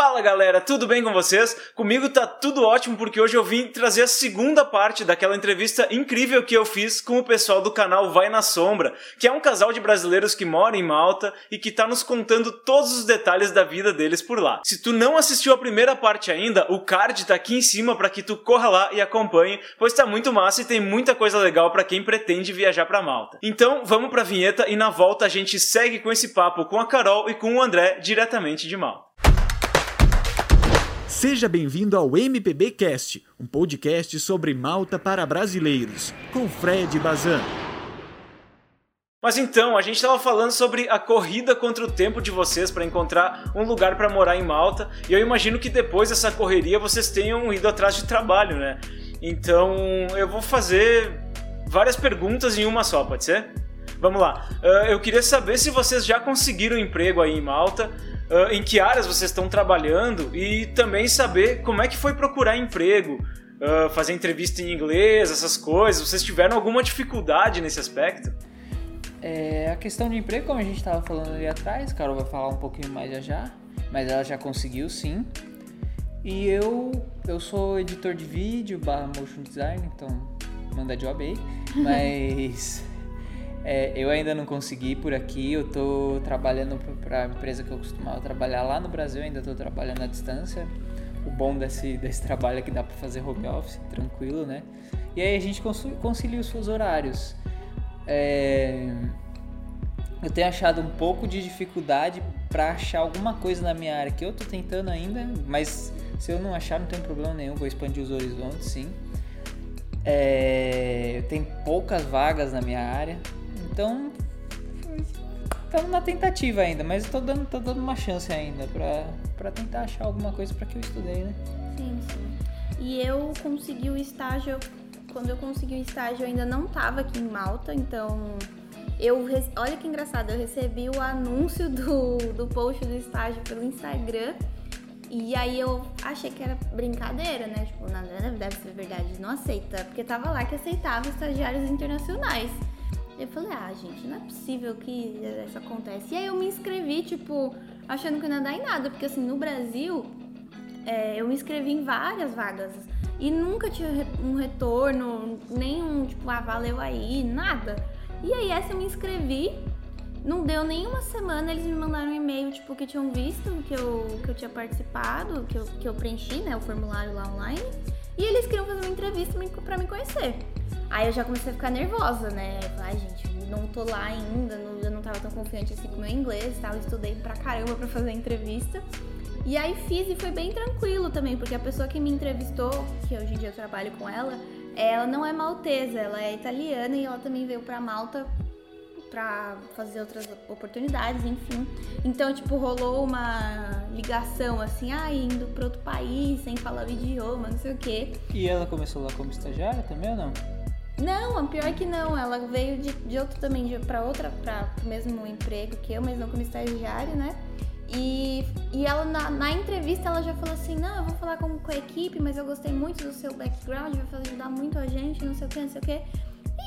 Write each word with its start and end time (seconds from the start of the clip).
Fala 0.00 0.22
galera, 0.22 0.62
tudo 0.62 0.86
bem 0.86 1.04
com 1.04 1.12
vocês? 1.12 1.54
Comigo 1.74 2.08
tá 2.08 2.26
tudo 2.26 2.64
ótimo 2.64 2.96
porque 2.96 3.20
hoje 3.20 3.36
eu 3.36 3.44
vim 3.44 3.66
trazer 3.66 4.00
a 4.00 4.06
segunda 4.06 4.64
parte 4.64 5.04
daquela 5.04 5.36
entrevista 5.36 5.86
incrível 5.90 6.42
que 6.42 6.54
eu 6.54 6.64
fiz 6.64 7.02
com 7.02 7.18
o 7.18 7.22
pessoal 7.22 7.60
do 7.60 7.70
canal 7.70 8.10
Vai 8.10 8.30
na 8.30 8.40
Sombra, 8.40 8.94
que 9.18 9.28
é 9.28 9.30
um 9.30 9.40
casal 9.40 9.74
de 9.74 9.78
brasileiros 9.78 10.34
que 10.34 10.46
mora 10.46 10.74
em 10.74 10.82
Malta 10.82 11.34
e 11.50 11.58
que 11.58 11.70
tá 11.70 11.86
nos 11.86 12.02
contando 12.02 12.50
todos 12.50 12.96
os 12.96 13.04
detalhes 13.04 13.50
da 13.50 13.62
vida 13.62 13.92
deles 13.92 14.22
por 14.22 14.40
lá. 14.40 14.62
Se 14.64 14.80
tu 14.80 14.90
não 14.90 15.18
assistiu 15.18 15.52
a 15.52 15.58
primeira 15.58 15.94
parte 15.94 16.32
ainda, 16.32 16.64
o 16.70 16.80
card 16.80 17.26
tá 17.26 17.34
aqui 17.34 17.58
em 17.58 17.60
cima 17.60 17.94
para 17.94 18.08
que 18.08 18.22
tu 18.22 18.38
corra 18.38 18.70
lá 18.70 18.88
e 18.94 19.02
acompanhe, 19.02 19.60
pois 19.78 19.92
tá 19.92 20.06
muito 20.06 20.32
massa 20.32 20.62
e 20.62 20.64
tem 20.64 20.80
muita 20.80 21.14
coisa 21.14 21.38
legal 21.38 21.70
para 21.70 21.84
quem 21.84 22.02
pretende 22.02 22.54
viajar 22.54 22.86
para 22.86 23.02
Malta. 23.02 23.38
Então, 23.42 23.82
vamos 23.84 24.08
pra 24.08 24.22
vinheta 24.22 24.66
e 24.66 24.76
na 24.76 24.88
volta 24.88 25.26
a 25.26 25.28
gente 25.28 25.60
segue 25.60 25.98
com 25.98 26.10
esse 26.10 26.28
papo 26.28 26.64
com 26.64 26.80
a 26.80 26.86
Carol 26.86 27.28
e 27.28 27.34
com 27.34 27.56
o 27.56 27.62
André 27.62 27.98
diretamente 28.00 28.66
de 28.66 28.78
Malta. 28.78 29.09
Seja 31.20 31.50
bem-vindo 31.50 31.98
ao 31.98 32.16
MPB 32.16 32.70
Cast, 32.70 33.22
um 33.38 33.44
podcast 33.44 34.18
sobre 34.18 34.54
Malta 34.54 34.98
para 34.98 35.26
brasileiros, 35.26 36.14
com 36.32 36.48
Fred 36.48 36.98
Bazan. 36.98 37.42
Mas 39.22 39.36
então, 39.36 39.76
a 39.76 39.82
gente 39.82 39.96
estava 39.96 40.18
falando 40.18 40.50
sobre 40.50 40.88
a 40.88 40.98
corrida 40.98 41.54
contra 41.54 41.84
o 41.84 41.92
tempo 41.92 42.22
de 42.22 42.30
vocês 42.30 42.70
para 42.70 42.86
encontrar 42.86 43.52
um 43.54 43.64
lugar 43.64 43.98
para 43.98 44.08
morar 44.08 44.34
em 44.36 44.42
Malta, 44.42 44.88
e 45.10 45.12
eu 45.12 45.18
imagino 45.18 45.58
que 45.58 45.68
depois 45.68 46.08
dessa 46.08 46.32
correria 46.32 46.78
vocês 46.78 47.10
tenham 47.10 47.52
ido 47.52 47.68
atrás 47.68 47.96
de 47.96 48.06
trabalho, 48.06 48.56
né? 48.56 48.80
Então, 49.20 49.76
eu 50.16 50.26
vou 50.26 50.40
fazer 50.40 51.20
várias 51.66 51.96
perguntas 51.96 52.56
em 52.56 52.64
uma 52.64 52.82
só, 52.82 53.04
pode 53.04 53.26
ser? 53.26 53.52
Vamos 54.00 54.22
lá. 54.22 54.48
Uh, 54.62 54.86
eu 54.86 54.98
queria 54.98 55.22
saber 55.22 55.58
se 55.58 55.68
vocês 55.68 56.06
já 56.06 56.18
conseguiram 56.18 56.78
emprego 56.78 57.20
aí 57.20 57.32
em 57.32 57.42
Malta, 57.42 57.90
uh, 58.30 58.52
em 58.52 58.62
que 58.62 58.78
áreas 58.78 59.06
vocês 59.06 59.30
estão 59.30 59.48
trabalhando 59.48 60.34
e 60.34 60.66
também 60.66 61.08
saber 61.08 61.62
como 61.62 61.82
é 61.82 61.88
que 61.88 61.96
foi 61.96 62.14
procurar 62.14 62.56
emprego, 62.56 63.14
uh, 63.60 63.90
fazer 63.90 64.12
entrevista 64.12 64.62
em 64.62 64.72
inglês, 64.72 65.30
essas 65.30 65.56
coisas. 65.56 66.08
Vocês 66.08 66.22
tiveram 66.22 66.56
alguma 66.56 66.82
dificuldade 66.82 67.60
nesse 67.60 67.80
aspecto? 67.80 68.32
É, 69.20 69.70
a 69.70 69.76
questão 69.76 70.08
de 70.08 70.16
emprego, 70.16 70.46
como 70.46 70.60
a 70.60 70.62
gente 70.62 70.78
estava 70.78 71.02
falando 71.02 71.34
ali 71.34 71.46
atrás, 71.46 71.92
Carol 71.92 72.16
vai 72.16 72.24
falar 72.24 72.48
um 72.48 72.56
pouquinho 72.56 72.90
mais 72.90 73.10
já 73.10 73.20
já, 73.20 73.50
mas 73.92 74.10
ela 74.10 74.22
já 74.22 74.38
conseguiu 74.38 74.88
sim. 74.88 75.26
E 76.24 76.46
eu, 76.46 76.92
eu 77.26 77.40
sou 77.40 77.78
editor 77.78 78.14
de 78.14 78.24
vídeo, 78.24 78.78
barra 78.78 79.06
motion 79.08 79.42
design, 79.42 79.90
então 79.94 80.08
manda 80.74 80.96
job 80.96 81.22
aí. 81.22 81.34
Mas 81.76 82.84
é, 83.64 83.92
eu 83.94 84.08
ainda 84.08 84.34
não 84.34 84.46
consegui 84.46 84.94
por 84.94 85.12
aqui, 85.12 85.52
eu 85.52 85.68
tô 85.68 86.20
trabalhando 86.24 86.78
para 87.00 87.24
a 87.24 87.26
empresa 87.26 87.62
que 87.62 87.70
eu 87.70 87.78
costumava 87.78 88.20
trabalhar 88.20 88.62
lá 88.62 88.80
no 88.80 88.88
Brasil, 88.88 89.22
ainda 89.22 89.40
estou 89.40 89.54
trabalhando 89.54 90.02
à 90.02 90.06
distância. 90.06 90.66
O 91.26 91.30
bom 91.30 91.56
desse, 91.56 91.96
desse 91.98 92.22
trabalho 92.22 92.58
é 92.58 92.62
que 92.62 92.70
dá 92.70 92.82
para 92.82 92.96
fazer 92.96 93.20
home 93.20 93.46
office, 93.46 93.78
tranquilo, 93.90 94.46
né? 94.46 94.62
E 95.14 95.20
aí 95.20 95.36
a 95.36 95.40
gente 95.40 95.60
concilia 96.00 96.40
os 96.40 96.46
seus 96.46 96.68
horários. 96.68 97.34
É, 98.06 98.94
eu 100.22 100.30
tenho 100.30 100.48
achado 100.48 100.80
um 100.80 100.90
pouco 100.90 101.26
de 101.26 101.42
dificuldade 101.42 102.22
para 102.48 102.72
achar 102.72 103.00
alguma 103.00 103.34
coisa 103.34 103.62
na 103.62 103.74
minha 103.74 103.96
área 103.96 104.10
que 104.10 104.24
eu 104.24 104.32
tô 104.32 104.44
tentando 104.44 104.90
ainda, 104.90 105.26
mas 105.46 105.92
se 106.18 106.32
eu 106.32 106.38
não 106.38 106.54
achar 106.54 106.80
não 106.80 106.86
tem 106.86 107.00
problema 107.00 107.34
nenhum, 107.34 107.54
vou 107.54 107.66
expandir 107.66 108.02
os 108.02 108.10
horizontes 108.10 108.66
sim. 108.66 108.90
É, 110.04 111.22
tem 111.28 111.44
poucas 111.64 112.02
vagas 112.04 112.52
na 112.52 112.60
minha 112.60 112.80
área, 112.80 113.18
então, 113.80 114.12
estamos 115.64 115.90
na 115.90 116.02
tentativa 116.02 116.60
ainda, 116.60 116.84
mas 116.84 117.04
estou 117.04 117.20
dando, 117.20 117.46
tô 117.46 117.58
dando 117.58 117.80
uma 117.80 117.96
chance 117.96 118.30
ainda 118.30 118.66
para 119.38 119.50
tentar 119.50 119.82
achar 119.82 120.04
alguma 120.04 120.32
coisa 120.32 120.52
para 120.52 120.66
que 120.66 120.76
eu 120.76 120.80
estudei, 120.80 121.24
né? 121.24 121.34
Sim, 121.78 121.98
sim. 122.10 122.38
E 122.78 123.00
eu 123.00 123.32
consegui 123.42 123.88
o 123.88 123.96
estágio, 123.96 124.58
quando 125.14 125.30
eu 125.30 125.36
consegui 125.38 125.76
o 125.76 125.82
estágio 125.82 126.24
eu 126.24 126.26
ainda 126.26 126.44
não 126.44 126.66
estava 126.66 127.00
aqui 127.00 127.20
em 127.20 127.28
Malta, 127.28 127.74
então 127.74 128.36
eu 128.98 129.26
olha 129.56 129.76
que 129.78 129.88
engraçado, 129.88 130.30
eu 130.30 130.38
recebi 130.38 130.90
o 130.90 131.00
anúncio 131.00 131.70
do, 131.70 132.18
do 132.34 132.46
post 132.46 132.84
do 132.84 132.94
estágio 132.94 133.40
pelo 133.42 133.64
Instagram. 133.64 134.34
E 135.08 135.34
aí 135.34 135.58
eu 135.58 135.82
achei 136.04 136.30
que 136.30 136.40
era 136.40 136.56
brincadeira, 136.72 137.48
né? 137.48 137.64
Tipo, 137.66 137.90
nada 137.90 138.30
deve 138.30 138.54
ser 138.56 138.70
verdade, 138.72 139.18
não 139.18 139.30
aceita. 139.30 139.84
Porque 139.84 140.04
tava 140.04 140.30
lá 140.30 140.44
que 140.44 140.54
aceitava 140.54 141.08
estagiários 141.08 141.68
internacionais. 141.68 142.50
Eu 143.20 143.28
falei, 143.28 143.52
ah, 143.52 143.70
gente, 143.74 144.06
não 144.06 144.16
é 144.16 144.20
possível 144.20 144.74
que 144.74 145.20
isso 145.46 145.58
acontece. 145.58 146.14
E 146.14 146.16
aí 146.16 146.26
eu 146.26 146.34
me 146.36 146.46
inscrevi, 146.46 147.02
tipo, 147.02 147.54
achando 147.86 148.18
que 148.18 148.26
não 148.26 148.36
ia 148.36 148.42
dar 148.42 148.54
em 148.54 148.62
nada, 148.62 148.88
porque 148.88 149.04
assim, 149.04 149.20
no 149.20 149.36
Brasil, 149.36 150.06
é, 150.86 151.20
eu 151.20 151.28
me 151.28 151.34
inscrevi 151.34 151.70
em 151.70 151.84
várias 151.84 152.34
vagas 152.34 152.72
e 153.18 153.30
nunca 153.30 153.68
tinha 153.68 153.90
um 154.24 154.36
retorno, 154.36 155.38
nenhum, 155.50 156.06
tipo, 156.06 156.30
ah, 156.30 156.40
valeu 156.40 156.80
aí, 156.80 157.22
nada. 157.22 157.76
E 158.24 158.32
aí 158.32 158.50
essa 158.50 158.72
eu 158.72 158.78
me 158.78 158.86
inscrevi, 158.86 159.52
não 160.24 160.42
deu 160.42 160.64
nem 160.64 160.86
uma 160.86 161.02
semana, 161.02 161.52
eles 161.52 161.66
me 161.66 161.74
mandaram 161.74 162.10
um 162.10 162.14
e-mail, 162.14 162.50
tipo, 162.50 162.74
que 162.74 162.86
tinham 162.86 163.10
visto 163.10 163.62
que 163.68 163.74
eu, 163.74 164.18
que 164.24 164.30
eu 164.30 164.34
tinha 164.34 164.48
participado, 164.48 165.44
que 165.44 165.58
eu, 165.58 165.66
que 165.78 165.86
eu 165.86 165.92
preenchi, 165.92 166.36
né, 166.36 166.56
o 166.56 166.60
formulário 166.62 167.12
lá 167.12 167.28
online. 167.28 167.60
E 168.16 168.22
eles 168.22 168.46
queriam 168.46 168.64
fazer 168.64 168.80
uma 168.80 168.92
entrevista 168.92 169.38
pra 169.62 169.76
me 169.76 169.86
conhecer. 169.86 170.36
Aí 170.90 171.06
eu 171.06 171.12
já 171.12 171.24
comecei 171.24 171.52
a 171.52 171.54
ficar 171.54 171.70
nervosa, 171.70 172.30
né? 172.30 172.58
Ai, 172.78 172.98
gente, 172.98 173.28
não 173.48 173.66
tô 173.68 173.84
lá 173.84 174.04
ainda, 174.04 174.56
não, 174.56 174.78
eu 174.80 174.90
não 174.90 175.00
tava 175.00 175.20
tão 175.20 175.30
confiante 175.30 175.72
assim 175.72 175.88
com 175.88 175.96
o 175.96 176.00
meu 176.00 176.10
inglês, 176.10 176.56
tal. 176.60 176.76
Estudei 176.76 177.14
pra 177.14 177.34
caramba 177.34 177.74
pra 177.76 177.86
fazer 177.86 178.10
a 178.10 178.12
entrevista. 178.12 178.82
E 179.46 179.56
aí 179.56 179.74
fiz 179.88 180.08
e 180.08 180.16
foi 180.16 180.30
bem 180.30 180.52
tranquilo 180.52 181.08
também, 181.08 181.36
porque 181.36 181.54
a 181.54 181.58
pessoa 181.58 181.88
que 181.88 181.98
me 181.98 182.10
entrevistou, 182.10 182.70
que 183.08 183.16
hoje 183.16 183.34
em 183.34 183.38
dia 183.38 183.48
eu 183.48 183.54
trabalho 183.54 183.90
com 183.92 184.08
ela, 184.08 184.38
ela 184.76 185.06
não 185.06 185.24
é 185.24 185.32
maltesa, 185.32 185.98
ela 185.98 186.22
é 186.22 186.34
italiana 186.34 186.94
e 186.94 187.04
ela 187.04 187.18
também 187.18 187.46
veio 187.46 187.60
pra 187.60 187.80
Malta 187.80 188.26
pra 189.10 189.56
fazer 189.74 190.00
outras 190.00 190.28
oportunidades, 190.48 191.24
enfim. 191.24 191.66
Então, 192.04 192.32
tipo, 192.32 192.56
rolou 192.56 193.04
uma 193.04 193.84
ligação 193.92 194.60
assim, 194.60 194.92
ah, 194.92 195.12
indo 195.12 195.46
pra 195.52 195.64
outro 195.64 195.80
país, 195.80 196.44
sem 196.44 196.56
falar 196.56 196.86
o 196.86 196.90
idioma, 196.90 197.48
não 197.48 197.58
sei 197.58 197.72
o 197.72 197.76
quê. 197.76 198.12
E 198.32 198.48
ela 198.48 198.66
começou 198.66 199.02
lá 199.02 199.10
como 199.16 199.30
estagiária 199.30 199.82
também 199.82 200.10
ou 200.10 200.16
não? 200.16 200.32
Não, 201.00 201.46
pior 201.46 201.72
que 201.74 201.86
não. 201.86 202.16
Ela 202.16 202.38
veio 202.38 202.78
de, 202.78 202.92
de 202.92 203.18
outro 203.18 203.38
também, 203.40 203.78
pra 203.80 204.02
outra, 204.02 204.30
pra, 204.42 204.64
pro 204.64 204.88
mesmo 204.88 205.26
emprego 205.26 205.76
que 205.76 205.92
eu, 205.92 206.02
mas 206.02 206.18
não 206.18 206.28
como 206.28 206.42
estagiária, 206.42 207.14
né? 207.14 207.34
E, 207.92 208.44
e 208.72 208.86
ela, 208.86 209.04
na, 209.04 209.30
na, 209.30 209.50
entrevista, 209.50 210.08
ela 210.08 210.22
já 210.22 210.34
falou 210.34 210.54
assim: 210.54 210.76
Não, 210.76 210.98
eu 210.98 211.04
vou 211.04 211.16
falar 211.16 211.36
com, 211.38 211.58
com 211.58 211.72
a 211.72 211.76
equipe, 211.76 212.20
mas 212.22 212.36
eu 212.36 212.44
gostei 212.44 212.72
muito 212.72 213.02
do 213.04 213.12
seu 213.12 213.34
background, 213.34 213.94
vai 214.10 214.20
ajudar 214.20 214.48
muito 214.48 214.78
a 214.78 214.86
gente, 214.86 215.24
não 215.24 215.34
sei 215.34 215.46
o 215.46 215.50
que, 215.50 215.60
não 215.60 215.68
sei 215.68 215.80
o 215.80 215.84
que. 215.84 216.00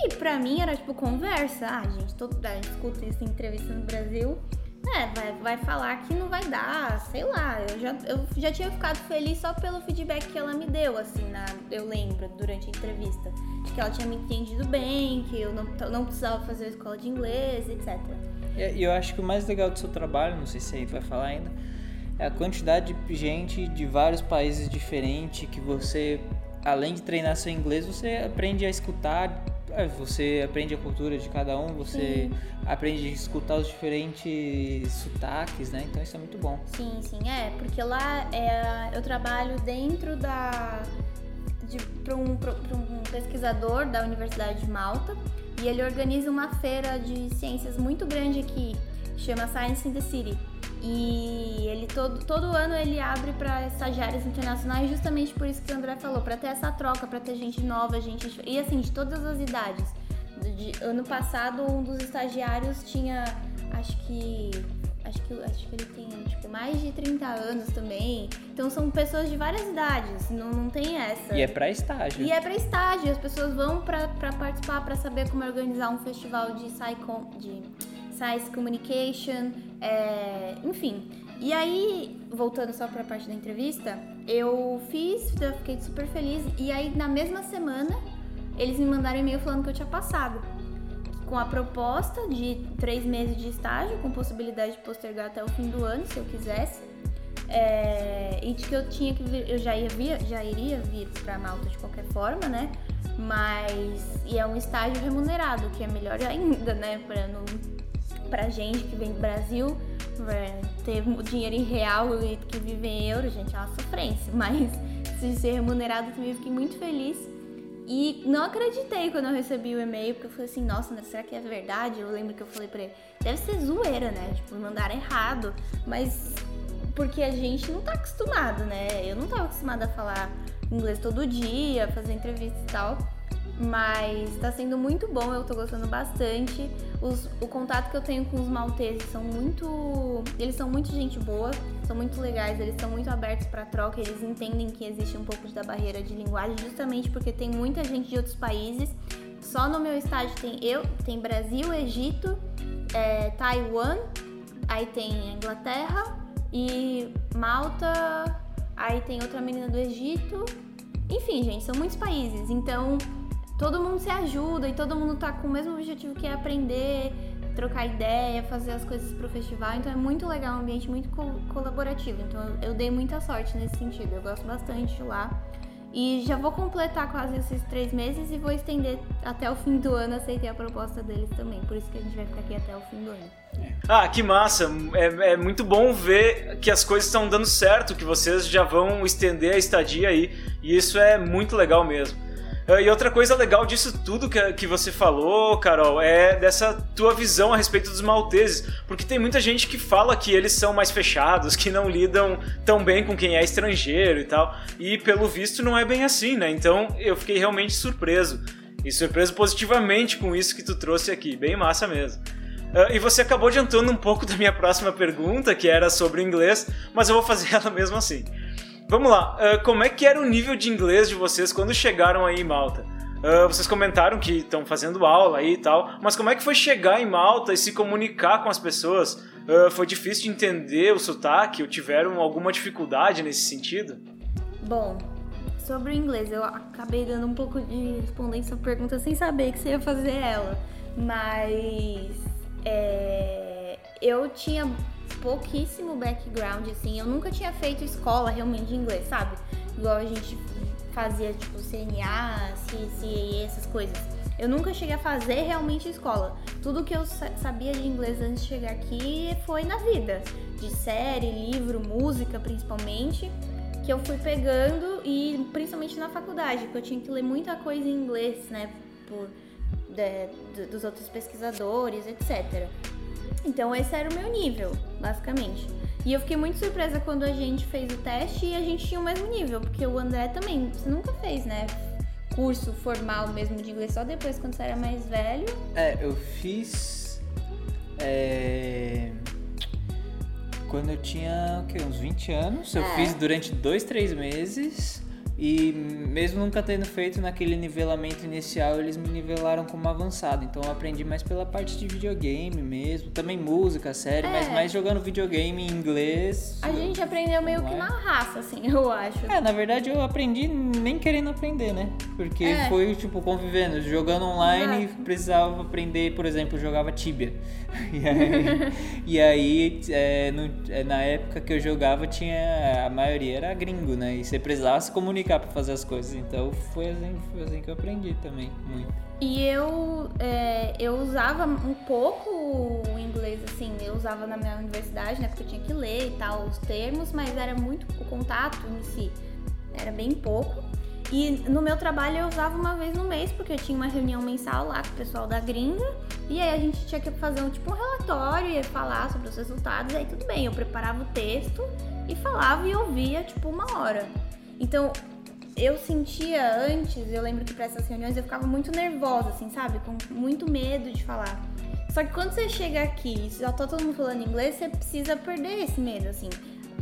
E 0.06 0.10
pra 0.16 0.38
mim 0.38 0.60
era 0.60 0.76
tipo 0.76 0.94
conversa. 0.94 1.68
Ah, 1.68 1.84
gente, 1.88 2.14
todo, 2.16 2.46
a 2.46 2.56
gente 2.56 2.70
escuta 2.70 3.06
isso 3.06 3.24
em 3.24 3.28
entrevista 3.28 3.74
no 3.74 3.86
Brasil. 3.86 4.38
É, 4.86 5.08
vai, 5.16 5.32
vai 5.42 5.58
falar 5.58 5.96
que 6.04 6.14
não 6.14 6.28
vai 6.28 6.44
dar, 6.46 7.00
sei 7.12 7.24
lá. 7.24 7.60
Eu 7.62 7.80
já, 7.80 7.96
eu 8.06 8.28
já 8.38 8.52
tinha 8.52 8.70
ficado 8.70 8.98
feliz 9.08 9.38
só 9.40 9.54
pelo 9.54 9.82
feedback 9.82 10.28
que 10.28 10.38
ela 10.38 10.54
me 10.54 10.66
deu, 10.66 10.98
assim, 10.98 11.24
na, 11.30 11.46
eu 11.72 11.88
lembro, 11.88 12.28
durante 12.38 12.68
a 12.68 12.70
entrevista. 12.70 13.32
De 13.64 13.72
que 13.72 13.80
ela 13.80 13.90
tinha 13.90 14.06
me 14.06 14.18
entendido 14.18 14.66
bem, 14.66 15.24
que 15.30 15.42
eu 15.42 15.54
não, 15.54 15.64
não 15.90 16.06
precisava 16.06 16.46
fazer 16.46 16.66
a 16.66 16.68
escola 16.68 16.98
de 16.98 17.08
inglês, 17.08 17.70
etc. 17.70 17.98
E 18.56 18.84
eu 18.84 18.92
acho 18.92 19.16
que 19.16 19.22
o 19.22 19.24
mais 19.24 19.48
legal 19.48 19.70
do 19.70 19.80
seu 19.80 19.90
trabalho, 19.90 20.36
não 20.36 20.46
sei 20.46 20.60
se 20.60 20.76
aí 20.76 20.86
vai 20.86 21.02
falar 21.02 21.26
ainda, 21.26 21.52
é 22.20 22.28
a 22.28 22.32
quantidade 22.32 22.94
de 22.94 23.16
gente 23.16 23.68
de 23.70 23.86
vários 23.86 24.22
países 24.22 24.70
diferentes 24.70 25.50
que 25.50 25.60
você, 25.60 26.20
além 26.64 26.94
de 26.94 27.02
treinar 27.02 27.36
seu 27.36 27.52
inglês, 27.52 27.86
você 27.86 28.18
aprende 28.18 28.66
a 28.66 28.70
escutar 28.70 29.44
é, 29.76 29.88
você 29.88 30.42
aprende 30.46 30.74
a 30.74 30.78
cultura 30.78 31.18
de 31.18 31.28
cada 31.30 31.58
um, 31.58 31.68
você 31.68 32.30
sim. 32.30 32.32
aprende 32.66 33.08
a 33.08 33.12
escutar 33.12 33.56
os 33.56 33.68
diferentes 33.68 34.92
sotaques, 34.92 35.72
né? 35.72 35.86
Então 35.90 36.02
isso 36.02 36.16
é 36.16 36.20
muito 36.20 36.38
bom. 36.38 36.60
Sim, 36.76 37.00
sim, 37.02 37.30
é, 37.30 37.52
porque 37.58 37.82
lá 37.82 38.30
é, 38.32 38.96
eu 38.96 39.02
trabalho 39.02 39.60
dentro 39.62 40.16
da. 40.16 40.84
para 42.04 42.16
um, 42.16 42.34
um 42.34 43.04
pesquisador 43.12 43.88
da 43.88 44.04
Universidade 44.04 44.62
de 44.62 44.70
Malta 44.70 45.16
e 45.62 45.68
ele 45.68 45.84
organiza 45.84 46.30
uma 46.30 46.54
feira 46.56 47.00
de 47.00 47.34
ciências 47.36 47.78
muito 47.78 48.06
grande 48.06 48.40
aqui, 48.40 48.76
chama 49.18 49.48
Science 49.48 49.88
in 49.88 49.94
the 49.94 50.02
City. 50.02 50.38
E 50.84 51.66
ele 51.66 51.88
todo, 51.88 52.26
todo 52.26 52.46
ano 52.48 52.76
ele 52.76 53.00
abre 53.00 53.32
para 53.34 53.66
estagiários 53.68 54.26
internacionais, 54.26 54.90
justamente 54.90 55.34
por 55.34 55.48
isso 55.48 55.62
que 55.62 55.72
o 55.72 55.78
André 55.78 55.96
falou, 55.96 56.22
para 56.22 56.36
ter 56.36 56.48
essa 56.48 56.70
troca, 56.74 57.08
para 57.08 57.22
ter 57.22 57.36
gente 57.36 57.62
nova, 57.62 58.02
gente 58.02 58.30
e 58.46 58.60
assim 58.60 58.82
de 58.82 58.92
todas 58.92 59.26
as 59.26 59.40
idades. 59.40 59.86
De, 60.42 60.84
ano 60.84 61.06
passado 61.06 61.64
um 61.64 61.82
dos 61.82 62.04
estagiários 62.04 62.84
tinha, 62.84 63.24
acho 63.72 63.96
que 64.00 64.52
acho 65.06 65.22
que 65.22 65.34
acho 65.44 65.68
que 65.68 65.76
ele 65.76 65.86
tem 65.86 66.24
tipo 66.26 66.50
mais 66.50 66.82
de 66.82 66.92
30 66.92 67.26
anos 67.26 67.68
também. 67.74 68.30
Então 68.52 68.70
são 68.70 68.92
pessoas 68.92 69.30
de 69.30 69.38
várias 69.38 69.62
idades, 69.62 70.30
não, 70.30 70.52
não 70.52 70.70
tem 70.70 70.98
essa. 70.98 71.34
E 71.34 71.42
é 71.42 71.48
para 71.48 71.70
estágio. 71.70 72.26
E 72.26 72.30
é 72.30 72.42
para 72.42 72.56
estágio, 72.56 73.10
as 73.10 73.18
pessoas 73.18 73.54
vão 73.54 73.80
para 73.82 74.10
participar, 74.38 74.84
para 74.84 74.98
saber 74.98 75.30
como 75.30 75.46
organizar 75.46 75.92
um 75.92 76.00
festival 76.00 76.56
de, 76.56 76.70
de 77.40 77.64
Science 78.14 78.50
Communication, 78.52 79.52
é, 79.82 80.56
enfim. 80.64 81.10
E 81.40 81.52
aí, 81.52 82.22
voltando 82.32 82.74
só 82.74 82.88
pra 82.88 83.04
parte 83.04 83.28
da 83.28 83.34
entrevista, 83.34 84.00
eu 84.28 84.82
fiz, 84.90 85.34
eu 85.42 85.54
fiquei 85.54 85.80
super 85.82 86.08
feliz. 86.08 86.42
E 86.58 86.72
aí, 86.72 86.96
na 86.96 87.08
mesma 87.08 87.44
semana, 87.44 88.00
eles 88.58 88.80
me 88.80 88.86
mandaram 88.86 89.20
e-mail 89.20 89.40
falando 89.40 89.64
que 89.64 89.70
eu 89.70 89.74
tinha 89.74 89.88
passado. 89.88 90.42
Com 91.26 91.38
a 91.38 91.46
proposta 91.46 92.28
de 92.28 92.66
três 92.80 93.04
meses 93.04 93.36
de 93.38 93.50
estágio, 93.50 93.98
com 94.00 94.12
possibilidade 94.12 94.74
de 94.74 94.78
postergar 94.80 95.28
até 95.28 95.44
o 95.44 95.50
fim 95.50 95.70
do 95.70 95.84
ano, 95.84 96.06
se 96.06 96.18
eu 96.18 96.24
quisesse. 96.26 96.82
É, 97.50 98.40
e 98.42 98.54
de 98.54 98.66
que 98.66 98.74
eu 98.74 98.88
tinha 98.90 99.14
que 99.14 99.24
vir, 99.24 99.50
eu 99.50 99.58
já, 99.58 99.76
ia 99.76 99.90
vir, 99.90 100.20
já 100.26 100.44
iria 100.44 100.80
vir 100.80 101.08
pra 101.24 101.38
Malta 101.38 101.68
de 101.68 101.78
qualquer 101.78 102.06
forma, 102.06 102.48
né? 102.48 102.72
Mas. 103.18 104.02
E 104.26 104.40
é 104.40 104.46
um 104.46 104.56
estágio 104.56 105.02
remunerado, 105.04 105.70
que 105.72 105.84
é 105.84 105.88
melhor 105.88 106.22
ainda, 106.22 106.74
né? 106.74 107.00
Pra, 107.06 107.28
no, 107.28 107.44
pra 108.34 108.50
gente 108.50 108.80
que 108.80 108.96
vem 108.96 109.14
do 109.14 109.20
Brasil, 109.20 109.78
ter 110.84 111.04
dinheiro 111.22 111.56
em 111.56 111.64
real 111.64 112.20
e 112.24 112.36
que 112.36 112.58
vive 112.58 112.88
em 112.88 113.12
euro, 113.12 113.30
gente, 113.30 113.56
é 113.56 113.60
uma 113.60 113.68
sofrência. 113.68 114.26
Mas 114.34 114.72
se 115.20 115.36
ser 115.36 115.52
remunerado 115.52 116.12
também 116.12 116.34
fiquei 116.34 116.52
muito 116.52 116.80
feliz. 116.80 117.16
E 117.86 118.24
não 118.26 118.46
acreditei 118.46 119.12
quando 119.12 119.26
eu 119.26 119.34
recebi 119.34 119.76
o 119.76 119.80
e-mail, 119.80 120.16
porque 120.16 120.28
eu 120.28 120.32
falei 120.32 120.46
assim, 120.46 120.66
nossa, 120.66 121.00
será 121.04 121.22
que 121.22 121.36
é 121.36 121.42
verdade? 121.42 122.00
Eu 122.00 122.10
lembro 122.10 122.34
que 122.34 122.42
eu 122.42 122.48
falei 122.48 122.68
pra 122.68 122.82
ele, 122.82 122.94
deve 123.22 123.38
ser 123.38 123.60
zoeira, 123.60 124.10
né? 124.10 124.32
Tipo, 124.34 124.56
mandaram 124.56 124.96
errado. 124.96 125.54
Mas 125.86 126.34
porque 126.96 127.22
a 127.22 127.30
gente 127.30 127.72
não 127.72 127.82
tá 127.82 127.94
acostumado, 127.94 128.64
né? 128.64 128.88
Eu 129.06 129.16
não 129.16 129.28
tava 129.28 129.44
acostumada 129.44 129.86
a 129.86 129.90
falar 129.90 130.32
inglês 130.72 130.98
todo 130.98 131.28
dia, 131.28 131.88
fazer 131.90 132.14
entrevista 132.14 132.58
e 132.58 132.72
tal. 132.72 132.98
Mas 133.60 134.36
tá 134.40 134.52
sendo 134.52 134.78
muito 134.78 135.08
bom, 135.08 135.34
eu 135.34 135.44
tô 135.44 135.54
gostando 135.54 135.86
bastante. 135.88 136.70
Os, 137.02 137.30
o 137.40 137.48
contato 137.48 137.92
que 137.92 137.98
eu 137.98 138.02
tenho 138.02 138.26
com 138.26 138.42
os 138.42 138.48
malteses 138.48 139.04
são 139.12 139.24
muito. 139.24 140.24
Eles 140.40 140.56
são 140.56 140.70
muito 140.70 140.92
gente 140.92 141.20
boa, 141.20 141.52
são 141.86 141.96
muito 141.96 142.20
legais, 142.20 142.60
eles 142.60 142.76
são 142.80 142.90
muito 142.90 143.10
abertos 143.10 143.46
para 143.48 143.64
troca, 143.66 144.02
eles 144.02 144.24
entendem 144.24 144.72
que 144.72 144.84
existe 144.86 145.16
um 145.18 145.24
pouco 145.24 145.48
da 145.50 145.64
barreira 145.64 146.02
de 146.02 146.16
linguagem, 146.16 146.58
justamente 146.58 147.10
porque 147.10 147.32
tem 147.32 147.50
muita 147.50 147.84
gente 147.84 148.10
de 148.10 148.18
outros 148.18 148.36
países. 148.36 148.90
Só 149.40 149.70
no 149.70 149.80
meu 149.80 149.96
estágio 149.98 150.36
tem 150.42 150.58
eu, 150.64 150.84
tem 151.06 151.20
Brasil, 151.20 151.72
Egito, 151.74 152.38
é, 152.94 153.30
Taiwan, 153.32 153.98
aí 154.68 154.88
tem 154.88 155.34
Inglaterra 155.34 156.18
e 156.52 157.14
Malta, 157.36 158.40
aí 158.76 159.02
tem 159.02 159.22
outra 159.22 159.42
menina 159.42 159.68
do 159.68 159.78
Egito. 159.78 160.46
Enfim, 161.10 161.44
gente, 161.44 161.64
são 161.64 161.76
muitos 161.76 161.96
países. 161.96 162.50
Então, 162.50 162.98
todo 163.64 163.80
mundo 163.80 163.98
se 163.98 164.10
ajuda 164.10 164.68
e 164.68 164.74
todo 164.74 164.94
mundo 164.94 165.16
tá 165.16 165.32
com 165.32 165.48
o 165.48 165.50
mesmo 165.50 165.74
objetivo 165.74 166.14
que 166.14 166.28
é 166.28 166.34
aprender, 166.34 167.14
trocar 167.56 167.86
ideia, 167.86 168.44
fazer 168.44 168.72
as 168.72 168.84
coisas 168.84 169.14
pro 169.14 169.30
festival. 169.30 169.76
Então 169.76 169.90
é 169.90 169.96
muito 169.96 170.28
legal, 170.28 170.58
um 170.58 170.60
ambiente 170.60 170.90
muito 170.90 171.08
co 171.08 171.32
colaborativo. 171.54 172.22
Então 172.24 172.44
eu, 172.44 172.72
eu 172.72 172.74
dei 172.74 172.92
muita 172.92 173.22
sorte 173.22 173.58
nesse 173.58 173.78
sentido. 173.78 174.14
Eu 174.16 174.22
gosto 174.22 174.46
bastante 174.46 175.02
lá. 175.02 175.42
E 175.94 176.24
já 176.28 176.36
vou 176.36 176.52
completar 176.52 177.10
quase 177.10 177.38
esses 177.38 177.62
três 177.70 177.94
meses 177.94 178.32
e 178.32 178.38
vou 178.38 178.52
estender 178.52 179.00
até 179.24 179.50
o 179.50 179.56
fim 179.56 179.78
do 179.78 179.94
ano. 179.94 180.16
Aceitei 180.16 180.50
a 180.50 180.54
proposta 180.54 181.02
deles 181.02 181.30
também. 181.30 181.62
Por 181.62 181.78
isso 181.78 181.90
que 181.90 182.00
a 182.00 182.02
gente 182.02 182.18
vai 182.18 182.26
ficar 182.26 182.42
aqui 182.42 182.56
até 182.56 182.76
o 182.76 182.82
fim 182.82 183.06
do 183.06 183.12
ano. 183.12 183.32
Ah, 183.88 184.06
que 184.10 184.22
massa! 184.22 184.70
É, 184.94 185.34
é 185.34 185.38
muito 185.38 185.64
bom 185.64 185.94
ver 185.94 186.58
que 186.58 186.70
as 186.70 186.84
coisas 186.84 187.06
estão 187.06 187.30
dando 187.30 187.46
certo, 187.46 187.96
que 187.96 188.04
vocês 188.04 188.46
já 188.46 188.64
vão 188.64 189.06
estender 189.06 189.54
a 189.54 189.58
estadia 189.58 190.10
aí. 190.10 190.36
E 190.62 190.76
isso 190.76 190.98
é 190.98 191.18
muito 191.18 191.56
legal 191.56 191.86
mesmo. 191.86 192.33
Ah, 192.68 192.82
e 192.82 192.90
outra 192.90 193.12
coisa 193.12 193.36
legal 193.36 193.66
disso 193.66 193.98
tudo 194.06 194.30
que, 194.30 194.54
que 194.54 194.66
você 194.66 194.92
falou, 194.92 195.58
Carol, 195.58 196.02
é 196.02 196.38
dessa 196.38 196.74
tua 196.96 197.14
visão 197.14 197.54
a 197.54 197.58
respeito 197.58 197.90
dos 197.90 198.02
malteses. 198.02 198.68
Porque 198.88 199.04
tem 199.04 199.20
muita 199.20 199.40
gente 199.40 199.68
que 199.68 199.78
fala 199.78 200.16
que 200.16 200.32
eles 200.32 200.54
são 200.54 200.74
mais 200.74 200.90
fechados, 200.90 201.56
que 201.56 201.70
não 201.70 201.90
lidam 201.90 202.40
tão 202.66 202.84
bem 202.84 203.04
com 203.04 203.18
quem 203.18 203.36
é 203.36 203.44
estrangeiro 203.44 204.20
e 204.20 204.26
tal. 204.26 204.56
E 204.80 204.98
pelo 204.98 205.28
visto 205.28 205.62
não 205.62 205.78
é 205.78 205.84
bem 205.84 206.04
assim, 206.04 206.38
né? 206.38 206.50
Então 206.50 206.96
eu 207.00 207.16
fiquei 207.16 207.38
realmente 207.38 207.74
surpreso. 207.74 208.42
E 208.86 208.92
surpreso 208.92 209.34
positivamente 209.34 210.18
com 210.18 210.36
isso 210.36 210.56
que 210.56 210.64
tu 210.64 210.76
trouxe 210.76 211.12
aqui. 211.12 211.36
Bem 211.36 211.56
massa 211.56 211.88
mesmo. 211.88 212.22
Uh, 212.74 212.92
e 212.92 212.98
você 212.98 213.22
acabou 213.22 213.50
adiantando 213.50 213.92
um 213.92 213.96
pouco 213.96 214.26
da 214.28 214.36
minha 214.36 214.52
próxima 214.52 214.92
pergunta, 214.92 215.54
que 215.54 215.70
era 215.70 215.90
sobre 215.90 216.24
inglês, 216.24 216.68
mas 216.94 217.08
eu 217.08 217.16
vou 217.16 217.24
fazer 217.24 217.54
ela 217.56 217.70
mesmo 217.70 217.96
assim. 217.98 218.26
Vamos 218.88 219.10
lá, 219.10 219.38
uh, 219.38 219.64
como 219.64 219.84
é 219.84 219.90
que 219.90 220.06
era 220.06 220.20
o 220.20 220.26
nível 220.26 220.56
de 220.56 220.70
inglês 220.70 221.10
de 221.10 221.16
vocês 221.16 221.52
quando 221.52 221.74
chegaram 221.74 222.26
aí 222.26 222.36
em 222.36 222.44
Malta? 222.44 222.86
Uh, 223.24 223.48
vocês 223.48 223.66
comentaram 223.66 224.20
que 224.20 224.40
estão 224.40 224.66
fazendo 224.66 225.06
aula 225.06 225.38
aí 225.38 225.54
e 225.54 225.58
tal, 225.58 225.92
mas 226.02 226.16
como 226.16 226.30
é 226.30 226.36
que 226.36 226.44
foi 226.44 226.54
chegar 226.54 227.02
em 227.02 227.06
Malta 227.06 227.54
e 227.54 227.58
se 227.58 227.72
comunicar 227.72 228.44
com 228.44 228.50
as 228.50 228.60
pessoas? 228.60 229.14
Uh, 229.48 229.72
foi 229.72 229.86
difícil 229.86 230.24
de 230.24 230.30
entender 230.30 230.94
o 230.94 231.00
sotaque 231.00 231.62
ou 231.62 231.68
tiveram 231.68 232.20
alguma 232.20 232.52
dificuldade 232.52 233.24
nesse 233.24 233.42
sentido? 233.42 233.98
Bom, 234.64 234.98
sobre 235.66 235.94
o 235.94 235.96
inglês, 235.96 236.32
eu 236.32 236.44
acabei 236.44 237.06
dando 237.06 237.26
um 237.26 237.34
pouco 237.34 237.62
de 237.62 238.02
respondência 238.02 238.56
à 238.56 238.58
pergunta 238.58 239.00
sem 239.00 239.16
saber 239.16 239.54
que 239.54 239.60
você 239.60 239.70
ia 239.70 239.80
fazer 239.80 240.16
ela, 240.16 240.58
mas 240.98 242.12
é, 242.66 243.80
eu 244.02 244.28
tinha 244.30 244.70
pouquíssimo 245.24 245.96
background, 245.96 246.68
assim. 246.70 247.00
Eu 247.00 247.06
nunca 247.06 247.32
tinha 247.32 247.54
feito 247.54 247.84
escola 247.84 248.30
realmente 248.30 248.66
de 248.66 248.76
inglês, 248.76 249.08
sabe? 249.08 249.38
Igual 249.78 249.96
a 249.96 250.06
gente 250.06 250.38
fazia, 250.92 251.34
tipo, 251.34 251.58
CNA, 251.60 252.54
CCA, 252.68 253.46
essas 253.46 253.66
coisas. 253.66 253.98
Eu 254.38 254.50
nunca 254.50 254.74
cheguei 254.74 254.94
a 254.94 255.00
fazer 255.00 255.42
realmente 255.44 255.88
escola. 255.88 256.36
Tudo 256.62 256.84
que 256.84 256.94
eu 256.94 257.06
sabia 257.06 257.72
de 257.72 257.88
inglês 257.88 258.22
antes 258.22 258.44
de 258.44 258.50
chegar 258.50 258.72
aqui 258.72 259.36
foi 259.46 259.64
na 259.64 259.78
vida. 259.78 260.22
De 260.60 260.70
série, 260.70 261.32
livro, 261.32 261.80
música, 261.80 262.40
principalmente. 262.40 263.32
Que 263.86 263.94
eu 263.94 264.00
fui 264.00 264.18
pegando 264.18 265.02
e 265.06 265.48
principalmente 265.54 265.98
na 265.98 266.10
faculdade, 266.10 266.64
porque 266.64 266.78
eu 266.78 266.82
tinha 266.82 267.00
que 267.00 267.10
ler 267.10 267.24
muita 267.24 267.56
coisa 267.56 267.88
em 267.88 267.94
inglês, 267.94 268.50
né? 268.50 268.70
Por, 269.08 269.30
de, 269.90 270.66
dos 270.68 270.84
outros 270.84 271.08
pesquisadores, 271.10 272.08
etc. 272.08 272.70
Então 273.46 273.76
esse 273.76 273.94
era 273.96 274.10
o 274.10 274.14
meu 274.14 274.32
nível, 274.32 274.72
basicamente. 275.00 275.68
E 276.06 276.12
eu 276.12 276.20
fiquei 276.20 276.36
muito 276.36 276.58
surpresa 276.58 277.00
quando 277.00 277.24
a 277.24 277.32
gente 277.32 277.66
fez 277.66 277.92
o 277.94 277.98
teste 277.98 278.48
e 278.48 278.56
a 278.56 278.60
gente 278.60 278.86
tinha 278.88 279.00
o 279.00 279.04
mesmo 279.04 279.28
nível, 279.28 279.62
porque 279.62 279.86
o 279.88 279.98
André 279.98 280.28
também, 280.28 280.70
você 280.70 280.90
nunca 280.90 281.14
fez, 281.14 281.46
né? 281.46 281.66
Curso 282.36 282.74
formal 282.74 283.30
mesmo 283.30 283.56
de 283.56 283.72
inglês, 283.72 283.94
só 283.94 284.04
depois 284.04 284.38
quando 284.38 284.54
você 284.54 284.64
era 284.64 284.76
mais 284.76 285.06
velho. 285.06 285.46
É, 285.76 285.98
eu 286.02 286.14
fiz. 286.16 287.22
É... 288.00 289.12
Quando 290.68 290.90
eu 290.90 290.98
tinha 290.98 291.64
o 291.64 291.68
quê? 291.68 291.78
uns 291.84 291.98
20 291.98 292.32
anos. 292.32 292.76
Eu 292.76 292.84
é. 292.84 292.96
fiz 292.96 293.14
durante 293.14 293.54
dois, 293.54 293.84
três 293.84 294.12
meses. 294.12 295.03
E 295.38 295.74
mesmo 295.74 296.40
nunca 296.40 296.62
tendo 296.62 296.86
feito 296.86 297.20
naquele 297.20 297.56
nivelamento 297.56 298.24
inicial, 298.24 298.80
eles 298.80 298.96
me 298.96 299.08
nivelaram 299.08 299.66
como 299.66 299.88
avançado. 299.90 300.46
Então 300.46 300.62
eu 300.64 300.72
aprendi 300.72 301.04
mais 301.04 301.24
pela 301.24 301.46
parte 301.46 301.76
de 301.78 301.88
videogame 301.88 302.62
mesmo. 302.62 303.10
Também 303.10 303.38
música, 303.38 303.94
série, 303.94 304.28
é. 304.28 304.30
mas 304.30 304.48
mais 304.50 304.72
jogando 304.72 305.02
videogame 305.02 305.64
em 305.64 305.72
inglês. 305.72 306.60
A 306.62 306.72
gente 306.72 307.02
aprendeu 307.02 307.42
meio 307.42 307.64
que 307.64 307.74
na 307.74 307.88
raça, 307.88 308.40
assim, 308.40 308.62
eu 308.70 308.92
acho. 308.92 309.26
É, 309.26 309.42
na 309.42 309.52
verdade 309.52 309.90
eu 309.90 310.02
aprendi 310.02 310.48
nem 310.48 311.00
querendo 311.00 311.32
aprender, 311.32 311.74
né? 311.74 311.90
Porque 312.16 312.44
é. 312.46 312.70
foi, 312.70 312.94
tipo, 312.96 313.20
convivendo. 313.22 313.82
Jogando 313.82 314.26
online, 314.26 314.86
Exato. 314.86 315.02
precisava 315.02 315.62
aprender, 315.62 316.14
por 316.14 316.26
exemplo, 316.26 316.60
jogava 316.60 316.92
Tibia. 316.92 317.34
E 317.92 318.08
aí, 318.08 318.72
e 319.06 319.22
aí 319.22 319.82
é, 319.90 320.32
no, 320.32 320.50
é, 320.70 320.84
na 320.84 321.02
época 321.02 321.42
que 321.42 321.54
eu 321.54 321.60
jogava, 321.60 322.06
tinha 322.06 322.86
a 322.86 322.90
maioria 322.90 323.38
era 323.38 323.54
gringo, 323.54 323.96
né? 323.96 324.16
E 324.16 324.24
você 324.24 324.38
precisava 324.38 324.80
se 324.80 324.92
comunicar 324.92 325.23
para 325.24 325.48
fazer 325.48 325.74
as 325.74 325.84
coisas. 325.84 326.14
Então 326.14 326.52
foi 326.52 326.90
assim, 326.90 327.22
foi 327.32 327.44
assim 327.44 327.62
que 327.62 327.70
eu 327.70 327.74
aprendi 327.74 328.14
também, 328.22 328.52
muito. 328.66 328.94
E 329.22 329.42
eu, 329.42 330.10
é, 330.20 330.74
eu 330.80 330.98
usava 331.00 331.46
um 331.46 331.74
pouco 331.74 332.30
o 332.30 333.00
inglês, 333.00 333.40
assim, 333.46 333.74
eu 333.82 333.96
usava 333.96 334.28
na 334.28 334.36
minha 334.36 334.58
universidade, 334.58 335.22
né? 335.22 335.30
Porque 335.30 335.44
eu 335.44 335.48
tinha 335.48 335.62
que 335.62 335.72
ler 335.72 336.08
e 336.08 336.12
tal 336.18 336.44
os 336.44 336.58
termos, 336.58 337.12
mas 337.14 337.36
era 337.38 337.56
muito 337.56 337.86
o 338.02 338.06
contato 338.06 338.60
em 338.68 338.84
si, 338.84 339.12
era 339.74 339.92
bem 339.92 340.12
pouco. 340.12 340.64
E 341.12 341.30
no 341.48 341.62
meu 341.62 341.78
trabalho 341.78 342.18
eu 342.18 342.28
usava 342.28 342.58
uma 342.58 342.76
vez 342.76 342.98
no 342.98 343.04
mês, 343.04 343.32
porque 343.32 343.54
eu 343.54 343.58
tinha 343.58 343.78
uma 343.78 343.88
reunião 343.88 344.22
mensal 344.22 344.68
lá 344.68 344.82
com 344.82 344.90
o 344.90 344.94
pessoal 344.94 345.28
da 345.28 345.40
gringa. 345.40 345.86
E 346.30 346.42
aí 346.42 346.56
a 346.56 346.58
gente 346.58 346.86
tinha 346.88 347.00
que 347.00 347.12
fazer 347.12 347.44
um 347.44 347.50
tipo 347.50 347.72
um 347.72 347.76
relatório 347.76 348.50
e 348.50 348.64
falar 348.64 349.12
sobre 349.12 349.30
os 349.30 349.36
resultados. 349.38 349.94
Aí 349.96 350.06
tudo 350.06 350.26
bem, 350.26 350.46
eu 350.46 350.52
preparava 350.52 351.04
o 351.04 351.06
texto 351.14 351.62
e 352.10 352.16
falava 352.16 352.68
e 352.68 352.76
ouvia 352.76 353.24
tipo 353.24 353.48
uma 353.48 353.80
hora. 353.80 354.08
Então 354.60 354.92
eu 355.56 355.78
sentia 355.78 356.66
antes, 356.66 357.12
eu 357.12 357.22
lembro 357.22 357.46
que 357.46 357.54
para 357.54 357.66
essas 357.66 357.88
reuniões 357.88 358.18
eu 358.18 358.24
ficava 358.24 358.46
muito 358.46 358.72
nervosa, 358.72 359.30
assim, 359.30 359.50
sabe? 359.50 359.80
Com 359.80 359.98
muito 360.14 360.50
medo 360.50 360.92
de 360.92 361.04
falar. 361.04 361.42
Só 361.92 362.04
que 362.04 362.12
quando 362.12 362.32
você 362.32 362.50
chega 362.50 362.82
aqui 362.82 363.28
e 363.28 363.30
já 363.30 363.52
tá 363.52 363.68
todo 363.68 363.84
mundo 363.84 363.96
falando 363.96 364.28
inglês, 364.28 364.56
você 364.56 364.68
precisa 364.68 365.16
perder 365.16 365.64
esse 365.64 365.80
medo, 365.80 366.08
assim. 366.08 366.30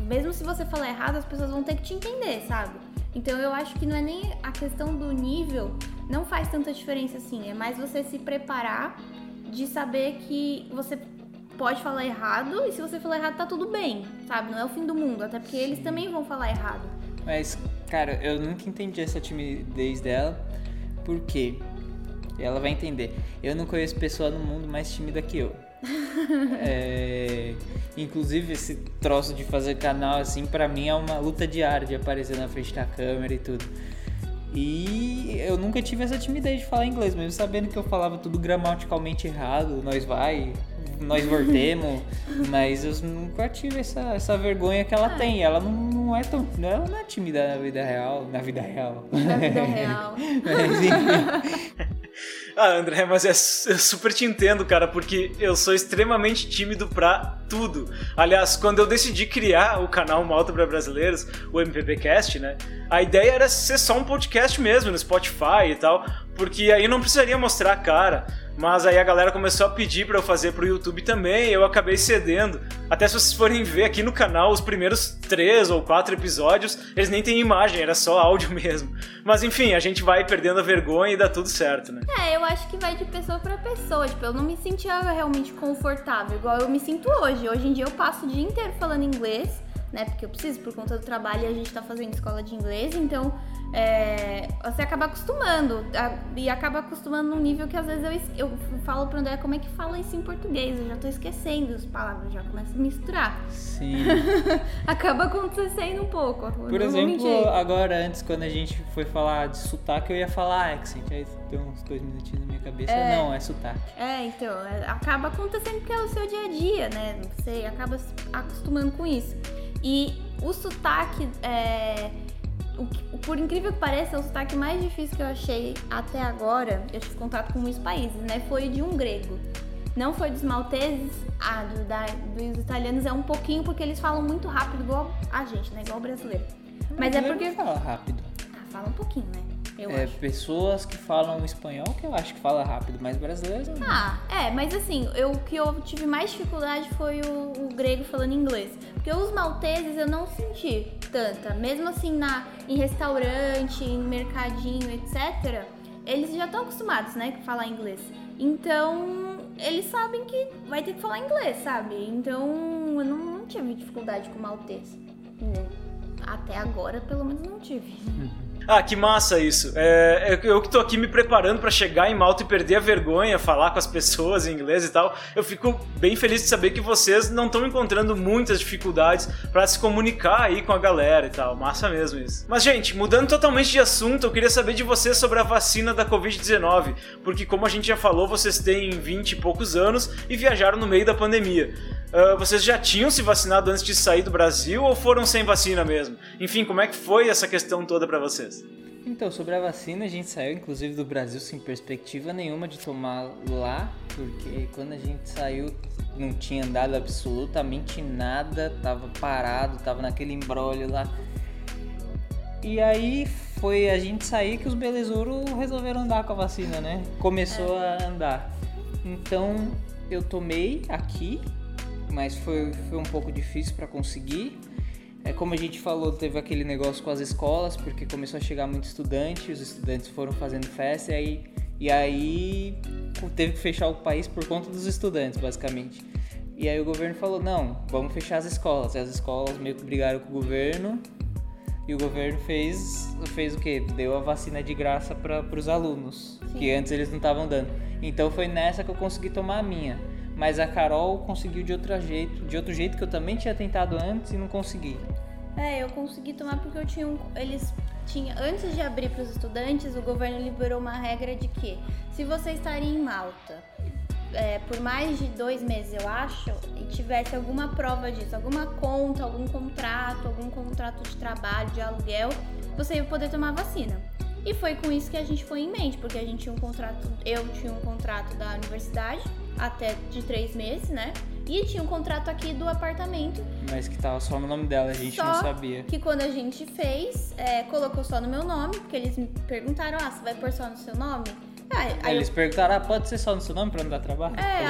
Mesmo 0.08 0.32
se 0.32 0.44
você 0.44 0.66
falar 0.66 0.90
errado, 0.90 1.18
as 1.18 1.26
pessoas 1.26 1.50
vão 1.50 1.64
ter 1.64 1.76
que 1.76 1.84
te 1.84 1.94
entender, 1.94 2.46
sabe? 2.48 2.80
Então 3.14 3.38
eu 3.38 3.54
acho 3.54 3.76
que 3.76 3.86
não 3.86 3.96
é 3.96 4.02
nem 4.02 4.34
a 4.42 4.52
questão 4.52 4.96
do 4.96 5.12
nível, 5.12 5.76
não 6.10 6.24
faz 6.24 6.48
tanta 6.48 6.72
diferença 6.72 7.18
assim, 7.18 7.50
é 7.50 7.54
mais 7.54 7.78
você 7.78 8.04
se 8.04 8.18
preparar 8.18 8.98
de 9.50 9.68
saber 9.68 10.14
que 10.28 10.70
você 10.72 10.98
pode 11.58 11.82
falar 11.82 12.06
errado 12.06 12.64
e 12.66 12.72
se 12.72 12.82
você 12.82 13.00
falar 13.00 13.18
errado 13.18 13.36
tá 13.36 13.46
tudo 13.46 13.68
bem, 13.68 14.06
sabe? 14.28 14.52
Não 14.52 14.58
é 14.58 14.64
o 14.64 14.70
fim 14.70 14.86
do 14.86 14.96
mundo, 14.96 15.24
até 15.24 15.40
porque 15.40 15.58
eles 15.58 15.80
também 15.80 16.10
vão 16.10 16.24
falar 16.24 16.50
errado. 16.50 16.90
Mas, 17.26 17.58
cara, 17.92 18.18
eu 18.24 18.40
nunca 18.40 18.70
entendi 18.70 19.02
essa 19.02 19.20
timidez 19.20 20.00
dela. 20.00 20.40
Por 21.04 21.20
quê? 21.20 21.56
Ela 22.40 22.58
vai 22.58 22.72
entender. 22.72 23.14
Eu 23.44 23.54
não 23.54 23.66
conheço 23.66 23.96
pessoa 23.98 24.32
no 24.32 24.40
mundo 24.40 24.66
mais 24.66 24.90
tímida 24.94 25.22
que 25.22 25.38
eu. 25.38 25.54
é, 26.62 27.54
inclusive 27.98 28.54
esse 28.54 28.76
troço 29.02 29.34
de 29.34 29.44
fazer 29.44 29.76
canal 29.76 30.20
assim 30.20 30.46
para 30.46 30.68
mim 30.68 30.88
é 30.88 30.94
uma 30.94 31.18
luta 31.18 31.48
diária 31.48 31.88
de 31.88 31.96
aparecer 31.96 32.38
na 32.38 32.48
frente 32.48 32.74
da 32.74 32.86
câmera 32.86 33.34
e 33.34 33.38
tudo. 33.38 33.66
E 34.54 35.38
eu 35.40 35.58
nunca 35.58 35.82
tive 35.82 36.04
essa 36.04 36.18
timidez 36.18 36.62
de 36.62 36.66
falar 36.66 36.86
inglês, 36.86 37.14
mesmo 37.14 37.32
sabendo 37.32 37.70
que 37.70 37.78
eu 37.78 37.84
falava 37.84 38.18
tudo 38.18 38.38
gramaticalmente 38.38 39.28
errado, 39.28 39.82
nós 39.84 40.06
vai, 40.06 40.54
nós 41.02 41.26
voltemos, 41.26 42.02
mas 42.50 42.86
eu 42.86 42.94
nunca 43.08 43.50
tive 43.50 43.80
essa, 43.80 44.14
essa 44.14 44.38
vergonha 44.38 44.84
que 44.86 44.94
ela 44.94 45.08
ah. 45.08 45.18
tem. 45.18 45.44
Ela 45.44 45.60
não, 45.60 45.72
não 45.72 46.16
é 46.16 46.22
tão. 46.22 46.48
Ela 46.62 46.88
não 46.88 46.98
é 46.98 47.04
tímida 47.04 47.48
na 47.48 47.58
vida 47.58 47.84
real. 47.84 48.28
Na 48.32 48.40
vida 48.40 48.62
real. 48.62 49.08
Na 49.12 49.38
vida 49.38 49.64
real. 49.64 50.16
mas, 50.46 51.88
ah, 52.56 52.74
André, 52.74 53.06
mas 53.06 53.26
é, 53.26 53.30
eu 53.72 53.78
super 53.80 54.14
te 54.14 54.26
entendo, 54.26 54.66
cara, 54.66 54.88
porque 54.88 55.32
eu 55.40 55.56
sou 55.56 55.74
extremamente 55.74 56.48
tímido 56.48 56.88
pra 56.88 57.40
tudo. 57.50 57.92
Aliás, 58.16 58.56
quando 58.56 58.80
eu 58.80 58.86
decidi 58.86 59.26
criar 59.26 59.84
o 59.84 59.88
canal 59.88 60.24
Malta 60.24 60.54
para 60.54 60.66
Brasileiros, 60.66 61.28
o 61.52 61.60
MPBcast, 61.60 62.40
né? 62.40 62.58
A 62.90 63.02
ideia 63.02 63.32
era 63.32 63.50
ser 63.50 63.78
só 63.78 63.98
um 63.98 64.04
podcast 64.04 64.62
mesmo 64.62 64.92
no 64.92 64.98
Spotify 64.98 65.72
e 65.72 65.76
tal, 65.76 66.06
porque 66.42 66.72
aí 66.72 66.88
não 66.88 67.00
precisaria 67.00 67.38
mostrar 67.38 67.74
a 67.74 67.76
cara. 67.76 68.26
Mas 68.58 68.84
aí 68.88 68.98
a 68.98 69.04
galera 69.04 69.32
começou 69.32 69.68
a 69.68 69.70
pedir 69.70 70.08
para 70.08 70.18
eu 70.18 70.24
fazer 70.24 70.54
pro 70.54 70.66
YouTube 70.66 71.04
também, 71.04 71.50
eu 71.52 71.64
acabei 71.64 71.96
cedendo. 71.96 72.60
Até 72.90 73.08
se 73.08 73.14
vocês 73.14 73.34
forem 73.34 73.64
ver 73.64 73.84
aqui 73.84 74.02
no 74.02 74.12
canal 74.12 74.52
os 74.52 74.60
primeiros 74.60 75.12
três 75.30 75.70
ou 75.70 75.84
quatro 75.84 76.16
episódios, 76.16 76.80
eles 76.96 77.10
nem 77.10 77.22
têm 77.22 77.40
imagem, 77.40 77.80
era 77.80 77.94
só 77.94 78.18
áudio 78.18 78.50
mesmo. 78.52 78.92
Mas 79.24 79.44
enfim, 79.44 79.76
a 79.76 79.80
gente 79.80 80.02
vai 80.02 80.26
perdendo 80.26 80.60
a 80.60 80.64
vergonha 80.64 81.14
e 81.14 81.18
dá 81.18 81.30
tudo 81.30 81.48
certo, 81.48 81.92
né? 81.92 82.02
É, 82.20 82.36
eu 82.36 82.44
acho 82.44 82.68
que 82.70 82.78
vai 82.78 82.96
de 82.96 83.06
pessoa 83.06 83.38
para 83.38 83.58
pessoa. 83.60 84.08
Tipo, 84.08 84.26
eu 84.26 84.34
não 84.34 84.44
me 84.44 84.58
sentia 84.58 85.00
realmente 85.00 85.54
confortável, 85.54 86.38
igual 86.38 86.58
eu 86.58 86.68
me 86.68 86.80
sinto 86.80 87.08
hoje. 87.08 87.48
Hoje 87.48 87.68
em 87.68 87.74
dia 87.74 87.86
eu 87.86 87.92
passo 87.92 88.26
o 88.26 88.28
dia 88.28 88.42
inteiro 88.42 88.74
falando 88.80 89.04
inglês, 89.04 89.62
né? 89.92 90.06
Porque 90.06 90.26
eu 90.26 90.30
preciso, 90.30 90.60
por 90.60 90.74
conta 90.74 90.98
do 90.98 91.04
trabalho, 91.04 91.44
e 91.44 91.48
a 91.48 91.54
gente 91.54 91.72
tá 91.72 91.82
fazendo 91.82 92.14
escola 92.14 92.42
de 92.42 92.56
inglês, 92.56 92.96
então 92.96 93.34
é, 93.74 94.50
você 94.64 94.82
acaba 94.82 95.06
acostumando 95.06 95.86
a, 95.96 96.18
e 96.36 96.50
acaba 96.50 96.80
acostumando 96.80 97.30
num 97.30 97.40
nível 97.40 97.68
que 97.68 97.78
às 97.78 97.86
vezes 97.86 98.04
eu, 98.38 98.50
eu 98.50 98.58
falo 98.84 99.08
pro 99.08 99.20
André 99.20 99.38
como 99.38 99.56
é 99.56 99.60
que 99.60 99.70
fala 99.70 99.98
isso 99.98 100.14
em 100.16 100.22
português, 100.22 100.78
eu 100.78 100.88
já 100.88 100.98
tô 100.98 101.08
esquecendo 101.08 101.74
as 101.74 101.86
palavras, 101.86 102.34
já 102.34 102.44
começa 102.44 102.74
a 102.74 102.78
misturar. 102.78 103.46
Sim. 103.50 103.96
acaba 104.86 105.26
acontecendo 105.26 106.04
um 106.04 106.08
pouco. 106.08 106.52
Por 106.52 106.82
exemplo, 106.82 107.50
agora 107.50 108.06
antes 108.06 108.22
quando 108.22 108.44
a 108.44 108.50
gente 108.50 108.82
foi 108.94 109.06
falar 109.06 109.48
de 109.48 109.58
sotaque, 109.58 110.12
eu 110.12 110.18
ia 110.18 110.28
falar 110.28 110.74
accent, 110.74 111.10
aí 111.10 111.26
deu 111.50 111.62
uns 111.62 111.82
dois 111.84 112.02
minutinhos 112.02 112.42
na 112.42 112.48
minha 112.48 112.60
cabeça, 112.60 112.92
é, 112.92 113.16
não, 113.16 113.34
é 113.34 113.40
sotaque. 113.40 113.80
É, 113.98 114.26
então, 114.26 114.54
é, 114.68 114.86
acaba 114.86 115.30
acontecendo 115.30 115.80
porque 115.80 115.94
é 115.94 116.02
o 116.02 116.10
seu 116.10 116.28
dia 116.28 116.46
a 116.46 116.48
dia, 116.50 116.90
né? 116.90 117.22
Você 117.38 117.66
acaba 117.66 117.98
acostumando 118.34 118.92
com 118.92 119.06
isso. 119.06 119.36
E 119.84 120.14
o 120.42 120.54
sotaque 120.54 121.30
é, 121.42 122.12
o, 122.78 123.18
por 123.20 123.38
incrível 123.38 123.72
que 123.72 123.80
pareça, 123.80 124.20
o 124.20 124.24
sotaque 124.24 124.56
mais 124.56 124.82
difícil 124.82 125.16
que 125.16 125.22
eu 125.22 125.28
achei 125.28 125.74
até 125.90 126.22
agora, 126.22 126.84
eu 126.94 127.00
tive 127.00 127.16
contato 127.16 127.54
com 127.54 127.60
muitos 127.60 127.80
países, 127.80 128.22
né? 128.22 128.42
Foi 128.48 128.70
de 128.70 128.82
um 128.82 128.96
grego. 128.96 129.40
Não 129.96 130.14
foi 130.14 130.32
dos 130.32 130.42
malteses, 130.42 131.12
ah, 131.40 131.64
do, 131.64 131.84
da, 131.84 132.06
dos 132.06 132.64
italianos 132.64 133.06
é 133.06 133.12
um 133.12 133.22
pouquinho 133.22 133.64
porque 133.64 133.84
eles 133.84 134.00
falam 134.00 134.22
muito 134.22 134.48
rápido, 134.48 134.84
igual 134.84 135.12
a 135.32 135.46
gente, 135.46 135.72
né? 135.74 135.82
Igual 135.86 136.00
o 136.00 136.02
brasileiro. 136.02 136.46
Mas 136.98 137.16
é 137.16 137.22
porque. 137.22 137.52
Fala 137.52 137.78
rápido. 137.78 138.24
Ah, 138.54 138.64
fala 138.70 138.88
um 138.88 138.94
pouquinho, 138.94 139.28
né? 139.36 139.51
Eu 139.82 139.92
é, 139.92 140.04
acho. 140.04 140.14
pessoas 140.18 140.86
que 140.86 140.96
falam 140.96 141.44
espanhol 141.44 141.88
que 142.00 142.06
eu 142.06 142.14
acho 142.14 142.36
que 142.36 142.40
fala 142.40 142.64
rápido, 142.64 143.00
mas 143.02 143.18
brasileiros 143.18 143.68
não. 143.68 143.78
Ah, 143.82 144.20
é, 144.30 144.52
mas 144.52 144.74
assim, 144.76 145.10
eu, 145.16 145.32
o 145.32 145.40
que 145.40 145.56
eu 145.56 145.82
tive 145.82 146.06
mais 146.06 146.32
dificuldade 146.32 146.88
foi 146.92 147.22
o, 147.22 147.66
o 147.66 147.70
grego 147.74 148.04
falando 148.04 148.34
inglês. 148.34 148.72
Porque 148.94 149.12
os 149.12 149.32
malteses 149.32 149.98
eu 149.98 150.08
não 150.08 150.28
senti 150.28 150.92
tanta. 151.12 151.56
Mesmo 151.56 151.90
assim, 151.90 152.16
na, 152.16 152.48
em 152.68 152.78
restaurante, 152.78 153.84
em 153.84 154.00
mercadinho, 154.00 154.90
etc., 154.92 155.66
eles 156.06 156.34
já 156.36 156.46
estão 156.46 156.62
acostumados, 156.62 157.16
né, 157.16 157.38
a 157.40 157.44
falar 157.44 157.68
inglês. 157.68 158.00
Então, 158.40 159.38
eles 159.58 159.86
sabem 159.86 160.26
que 160.26 160.48
vai 160.68 160.84
ter 160.84 160.94
que 160.94 161.02
falar 161.02 161.20
inglês, 161.20 161.58
sabe? 161.64 161.96
Então, 162.10 162.48
eu 163.00 163.06
não, 163.06 163.18
não 163.18 163.46
tive 163.46 163.74
dificuldade 163.76 164.30
com 164.30 164.40
maltês. 164.40 164.98
Até 166.32 166.58
agora, 166.58 167.02
pelo 167.02 167.26
menos, 167.26 167.42
não 167.42 167.60
tive. 167.60 167.94
Ah, 168.66 168.82
que 168.82 168.96
massa 168.96 169.38
isso. 169.38 169.74
É, 169.76 170.34
é 170.34 170.40
eu 170.44 170.62
que 170.62 170.70
tô 170.70 170.80
aqui 170.80 170.96
me 170.96 171.08
preparando 171.08 171.60
para 171.60 171.70
chegar 171.70 172.10
em 172.10 172.16
Malta 172.16 172.44
e 172.44 172.46
perder 172.46 172.76
a 172.76 172.80
vergonha, 172.80 173.38
falar 173.38 173.72
com 173.72 173.80
as 173.80 173.86
pessoas 173.86 174.48
em 174.48 174.54
inglês 174.54 174.86
e 174.86 174.90
tal. 174.90 175.14
Eu 175.36 175.44
fico 175.44 175.78
bem 175.98 176.16
feliz 176.16 176.44
de 176.44 176.48
saber 176.48 176.70
que 176.70 176.80
vocês 176.80 177.30
não 177.30 177.48
estão 177.48 177.68
encontrando 177.68 178.16
muitas 178.16 178.60
dificuldades 178.60 179.28
para 179.52 179.68
se 179.68 179.78
comunicar 179.78 180.42
aí 180.42 180.62
com 180.62 180.72
a 180.72 180.78
galera 180.78 181.28
e 181.28 181.32
tal. 181.32 181.54
Massa 181.54 181.90
mesmo 181.90 182.20
isso. 182.20 182.46
Mas, 182.48 182.64
gente, 182.64 182.96
mudando 182.96 183.28
totalmente 183.28 183.72
de 183.72 183.80
assunto, 183.80 184.28
eu 184.28 184.32
queria 184.32 184.50
saber 184.50 184.74
de 184.74 184.84
vocês 184.84 185.18
sobre 185.18 185.40
a 185.40 185.44
vacina 185.44 185.94
da 185.94 186.06
Covid-19. 186.06 186.96
Porque, 187.26 187.46
como 187.46 187.66
a 187.66 187.70
gente 187.70 187.88
já 187.88 187.98
falou, 187.98 188.26
vocês 188.26 188.58
têm 188.58 188.92
20 188.92 189.34
e 189.34 189.36
poucos 189.36 189.76
anos 189.76 190.10
e 190.30 190.38
viajaram 190.38 190.78
no 190.78 190.88
meio 190.88 191.06
da 191.06 191.14
pandemia. 191.14 191.74
Uh, 192.12 192.38
vocês 192.38 192.62
já 192.62 192.78
tinham 192.78 193.10
se 193.10 193.22
vacinado 193.22 193.72
antes 193.72 193.84
de 193.84 193.96
sair 193.96 194.22
do 194.22 194.30
Brasil 194.30 194.84
ou 194.84 194.94
foram 194.94 195.26
sem 195.26 195.46
vacina 195.46 195.86
mesmo? 195.86 196.18
Enfim, 196.42 196.66
como 196.66 196.82
é 196.82 196.88
que 196.88 196.96
foi 196.96 197.30
essa 197.30 197.48
questão 197.48 197.86
toda 197.86 198.06
para 198.06 198.20
vocês? 198.20 198.66
Então, 199.06 199.32
sobre 199.32 199.56
a 199.56 199.62
vacina, 199.62 200.04
a 200.04 200.08
gente 200.10 200.30
saiu 200.30 200.54
inclusive 200.54 200.94
do 200.94 201.06
Brasil 201.06 201.40
sem 201.40 201.58
perspectiva 201.58 202.34
nenhuma 202.34 202.68
de 202.68 202.78
tomar 202.78 203.32
lá, 203.50 203.90
porque 204.14 204.68
quando 204.74 204.92
a 204.92 204.98
gente 204.98 205.30
saiu 205.30 205.74
não 206.18 206.34
tinha 206.34 206.66
andado 206.66 206.96
absolutamente 206.96 208.02
nada, 208.02 208.76
tava 208.84 209.08
parado, 209.20 209.82
tava 209.82 210.02
naquele 210.02 210.34
embrólio 210.34 210.92
lá. 210.92 211.08
E 212.62 212.82
aí 212.82 213.26
foi 213.60 213.90
a 213.90 213.98
gente 213.98 214.26
sair 214.26 214.58
que 214.58 214.68
os 214.68 214.74
belezouros 214.74 215.50
resolveram 215.52 216.02
andar 216.02 216.26
com 216.26 216.34
a 216.34 216.36
vacina, 216.36 216.82
né? 216.82 217.02
Começou 217.20 217.78
a 217.78 218.06
andar. 218.06 218.52
Então 219.06 219.72
eu 220.12 220.22
tomei 220.22 220.84
aqui 220.90 221.40
mas 222.12 222.36
foi, 222.36 222.72
foi 222.90 222.98
um 222.98 223.04
pouco 223.04 223.32
difícil 223.32 223.74
para 223.76 223.88
conseguir. 223.88 224.60
É, 225.24 225.32
como 225.32 225.54
a 225.54 225.58
gente 225.58 225.80
falou, 225.80 226.12
teve 226.12 226.38
aquele 226.38 226.64
negócio 226.64 227.04
com 227.04 227.10
as 227.10 227.20
escolas, 227.20 227.78
porque 227.78 228.06
começou 228.06 228.38
a 228.38 228.42
chegar 228.42 228.68
muito 228.68 228.86
estudante, 228.86 229.52
os 229.52 229.62
estudantes 229.62 230.08
foram 230.08 230.32
fazendo 230.32 230.66
festa 230.66 231.12
e 231.12 231.16
aí, 231.16 231.44
e 231.80 231.92
aí 231.92 232.78
teve 233.36 233.54
que 233.54 233.60
fechar 233.60 233.88
o 233.88 233.96
país 233.96 234.28
por 234.28 234.46
conta 234.48 234.70
dos 234.70 234.86
estudantes, 234.86 235.40
basicamente. 235.40 236.04
E 236.58 236.68
aí 236.70 236.80
o 236.80 236.86
governo 236.86 237.16
falou, 237.16 237.42
não, 237.42 237.86
vamos 237.90 238.14
fechar 238.14 238.38
as 238.38 238.46
escolas. 238.46 238.94
E 238.94 239.00
as 239.00 239.10
escolas 239.10 239.58
meio 239.58 239.76
que 239.76 239.84
brigaram 239.84 240.20
com 240.20 240.30
o 240.30 240.34
governo 240.34 241.00
e 241.88 241.94
o 241.96 241.98
governo 241.98 242.40
fez, 242.42 243.16
fez 243.34 243.56
o 243.56 243.60
quê? 243.60 243.84
Deu 243.96 244.16
a 244.16 244.20
vacina 244.20 244.62
de 244.62 244.74
graça 244.74 245.16
para 245.16 245.44
os 245.56 245.68
alunos, 245.68 246.40
Sim. 246.52 246.60
que 246.60 246.72
antes 246.72 246.92
eles 246.92 247.10
não 247.10 247.18
estavam 247.18 247.48
dando. 247.48 247.70
Então 248.02 248.30
foi 248.32 248.48
nessa 248.48 248.84
que 248.84 248.90
eu 248.90 248.96
consegui 248.96 249.30
tomar 249.30 249.60
a 249.60 249.64
minha 249.64 250.00
mas 250.42 250.58
a 250.58 250.66
Carol 250.66 251.20
conseguiu 251.20 251.62
de 251.62 251.72
outro 251.72 252.02
jeito, 252.02 252.46
de 252.46 252.58
outro 252.58 252.74
jeito 252.74 252.98
que 252.98 253.04
eu 253.04 253.08
também 253.08 253.36
tinha 253.36 253.54
tentado 253.54 253.96
antes 253.96 254.32
e 254.32 254.38
não 254.38 254.48
consegui. 254.48 255.00
É, 255.56 255.84
eu 255.84 255.90
consegui 255.90 256.34
tomar 256.34 256.58
porque 256.58 256.80
eu 256.80 256.86
tinha 256.86 257.08
um, 257.08 257.20
eles 257.36 257.72
tinha 258.08 258.34
antes 258.40 258.74
de 258.74 258.82
abrir 258.82 259.12
para 259.12 259.22
os 259.22 259.30
estudantes, 259.30 259.96
o 259.96 260.02
governo 260.02 260.40
liberou 260.40 260.80
uma 260.80 260.94
regra 260.94 261.36
de 261.36 261.48
que 261.48 261.78
se 262.12 262.24
você 262.24 262.54
estaria 262.54 262.90
em 262.90 262.98
Malta 262.98 263.64
é, 264.34 264.58
por 264.68 264.80
mais 264.80 265.20
de 265.20 265.26
dois 265.26 265.62
meses, 265.62 265.94
eu 266.02 266.10
acho, 266.10 266.50
e 266.76 266.86
tivesse 266.86 267.36
alguma 267.36 267.68
prova 267.76 268.12
disso, 268.12 268.36
alguma 268.36 268.66
conta, 268.66 269.24
algum 269.24 269.48
contrato, 269.48 270.26
algum 270.26 270.50
contrato 270.50 271.08
de 271.08 271.18
trabalho, 271.18 271.70
de 271.70 271.82
aluguel, 271.82 272.30
você 272.76 272.96
ia 272.96 273.04
poder 273.04 273.30
tomar 273.30 273.52
vacina. 273.52 274.02
E 274.44 274.56
foi 274.56 274.74
com 274.74 274.92
isso 274.92 275.12
que 275.12 275.18
a 275.18 275.24
gente 275.24 275.46
foi 275.46 275.62
em 275.62 275.72
mente, 275.72 276.00
porque 276.00 276.18
a 276.18 276.26
gente 276.26 276.40
tinha 276.40 276.54
um 276.56 276.58
contrato, 276.58 277.08
eu 277.24 277.48
tinha 277.50 277.72
um 277.72 277.82
contrato 277.82 278.36
da 278.38 278.56
universidade 278.56 279.22
até 279.58 279.96
de 280.12 280.22
três 280.24 280.56
meses, 280.56 280.90
né? 280.90 281.14
E 281.48 281.66
tinha 281.66 281.84
um 281.84 281.88
contrato 281.88 282.30
aqui 282.30 282.54
do 282.54 282.68
apartamento. 282.68 283.44
Mas 283.70 283.88
que 283.88 283.98
tava 283.98 284.20
só 284.20 284.40
no 284.40 284.48
nome 284.48 284.68
dela, 284.68 284.92
a 284.92 284.94
gente 284.94 285.16
só 285.16 285.26
não 285.26 285.42
sabia. 285.42 285.84
Que 285.84 286.00
quando 286.00 286.22
a 286.22 286.30
gente 286.30 286.66
fez, 286.66 287.34
é, 287.38 287.64
colocou 287.64 288.04
só 288.04 288.22
no 288.22 288.28
meu 288.28 288.44
nome, 288.44 288.78
porque 288.78 288.96
eles 288.96 289.18
me 289.18 289.28
perguntaram: 289.48 289.98
ah, 290.02 290.12
você 290.12 290.24
vai 290.24 290.36
pôr 290.36 290.52
só 290.52 290.70
no 290.70 290.78
seu 290.78 290.96
nome? 290.96 291.26
Ah, 291.74 291.88
aí 292.04 292.16
eles 292.16 292.28
eu... 292.28 292.36
perguntaram, 292.36 292.76
ah, 292.76 292.80
pode 292.80 293.08
ser 293.08 293.18
só 293.18 293.34
no 293.34 293.42
seu 293.42 293.56
nome 293.56 293.72
pra 293.72 293.84
não 293.84 293.90
dar 293.90 294.00
trabalho? 294.00 294.36
É. 294.38 294.66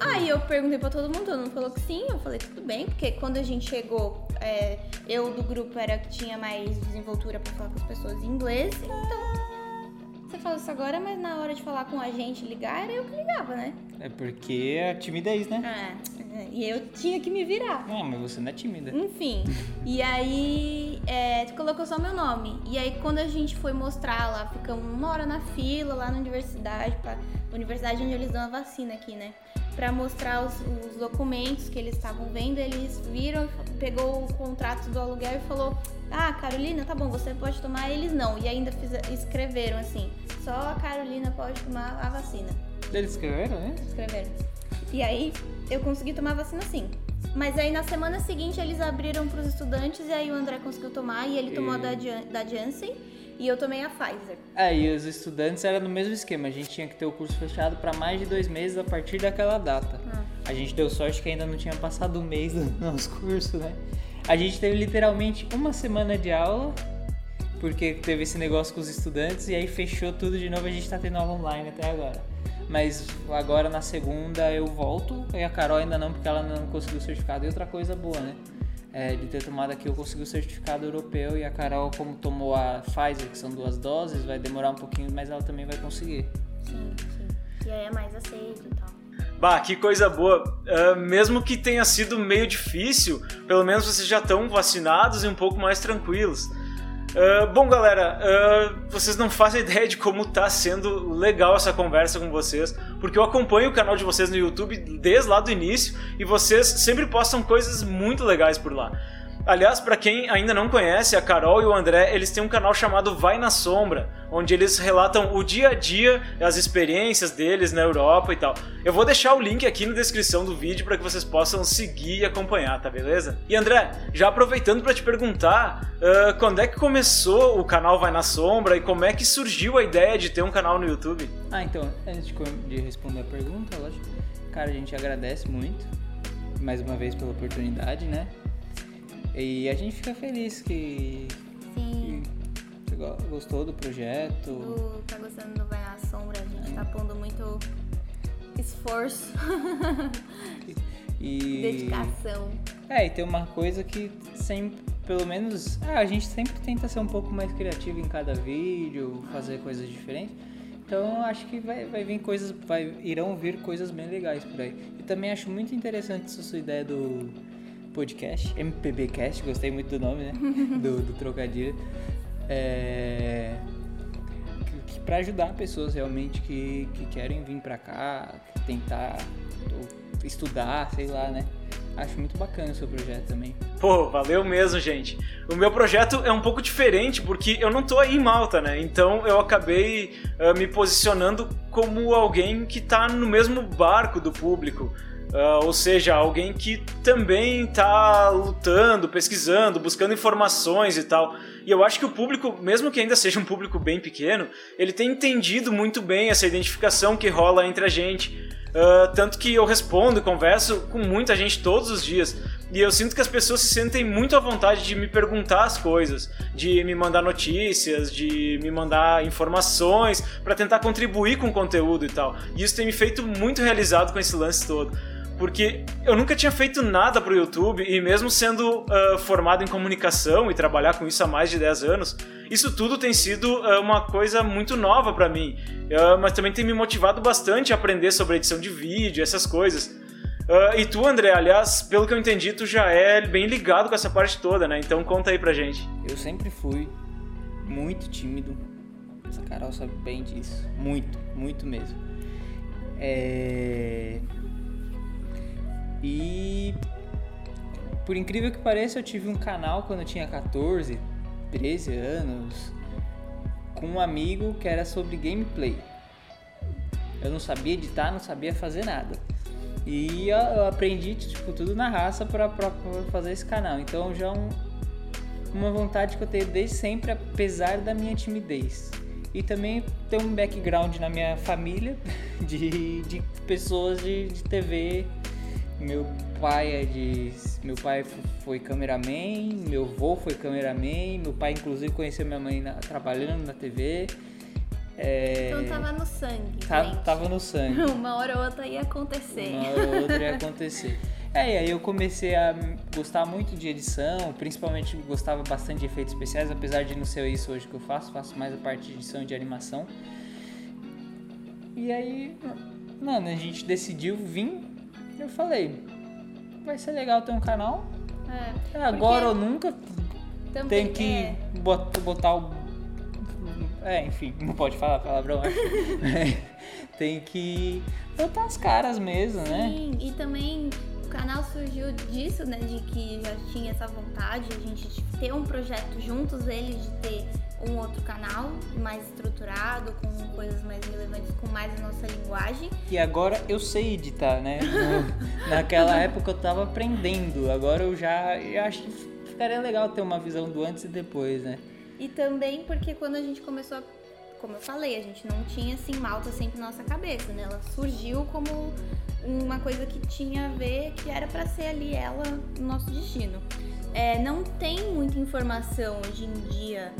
Aí 0.00 0.28
eu 0.28 0.40
perguntei 0.40 0.78
pra 0.78 0.88
todo 0.88 1.04
mundo, 1.04 1.24
todo 1.24 1.38
mundo 1.38 1.50
falou 1.50 1.70
que 1.70 1.80
sim, 1.80 2.04
eu 2.08 2.18
falei, 2.20 2.38
tudo 2.38 2.62
bem, 2.62 2.86
porque 2.86 3.12
quando 3.12 3.36
a 3.38 3.42
gente 3.42 3.68
chegou, 3.68 4.26
é, 4.40 4.78
eu 5.08 5.32
do 5.32 5.42
grupo 5.42 5.76
era 5.78 5.98
que 5.98 6.10
tinha 6.10 6.38
mais 6.38 6.78
desenvoltura 6.78 7.40
pra 7.40 7.52
falar 7.54 7.70
com 7.70 7.76
as 7.76 7.86
pessoas 7.86 8.22
em 8.22 8.26
inglês, 8.26 8.74
então 8.82 9.53
você 10.34 10.38
falou 10.42 10.58
isso 10.58 10.70
agora, 10.70 10.98
mas 11.00 11.18
na 11.18 11.36
hora 11.36 11.54
de 11.54 11.62
falar 11.62 11.84
com 11.86 12.00
a 12.00 12.10
gente, 12.10 12.44
ligar, 12.44 12.84
era 12.84 12.92
eu 12.92 13.04
que 13.04 13.14
ligava, 13.16 13.54
né? 13.56 13.72
É 14.00 14.08
porque 14.08 14.76
é 14.80 14.94
timidez, 14.94 15.46
né? 15.48 15.96
É, 16.36 16.48
E 16.50 16.68
eu 16.68 16.88
tinha 16.88 17.20
que 17.20 17.30
me 17.30 17.44
virar. 17.44 17.86
Ah, 17.88 18.02
mas 18.02 18.20
você 18.20 18.40
não 18.40 18.48
é 18.50 18.52
tímida. 18.52 18.90
Enfim, 18.90 19.44
e 19.86 20.02
aí 20.02 21.00
é, 21.06 21.44
colocou 21.56 21.86
só 21.86 21.98
meu 21.98 22.12
nome. 22.14 22.60
E 22.66 22.76
aí 22.76 22.98
quando 23.02 23.18
a 23.18 23.28
gente 23.28 23.54
foi 23.56 23.72
mostrar 23.72 24.30
lá, 24.30 24.48
ficamos 24.48 24.84
uma 24.84 25.10
hora 25.10 25.26
na 25.26 25.40
fila 25.40 25.94
lá 25.94 26.10
na 26.10 26.18
universidade, 26.18 26.96
pra, 27.02 27.16
universidade 27.52 28.02
onde 28.02 28.12
eles 28.14 28.30
dão 28.32 28.42
a 28.42 28.48
vacina 28.48 28.94
aqui, 28.94 29.14
né? 29.14 29.32
Pra 29.76 29.90
mostrar 29.90 30.44
os, 30.46 30.54
os 30.86 30.96
documentos 30.96 31.68
que 31.68 31.78
eles 31.78 31.94
estavam 31.96 32.26
vendo, 32.26 32.58
eles 32.58 33.00
viram, 33.12 33.48
pegou 33.80 34.24
o 34.24 34.34
contrato 34.34 34.88
do 34.90 35.00
aluguel 35.00 35.32
e 35.36 35.40
falou: 35.48 35.76
Ah, 36.12 36.32
Carolina, 36.34 36.84
tá 36.84 36.94
bom, 36.94 37.08
você 37.08 37.34
pode 37.34 37.60
tomar, 37.60 37.90
eles 37.90 38.12
não. 38.12 38.38
E 38.38 38.48
ainda 38.48 38.70
fiz- 38.70 38.92
escreveram 39.12 39.78
assim: 39.78 40.08
só 40.44 40.50
a 40.52 40.74
Carolina 40.80 41.30
pode 41.36 41.60
tomar 41.62 41.98
a 42.02 42.08
vacina 42.10 42.48
Eles 42.92 43.12
escreveram, 43.12 43.58
né? 43.60 43.74
escreveram. 43.86 44.30
E 44.92 45.02
aí 45.02 45.32
eu 45.70 45.80
consegui 45.80 46.12
tomar 46.12 46.32
a 46.32 46.34
vacina 46.34 46.62
sim. 46.62 46.88
Mas 47.34 47.58
aí 47.58 47.72
na 47.72 47.82
semana 47.82 48.20
seguinte 48.20 48.60
eles 48.60 48.80
abriram 48.80 49.26
para 49.26 49.40
os 49.40 49.46
estudantes 49.48 50.06
e 50.06 50.12
aí 50.12 50.30
o 50.30 50.34
André 50.34 50.58
conseguiu 50.62 50.90
tomar 50.90 51.26
e 51.26 51.36
ele 51.38 51.50
tomou 51.52 51.74
a 51.74 51.78
da, 51.78 51.94
Jan- 51.94 52.24
da 52.30 52.44
Janssen 52.44 52.94
e 53.38 53.48
eu 53.48 53.56
tomei 53.56 53.82
a 53.82 53.88
Pfizer. 53.88 54.36
É, 54.54 54.76
e 54.76 54.94
os 54.94 55.04
estudantes 55.04 55.64
era 55.64 55.80
no 55.80 55.88
mesmo 55.88 56.12
esquema. 56.12 56.46
A 56.46 56.50
gente 56.52 56.68
tinha 56.68 56.86
que 56.86 56.94
ter 56.94 57.06
o 57.06 57.10
curso 57.10 57.36
fechado 57.36 57.76
para 57.78 57.92
mais 57.94 58.20
de 58.20 58.26
dois 58.26 58.46
meses 58.46 58.78
a 58.78 58.84
partir 58.84 59.18
daquela 59.18 59.58
data. 59.58 60.00
A 60.46 60.54
gente 60.54 60.72
deu 60.74 60.88
sorte 60.88 61.20
que 61.22 61.28
ainda 61.30 61.44
não 61.46 61.56
tinha 61.56 61.74
passado 61.74 62.20
um 62.20 62.22
mês 62.22 62.52
do 62.52 62.64
nosso 62.84 63.10
curso, 63.10 63.56
né? 63.56 63.72
A 64.28 64.36
gente 64.36 64.60
teve 64.60 64.76
literalmente 64.76 65.48
uma 65.52 65.72
semana 65.72 66.16
de 66.16 66.30
aula, 66.30 66.72
porque 67.64 67.94
teve 67.94 68.24
esse 68.24 68.36
negócio 68.36 68.74
com 68.74 68.80
os 68.82 68.90
estudantes, 68.90 69.48
e 69.48 69.54
aí 69.54 69.66
fechou 69.66 70.12
tudo 70.12 70.38
de 70.38 70.50
novo. 70.50 70.66
A 70.66 70.70
gente 70.70 70.86
tá 70.86 70.98
tendo 70.98 71.16
aula 71.16 71.32
online 71.32 71.70
até 71.70 71.90
agora. 71.90 72.22
Mas 72.68 73.06
agora 73.30 73.70
na 73.70 73.80
segunda 73.80 74.52
eu 74.52 74.66
volto, 74.66 75.24
e 75.32 75.42
a 75.42 75.48
Carol 75.48 75.78
ainda 75.78 75.96
não, 75.96 76.12
porque 76.12 76.28
ela 76.28 76.42
não 76.42 76.66
conseguiu 76.66 76.98
o 76.98 77.00
certificado. 77.00 77.46
E 77.46 77.48
outra 77.48 77.64
coisa 77.64 77.96
boa, 77.96 78.20
né? 78.20 78.34
É, 78.92 79.16
de 79.16 79.26
ter 79.28 79.42
tomado 79.42 79.70
aqui, 79.70 79.88
eu 79.88 79.94
consegui 79.94 80.24
o 80.24 80.26
certificado 80.26 80.84
europeu 80.84 81.38
e 81.38 81.44
a 81.44 81.50
Carol, 81.50 81.90
como 81.96 82.14
tomou 82.16 82.54
a 82.54 82.82
Pfizer, 82.84 83.30
que 83.30 83.38
são 83.38 83.48
duas 83.48 83.78
doses, 83.78 84.26
vai 84.26 84.38
demorar 84.38 84.68
um 84.68 84.74
pouquinho, 84.74 85.08
mas 85.10 85.30
ela 85.30 85.42
também 85.42 85.64
vai 85.64 85.78
conseguir. 85.78 86.28
Sim, 86.64 86.94
sim. 87.16 87.28
E 87.66 87.70
aí 87.70 87.86
é 87.86 87.90
mais 87.90 88.14
aceito 88.14 88.62
e 88.70 88.74
tal. 88.74 88.90
Bah, 89.40 89.58
que 89.60 89.74
coisa 89.74 90.10
boa. 90.10 90.62
Ah, 90.68 90.96
mesmo 90.96 91.42
que 91.42 91.56
tenha 91.56 91.84
sido 91.86 92.18
meio 92.18 92.46
difícil, 92.46 93.22
pelo 93.48 93.64
menos 93.64 93.86
vocês 93.86 94.06
já 94.06 94.18
estão 94.18 94.50
vacinados 94.50 95.24
e 95.24 95.28
um 95.28 95.34
pouco 95.34 95.58
mais 95.58 95.80
tranquilos. 95.80 96.46
Ah, 97.16 97.46
bom, 97.46 97.68
galera, 97.68 98.18
ah, 98.20 98.74
vocês 98.88 99.16
não 99.16 99.30
fazem 99.30 99.60
ideia 99.62 99.86
de 99.86 99.96
como 99.96 100.24
tá 100.26 100.50
sendo 100.50 101.12
legal 101.12 101.54
essa 101.54 101.72
conversa 101.72 102.18
com 102.18 102.28
vocês, 102.28 102.76
porque 103.00 103.16
eu 103.16 103.22
acompanho 103.22 103.70
o 103.70 103.72
canal 103.72 103.96
de 103.96 104.02
vocês 104.02 104.28
no 104.30 104.36
YouTube 104.36 104.76
desde 104.76 105.28
lá 105.28 105.38
do 105.38 105.50
início 105.50 105.96
e 106.18 106.24
vocês 106.24 106.66
sempre 106.66 107.06
postam 107.06 107.42
coisas 107.42 107.84
muito 107.84 108.24
legais 108.24 108.58
por 108.58 108.72
lá. 108.72 108.90
Aliás, 109.46 109.78
para 109.78 109.94
quem 109.94 110.30
ainda 110.30 110.54
não 110.54 110.70
conhece, 110.70 111.16
a 111.16 111.20
Carol 111.20 111.60
e 111.60 111.66
o 111.66 111.74
André, 111.74 112.14
eles 112.14 112.30
têm 112.30 112.42
um 112.42 112.48
canal 112.48 112.72
chamado 112.72 113.14
Vai 113.14 113.36
na 113.36 113.50
Sombra, 113.50 114.08
onde 114.32 114.54
eles 114.54 114.78
relatam 114.78 115.34
o 115.34 115.44
dia 115.44 115.68
a 115.68 115.74
dia, 115.74 116.22
as 116.40 116.56
experiências 116.56 117.30
deles 117.30 117.70
na 117.70 117.82
Europa 117.82 118.32
e 118.32 118.36
tal. 118.36 118.54
Eu 118.82 118.90
vou 118.90 119.04
deixar 119.04 119.34
o 119.34 119.40
link 119.42 119.66
aqui 119.66 119.84
na 119.84 119.92
descrição 119.92 120.46
do 120.46 120.56
vídeo 120.56 120.82
para 120.86 120.96
que 120.96 121.02
vocês 121.02 121.22
possam 121.22 121.62
seguir 121.62 122.20
e 122.20 122.24
acompanhar, 122.24 122.80
tá 122.80 122.88
beleza? 122.88 123.38
E 123.46 123.54
André, 123.54 123.90
já 124.14 124.28
aproveitando 124.28 124.82
para 124.82 124.94
te 124.94 125.02
perguntar, 125.02 125.92
ah, 126.00 126.32
quando 126.38 126.60
é 126.60 126.66
que 126.66 126.80
começou 126.80 127.60
o 127.60 127.64
canal 127.64 128.00
Vai 128.00 128.10
na 128.10 128.22
Sombra 128.22 128.78
e 128.78 128.80
como 128.80 129.04
é 129.04 129.12
que 129.12 129.26
surgiu 129.26 129.76
a 129.76 129.82
ideia 129.82 130.16
de 130.16 130.30
ter 130.30 130.40
um 130.40 130.50
canal 130.50 130.78
no 130.78 130.86
YouTube? 130.86 131.28
Ah, 131.52 131.62
então, 131.62 131.92
antes 132.06 132.32
de 132.66 132.80
responder 132.80 133.20
a 133.20 133.24
pergunta, 133.24 133.76
lógico, 133.76 134.06
cara, 134.52 134.70
a 134.70 134.72
gente 134.72 134.96
agradece 134.96 135.46
muito, 135.50 135.84
mais 136.62 136.80
uma 136.80 136.96
vez 136.96 137.14
pela 137.14 137.30
oportunidade, 137.30 138.06
né? 138.06 138.26
E 139.34 139.68
a 139.68 139.74
gente 139.74 139.96
fica 139.96 140.14
feliz 140.14 140.62
que, 140.62 141.26
Sim, 141.74 142.22
que 142.86 142.94
gostou 143.28 143.64
do 143.64 143.72
projeto. 143.72 144.44
tu 144.44 145.02
tá 145.06 145.18
gostando 145.18 145.58
do 145.58 145.64
Vai 145.66 145.82
na 145.82 145.98
Sombra, 145.98 146.40
a 146.40 146.46
gente 146.46 146.72
tá 146.72 146.84
pondo 146.84 147.14
muito 147.16 147.58
esforço, 148.58 149.32
E, 151.20 151.62
dedicação. 151.62 152.50
É, 152.88 153.06
e 153.06 153.10
tem 153.10 153.24
uma 153.24 153.46
coisa 153.46 153.82
que 153.82 154.10
sempre, 154.34 154.78
pelo 155.06 155.24
menos, 155.26 155.78
ah, 155.82 156.00
a 156.00 156.04
gente 156.04 156.26
sempre 156.26 156.52
tenta 156.60 156.86
ser 156.86 157.00
um 157.00 157.06
pouco 157.06 157.32
mais 157.32 157.50
criativo 157.52 157.98
em 157.98 158.06
cada 158.06 158.34
vídeo, 158.34 159.24
fazer 159.32 159.58
coisas 159.60 159.88
diferentes. 159.88 160.36
Então 160.86 161.22
acho 161.24 161.46
que 161.46 161.60
vai, 161.60 161.86
vai 161.86 162.04
vir 162.04 162.18
coisas, 162.20 162.50
vai, 162.66 162.94
irão 163.02 163.34
vir 163.36 163.56
coisas 163.62 163.90
bem 163.90 164.06
legais 164.06 164.44
por 164.44 164.60
aí. 164.60 164.76
E 164.98 165.02
também 165.02 165.32
acho 165.32 165.48
muito 165.48 165.74
interessante 165.74 166.26
essa 166.26 166.42
sua 166.42 166.58
ideia 166.58 166.84
do 166.84 167.30
podcast, 167.94 168.52
MPBcast, 168.58 169.42
gostei 169.44 169.70
muito 169.70 169.88
do 169.88 170.04
nome, 170.04 170.24
né? 170.24 170.32
do, 170.82 171.00
do 171.00 171.12
trocadilho. 171.14 171.74
É, 172.48 173.56
que, 174.66 174.94
que 174.94 175.00
para 175.00 175.16
ajudar 175.18 175.54
pessoas 175.54 175.94
realmente 175.94 176.40
que, 176.42 176.88
que 176.92 177.06
querem 177.06 177.42
vir 177.44 177.60
pra 177.60 177.78
cá, 177.78 178.34
tentar 178.66 179.16
estudar, 180.24 180.90
sei 180.94 181.06
lá, 181.06 181.28
né? 181.28 181.46
Acho 181.96 182.18
muito 182.18 182.36
bacana 182.36 182.72
o 182.72 182.74
seu 182.74 182.88
projeto 182.88 183.28
também. 183.28 183.54
Pô, 183.80 184.10
valeu 184.10 184.44
mesmo, 184.44 184.80
gente. 184.80 185.16
O 185.48 185.54
meu 185.54 185.70
projeto 185.70 186.16
é 186.24 186.32
um 186.32 186.40
pouco 186.40 186.60
diferente 186.60 187.22
porque 187.22 187.56
eu 187.60 187.70
não 187.70 187.84
tô 187.84 188.00
aí 188.00 188.16
em 188.16 188.20
Malta, 188.20 188.60
né? 188.60 188.80
Então 188.80 189.24
eu 189.26 189.38
acabei 189.38 190.18
ah, 190.40 190.52
me 190.54 190.66
posicionando 190.66 191.48
como 191.70 192.12
alguém 192.12 192.66
que 192.66 192.80
tá 192.80 193.06
no 193.06 193.26
mesmo 193.28 193.62
barco 193.62 194.20
do 194.20 194.32
público. 194.32 194.92
Ah, 195.32 195.60
ou 195.64 195.72
seja, 195.72 196.14
alguém 196.14 196.52
que 196.52 196.82
também 197.02 197.66
tá 197.66 198.28
lutando, 198.30 199.08
pesquisando, 199.08 199.80
buscando 199.80 200.14
informações 200.14 200.96
e 200.96 201.04
tal. 201.04 201.34
E 201.64 201.70
eu 201.70 201.82
acho 201.82 201.98
que 201.98 202.04
o 202.04 202.10
público, 202.10 202.56
mesmo 202.62 202.90
que 202.90 203.00
ainda 203.00 203.16
seja 203.16 203.40
um 203.40 203.44
público 203.44 203.78
bem 203.78 203.98
pequeno, 203.98 204.48
ele 204.78 204.92
tem 204.92 205.10
entendido 205.10 205.72
muito 205.72 206.00
bem 206.02 206.30
essa 206.30 206.46
identificação 206.46 207.16
que 207.16 207.28
rola 207.28 207.66
entre 207.66 207.84
a 207.84 207.88
gente. 207.88 208.52
Ah, 208.74 209.12
tanto 209.14 209.38
que 209.38 209.54
eu 209.54 209.64
respondo 209.64 210.18
e 210.18 210.22
converso 210.22 210.80
com 210.90 210.98
muita 210.98 211.36
gente 211.36 211.62
todos 211.62 211.90
os 211.90 212.04
dias. 212.04 212.36
E 212.72 212.80
eu 212.80 212.90
sinto 212.90 213.14
que 213.14 213.20
as 213.20 213.28
pessoas 213.28 213.60
se 213.60 213.72
sentem 213.72 214.02
muito 214.02 214.34
à 214.34 214.40
vontade 214.40 214.84
de 214.84 214.96
me 214.96 215.06
perguntar 215.06 215.62
as 215.62 215.78
coisas, 215.78 216.28
de 216.54 216.82
me 216.82 216.92
mandar 216.92 217.22
notícias, 217.22 218.12
de 218.12 218.58
me 218.60 218.70
mandar 218.72 219.24
informações 219.24 220.20
para 220.42 220.56
tentar 220.56 220.80
contribuir 220.80 221.38
com 221.38 221.46
o 221.46 221.52
conteúdo 221.52 222.04
e 222.04 222.08
tal. 222.08 222.34
E 222.56 222.64
isso 222.64 222.74
tem 222.74 222.84
me 222.84 222.92
feito 222.92 223.22
muito 223.22 223.62
realizado 223.62 224.12
com 224.12 224.18
esse 224.18 224.34
lance 224.34 224.66
todo. 224.66 224.98
Porque 225.38 225.84
eu 226.04 226.14
nunca 226.14 226.36
tinha 226.36 226.52
feito 226.52 226.82
nada 226.82 227.20
pro 227.20 227.34
YouTube 227.34 227.84
e 227.86 228.00
mesmo 228.00 228.30
sendo 228.30 228.86
ah, 228.88 229.18
formado 229.18 229.64
em 229.64 229.66
comunicação 229.66 230.50
e 230.50 230.54
trabalhar 230.54 230.98
com 230.98 231.06
isso 231.06 231.22
há 231.24 231.26
mais 231.26 231.50
de 231.50 231.58
10 231.58 231.84
anos, 231.84 232.16
isso 232.50 232.74
tudo 232.74 232.96
tem 232.96 233.12
sido 233.12 233.48
ah, 233.64 233.80
uma 233.80 234.02
coisa 234.02 234.42
muito 234.42 234.76
nova 234.76 235.12
para 235.12 235.28
mim. 235.28 235.56
Ah, 235.92 236.16
mas 236.16 236.32
também 236.32 236.52
tem 236.52 236.64
me 236.64 236.72
motivado 236.72 237.20
bastante 237.20 237.72
a 237.72 237.76
aprender 237.76 238.12
sobre 238.12 238.36
edição 238.36 238.60
de 238.60 238.68
vídeo, 238.68 239.22
essas 239.22 239.46
coisas. 239.46 240.02
E 240.76 240.84
tu, 240.84 241.06
André, 241.06 241.32
aliás, 241.32 241.80
pelo 241.80 242.06
que 242.06 242.12
eu 242.12 242.18
entendi, 242.18 242.52
tu 242.52 242.66
já 242.66 242.90
é 242.90 243.26
bem 243.26 243.46
ligado 243.46 243.88
com 243.88 243.94
essa 243.94 244.10
parte 244.10 244.38
toda, 244.38 244.68
né? 244.68 244.78
Então 244.78 245.02
conta 245.02 245.30
aí 245.30 245.38
pra 245.38 245.54
gente. 245.54 245.88
Eu 246.06 246.18
sempre 246.18 246.50
fui 246.50 246.86
muito 247.64 248.10
tímido. 248.10 248.54
Essa 249.26 249.40
Carol 249.42 249.72
sabe 249.72 249.92
bem 250.02 250.22
disso. 250.22 250.68
Muito, 250.76 251.18
muito 251.34 251.66
mesmo. 251.66 251.98
É... 253.00 254.20
E 256.04 256.74
por 258.04 258.14
incrível 258.14 258.52
que 258.52 258.58
pareça, 258.58 258.98
eu 258.98 259.02
tive 259.02 259.26
um 259.26 259.34
canal 259.34 259.84
quando 259.84 260.00
eu 260.00 260.04
tinha 260.04 260.26
14, 260.26 261.00
13 261.50 261.96
anos, 261.96 262.72
com 263.74 263.86
um 263.86 263.98
amigo 263.98 264.52
que 264.54 264.68
era 264.68 264.84
sobre 264.84 265.16
gameplay. 265.16 265.74
Eu 267.22 267.30
não 267.30 267.40
sabia 267.40 267.72
editar, 267.72 268.12
não 268.12 268.20
sabia 268.20 268.54
fazer 268.54 268.84
nada. 268.84 269.18
E 269.86 270.28
eu 270.28 270.66
aprendi 270.66 271.14
tipo, 271.14 271.52
tudo 271.52 271.74
na 271.74 271.88
raça 271.88 272.26
pra 272.26 272.50
fazer 273.10 273.32
esse 273.32 273.46
canal. 273.46 273.80
Então 273.80 274.14
já 274.14 274.26
é 274.26 274.30
um, 274.30 274.50
uma 275.54 275.70
vontade 275.70 276.18
que 276.18 276.22
eu 276.22 276.28
tenho 276.28 276.46
desde 276.46 276.76
sempre, 276.76 277.12
apesar 277.12 277.78
da 277.78 277.94
minha 277.94 278.14
timidez. 278.14 278.90
E 279.32 279.42
também 279.42 279.82
ter 280.10 280.20
um 280.20 280.34
background 280.34 280.96
na 280.98 281.08
minha 281.08 281.34
família 281.38 281.96
de, 282.46 283.00
de 283.02 283.22
pessoas 283.46 284.02
de, 284.02 284.28
de 284.28 284.44
TV. 284.44 285.06
Meu 285.80 286.06
pai 286.40 286.82
é 286.82 286.84
de. 286.84 287.32
Meu 287.62 287.74
pai 287.76 288.04
foi 288.44 288.58
cameraman, 288.58 289.54
meu 289.68 289.84
avô 289.84 290.16
foi 290.16 290.34
cameraman, 290.34 291.18
meu 291.22 291.32
pai 291.32 291.52
inclusive 291.52 291.92
conheceu 291.92 292.24
minha 292.24 292.38
mãe 292.40 292.60
na- 292.60 292.74
trabalhando 292.74 293.46
na 293.46 293.52
TV. 293.52 294.06
É, 294.96 295.50
Então 295.50 295.64
tava 295.80 295.92
no 295.92 296.06
sangue, 296.06 296.66
tá- 296.68 296.94
tava 296.96 297.28
no 297.28 297.40
sangue. 297.40 297.80
Uma 297.90 298.16
hora 298.16 298.38
ou 298.38 298.44
outra 298.44 298.66
ia 298.66 298.82
acontecer. 298.82 299.48
Uma 299.48 299.68
hora 299.68 299.86
ou 299.88 300.02
outra 300.02 300.18
ia 300.22 300.34
acontecer. 300.36 300.98
É, 301.36 301.54
e 301.54 301.58
aí 301.58 301.70
eu 301.70 301.80
comecei 301.80 302.36
a 302.36 302.54
gostar 302.94 303.26
muito 303.26 303.56
de 303.56 303.66
edição, 303.66 304.32
principalmente 304.38 304.96
gostava 304.98 305.42
bastante 305.42 305.80
de 305.80 305.86
efeitos 305.86 306.14
especiais, 306.14 306.48
apesar 306.48 306.84
de 306.84 306.94
não 306.96 307.04
ser 307.04 307.26
isso 307.26 307.50
hoje 307.50 307.66
que 307.66 307.74
eu 307.74 307.80
faço, 307.80 308.12
faço 308.12 308.38
mais 308.38 308.54
a 308.54 308.56
parte 308.56 308.86
de 308.86 308.92
edição 308.92 309.20
e 309.20 309.26
de 309.26 309.34
animação. 309.34 309.84
E 311.74 311.90
aí, 311.90 312.36
mano, 313.02 313.26
a 313.26 313.34
gente 313.34 313.64
decidiu 313.64 314.16
vir, 314.16 314.60
eu 315.24 315.28
falei, 315.28 315.82
vai 316.64 316.78
ser 316.78 316.92
legal 316.92 317.22
ter 317.22 317.32
um 317.32 317.40
canal. 317.40 317.84
É, 318.74 318.78
Agora 318.84 319.28
ou 319.28 319.34
nunca 319.34 319.74
também, 320.52 320.84
tem 320.86 320.92
que 320.92 321.12
é, 321.12 321.36
bot- 321.60 322.00
botar 322.00 322.34
o. 322.36 322.50
É, 323.82 324.06
enfim, 324.06 324.34
não 324.40 324.54
pode 324.54 324.76
falar 324.78 324.98
palavrão, 325.00 325.40
acho. 325.42 325.56
tem 326.98 327.20
que 327.20 327.82
botar 328.16 328.44
as 328.44 328.56
caras 328.56 328.98
mesmo, 328.98 329.42
né? 329.42 329.68
Sim, 329.74 329.98
e 330.00 330.10
também 330.12 330.70
o 331.04 331.08
canal 331.08 331.44
surgiu 331.44 331.92
disso, 332.10 332.44
né? 332.46 332.58
De 332.58 332.80
que 332.80 333.20
já 333.22 333.34
tinha 333.52 333.70
essa 333.72 333.86
vontade, 333.86 334.46
a 334.50 334.58
gente 334.60 335.02
ter 335.20 335.32
um 335.34 335.42
projeto 335.44 336.00
juntos, 336.00 336.46
eles 336.48 336.82
de 336.82 336.90
ter 337.02 337.24
um 337.70 337.78
outro 337.78 338.00
canal 338.02 338.50
mais 338.78 339.02
estruturado, 339.04 339.92
com 340.02 340.28
coisas 340.34 340.62
mais 340.62 340.84
relevantes, 340.86 341.30
com 341.40 341.46
mais 341.48 341.72
a 341.78 341.82
nossa 341.82 342.06
linguagem. 342.06 342.70
E 342.90 342.98
agora 342.98 343.40
eu 343.48 343.58
sei 343.60 343.94
editar, 343.94 344.40
né? 344.40 344.60
No- 344.62 345.48
naquela 345.50 345.96
época 345.98 346.30
eu 346.30 346.38
tava 346.38 346.62
aprendendo, 346.64 347.50
agora 347.50 347.82
eu 347.84 347.96
já 347.96 348.38
eu 348.38 348.62
acho 348.64 348.82
que 348.82 348.90
ficaria 349.26 349.60
legal 349.60 349.88
ter 349.90 350.00
uma 350.00 350.18
visão 350.18 350.48
do 350.50 350.64
antes 350.64 350.84
e 350.84 350.88
depois, 350.88 351.42
né? 351.42 351.58
E 351.98 352.08
também 352.08 352.64
porque 352.64 352.94
quando 352.94 353.16
a 353.16 353.20
gente 353.22 353.40
começou, 353.40 353.78
a, 353.78 353.82
como 354.40 354.54
eu 354.54 354.60
falei, 354.60 354.98
a 354.98 355.02
gente 355.02 355.26
não 355.26 355.42
tinha 355.44 355.74
assim 355.74 355.94
Malta 355.94 356.30
sempre 356.32 356.58
na 356.60 356.66
nossa 356.66 356.82
cabeça, 356.84 357.32
né? 357.32 357.44
Ela 357.44 357.60
surgiu 357.74 358.26
como 358.32 358.72
uma 359.24 359.58
coisa 359.60 359.86
que 359.86 359.98
tinha 360.06 360.46
a 360.46 360.48
ver, 360.50 360.92
que 360.92 361.08
era 361.08 361.26
pra 361.26 361.46
ser 361.46 361.66
ali 361.68 361.94
ela 361.94 362.22
no 362.58 362.66
nosso 362.66 362.90
destino. 362.90 363.40
É, 363.94 364.18
não 364.18 364.42
tem 364.42 364.92
muita 364.92 365.18
informação 365.18 365.98
hoje 366.08 366.24
em 366.24 366.32
dia, 366.50 366.92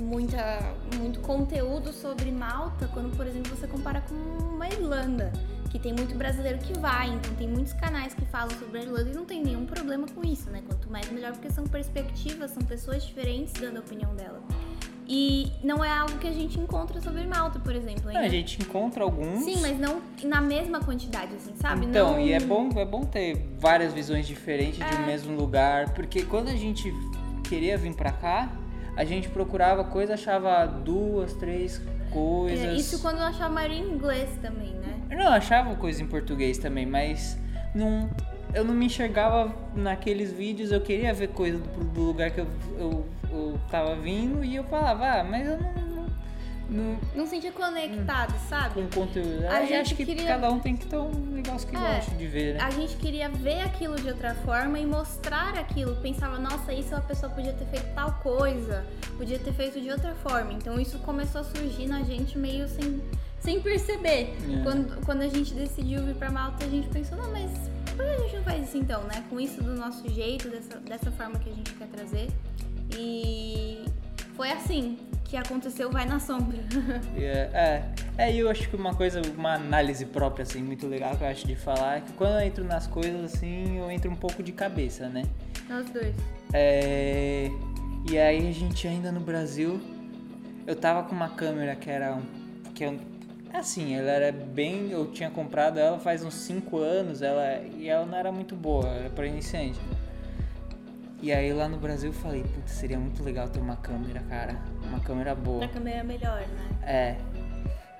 muita, 0.00 0.58
muito 0.98 1.20
conteúdo 1.20 1.92
sobre 1.92 2.30
Malta, 2.30 2.88
quando, 2.92 3.14
por 3.16 3.26
exemplo, 3.26 3.54
você 3.54 3.66
compara 3.66 4.00
com 4.02 4.14
uma 4.14 4.68
Irlanda, 4.68 5.32
que 5.70 5.78
tem 5.78 5.92
muito 5.92 6.14
brasileiro 6.16 6.58
que 6.58 6.78
vai, 6.78 7.08
então 7.08 7.32
tem 7.34 7.48
muitos 7.48 7.72
canais 7.74 8.12
que 8.14 8.24
falam 8.26 8.50
sobre 8.58 8.78
a 8.78 8.82
Irlanda 8.82 9.10
e 9.10 9.14
não 9.14 9.24
tem 9.24 9.42
nenhum 9.42 9.66
problema 9.66 10.06
com 10.08 10.26
isso, 10.26 10.50
né? 10.50 10.62
Quanto 10.66 10.90
mais 10.90 11.10
melhor, 11.12 11.32
porque 11.32 11.50
são 11.50 11.64
perspectivas, 11.64 12.50
são 12.50 12.62
pessoas 12.62 13.04
diferentes 13.04 13.52
dando 13.54 13.76
a 13.76 13.80
opinião 13.80 14.14
dela. 14.14 14.42
E 15.12 15.50
não 15.64 15.84
é 15.84 15.90
algo 15.90 16.18
que 16.18 16.28
a 16.28 16.32
gente 16.32 16.58
encontra 16.58 17.00
sobre 17.00 17.26
Malta, 17.26 17.58
por 17.58 17.74
exemplo. 17.74 18.08
Ainda. 18.08 18.20
a 18.20 18.28
gente 18.28 18.62
encontra 18.62 19.02
alguns. 19.02 19.42
Sim, 19.42 19.60
mas 19.60 19.76
não 19.76 20.00
na 20.22 20.40
mesma 20.40 20.78
quantidade, 20.80 21.34
assim, 21.34 21.52
sabe? 21.56 21.86
Então, 21.86 22.12
não... 22.12 22.20
e 22.20 22.32
é 22.32 22.38
bom, 22.38 22.68
é 22.76 22.84
bom 22.84 23.00
ter 23.00 23.44
várias 23.58 23.92
visões 23.92 24.24
diferentes 24.24 24.78
de 24.78 24.96
um 24.96 25.02
É. 25.02 25.06
mesmo 25.06 25.36
lugar, 25.36 25.94
porque 25.94 26.22
quando 26.22 26.46
a 26.48 26.54
gente 26.54 26.94
queria 27.42 27.76
vir 27.76 27.92
pra 27.94 28.12
cá, 28.12 28.48
a 29.00 29.04
gente 29.04 29.30
procurava 29.30 29.82
coisa, 29.82 30.12
achava 30.12 30.66
duas, 30.66 31.32
três 31.32 31.80
coisas. 32.12 32.66
É, 32.66 32.74
isso 32.74 33.00
quando 33.00 33.16
eu 33.16 33.24
achava 33.24 33.48
maioria 33.48 33.78
em 33.78 33.92
inglês 33.94 34.28
também, 34.42 34.74
né? 34.74 34.94
Eu 35.10 35.16
não 35.16 35.28
achava 35.28 35.74
coisa 35.74 36.02
em 36.02 36.06
português 36.06 36.58
também, 36.58 36.84
mas 36.84 37.38
não, 37.74 38.10
eu 38.52 38.62
não 38.62 38.74
me 38.74 38.84
enxergava 38.84 39.54
naqueles 39.74 40.30
vídeos, 40.30 40.70
eu 40.70 40.82
queria 40.82 41.14
ver 41.14 41.28
coisa 41.28 41.56
do, 41.56 41.84
do 41.84 42.00
lugar 42.02 42.30
que 42.30 42.40
eu, 42.40 42.46
eu, 42.78 43.06
eu 43.30 43.60
tava 43.70 43.96
vindo 43.96 44.44
e 44.44 44.54
eu 44.54 44.64
falava, 44.64 45.20
ah, 45.20 45.24
mas 45.24 45.48
eu 45.48 45.56
não. 45.56 45.89
Não, 46.70 46.98
não 47.14 47.26
sentia 47.26 47.50
conectado, 47.52 48.32
sabe? 48.48 48.74
com 48.74 49.00
conteúdo. 49.00 49.44
A 49.46 49.56
Aí 49.56 49.66
gente 49.68 49.80
acho 49.80 49.94
que 49.96 50.04
queria- 50.06 50.26
cada 50.26 50.50
um 50.50 50.58
tem 50.60 50.76
que 50.76 50.86
ter 50.86 50.96
um 50.96 51.10
negócio 51.10 51.68
que 51.68 51.76
É, 51.76 51.96
gosta 51.96 52.14
de 52.14 52.26
ver, 52.26 52.54
né? 52.54 52.60
A 52.62 52.70
gente 52.70 52.96
queria 52.96 53.28
ver 53.28 53.60
aquilo 53.62 53.96
de 53.96 54.08
outra 54.08 54.34
forma 54.36 54.78
e 54.78 54.86
mostrar 54.86 55.58
aquilo. 55.58 55.96
Pensava, 55.96 56.38
nossa, 56.38 56.72
isso 56.72 56.94
a 56.94 57.00
pessoa 57.00 57.30
podia 57.32 57.52
ter 57.52 57.66
feito 57.66 57.92
tal 57.94 58.12
coisa, 58.22 58.84
podia 59.16 59.38
ter 59.38 59.52
feito 59.52 59.80
de 59.80 59.90
outra 59.90 60.14
forma. 60.14 60.52
Então 60.52 60.78
isso 60.80 60.98
começou 61.00 61.40
a 61.40 61.44
surgir 61.44 61.86
na 61.86 62.02
gente 62.02 62.38
meio 62.38 62.68
sem, 62.68 63.02
sem 63.40 63.60
perceber. 63.60 64.36
É. 64.48 64.62
Quando, 64.62 65.04
quando 65.04 65.22
a 65.22 65.28
gente 65.28 65.52
decidiu 65.54 66.04
vir 66.04 66.14
pra 66.14 66.30
Malta, 66.30 66.64
a 66.64 66.68
gente 66.68 66.88
pensou, 66.88 67.18
não, 67.18 67.30
mas 67.32 67.50
por 67.96 68.04
que 68.06 68.10
a 68.12 68.18
gente 68.18 68.36
não 68.36 68.44
faz 68.44 68.68
isso 68.68 68.78
então, 68.78 69.02
né? 69.04 69.24
Com 69.28 69.40
isso 69.40 69.62
do 69.62 69.74
nosso 69.74 70.08
jeito, 70.08 70.48
dessa, 70.48 70.76
dessa 70.78 71.10
forma 71.10 71.38
que 71.38 71.50
a 71.50 71.52
gente 71.52 71.74
quer 71.74 71.88
trazer. 71.88 72.28
E 72.96 73.84
foi 74.40 74.52
assim 74.52 74.96
que 75.24 75.36
aconteceu 75.36 75.90
Vai 75.90 76.06
na 76.06 76.18
Sombra. 76.18 76.56
E 77.14 77.22
É, 77.22 77.50
é, 78.16 78.30
é, 78.30 78.34
eu 78.34 78.48
acho 78.48 78.70
que 78.70 78.74
uma 78.74 78.94
coisa, 78.94 79.20
uma 79.36 79.52
análise 79.52 80.06
própria, 80.06 80.44
assim, 80.44 80.62
muito 80.62 80.86
legal 80.86 81.14
que 81.14 81.22
eu 81.22 81.28
acho 81.28 81.46
de 81.46 81.54
falar 81.54 81.98
é 81.98 82.00
que 82.00 82.12
quando 82.14 82.32
eu 82.32 82.40
entro 82.40 82.64
nas 82.64 82.86
coisas, 82.86 83.34
assim, 83.34 83.76
eu 83.76 83.90
entro 83.90 84.10
um 84.10 84.16
pouco 84.16 84.42
de 84.42 84.50
cabeça, 84.50 85.10
né? 85.10 85.24
Nós 85.68 85.90
dois. 85.90 86.14
É, 86.54 87.50
e 88.10 88.18
aí 88.18 88.48
a 88.48 88.52
gente 88.52 88.88
ainda 88.88 89.12
no 89.12 89.20
Brasil, 89.20 89.78
eu 90.66 90.74
tava 90.74 91.06
com 91.06 91.14
uma 91.14 91.28
câmera 91.28 91.76
que 91.76 91.90
era 91.90 92.14
um, 92.14 92.22
que 92.74 92.82
eu, 92.82 92.98
assim, 93.52 93.94
ela 93.94 94.10
era 94.10 94.32
bem, 94.32 94.90
eu 94.90 95.12
tinha 95.12 95.28
comprado 95.28 95.78
ela 95.78 95.98
faz 95.98 96.24
uns 96.24 96.34
5 96.34 96.78
anos, 96.78 97.20
ela 97.20 97.60
e 97.76 97.90
ela 97.90 98.06
não 98.06 98.16
era 98.16 98.32
muito 98.32 98.56
boa, 98.56 98.88
era 98.88 99.10
para 99.10 99.26
iniciante. 99.26 99.78
E 101.22 101.32
aí 101.32 101.52
lá 101.52 101.68
no 101.68 101.76
Brasil 101.76 102.10
eu 102.10 102.14
falei, 102.14 102.42
putz, 102.42 102.72
seria 102.72 102.98
muito 102.98 103.22
legal 103.22 103.48
ter 103.48 103.60
uma 103.60 103.76
câmera, 103.76 104.20
cara, 104.28 104.56
uma 104.82 105.00
câmera 105.00 105.34
boa. 105.34 105.58
Pra 105.58 105.68
câmera 105.68 106.02
melhor, 106.02 106.40
né? 106.40 106.68
É. 106.82 107.16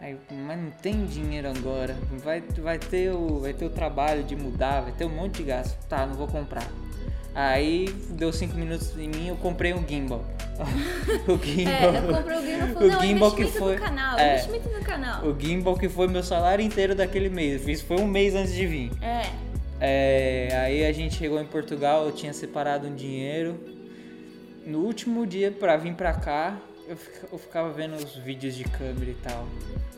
Aí, 0.00 0.16
mas 0.30 0.58
não 0.58 0.70
tem 0.70 1.04
dinheiro 1.04 1.50
agora. 1.50 1.94
Vai, 2.24 2.40
vai, 2.40 2.78
ter 2.78 3.12
o, 3.12 3.40
vai 3.40 3.52
ter 3.52 3.66
o 3.66 3.70
trabalho 3.70 4.24
de 4.24 4.34
mudar, 4.34 4.80
vai 4.80 4.92
ter 4.92 5.04
um 5.04 5.10
monte 5.10 5.36
de 5.36 5.42
gasto. 5.42 5.76
Tá, 5.86 6.06
não 6.06 6.14
vou 6.14 6.26
comprar. 6.26 6.66
Aí 7.34 7.86
deu 8.10 8.32
cinco 8.32 8.56
minutos 8.56 8.96
em 8.96 9.08
mim, 9.08 9.28
eu 9.28 9.36
comprei 9.36 9.74
um 9.74 9.86
gimbal. 9.86 10.24
o 11.28 11.38
gimbal. 11.44 11.74
É, 11.74 11.98
eu 11.98 12.16
comprei 12.16 12.38
o 12.38 12.42
gimbal 12.42 12.68
falei, 12.68 12.88
o 12.88 12.92
não, 12.92 13.00
gimbal 13.02 13.32
que 13.32 13.44
foi. 13.46 13.74
no 13.74 13.80
canal, 13.80 14.18
é, 14.18 14.34
investimento 14.34 14.68
no 14.70 14.84
canal. 14.84 15.26
o 15.26 15.38
gimbal 15.38 15.76
que 15.76 15.88
foi 15.88 16.08
meu 16.08 16.22
salário 16.22 16.64
inteiro 16.64 16.94
daquele 16.94 17.28
mês. 17.28 17.82
Foi 17.82 18.00
um 18.00 18.06
mês 18.06 18.34
antes 18.34 18.54
de 18.54 18.66
vir. 18.66 18.90
É, 19.02 19.26
É, 19.80 20.48
aí 20.62 20.84
a 20.84 20.92
gente 20.92 21.14
chegou 21.16 21.40
em 21.40 21.46
Portugal, 21.46 22.04
eu 22.04 22.12
tinha 22.12 22.32
separado 22.32 22.86
um 22.86 22.94
dinheiro. 22.94 23.58
No 24.66 24.80
último 24.80 25.26
dia 25.26 25.50
pra 25.50 25.76
vir 25.76 25.94
pra 25.94 26.12
cá, 26.12 26.60
eu, 26.86 26.96
eu 27.32 27.38
ficava 27.38 27.70
vendo 27.72 27.94
os 27.94 28.14
vídeos 28.16 28.54
de 28.54 28.64
câmera 28.64 29.10
e 29.10 29.14
tal. 29.22 29.46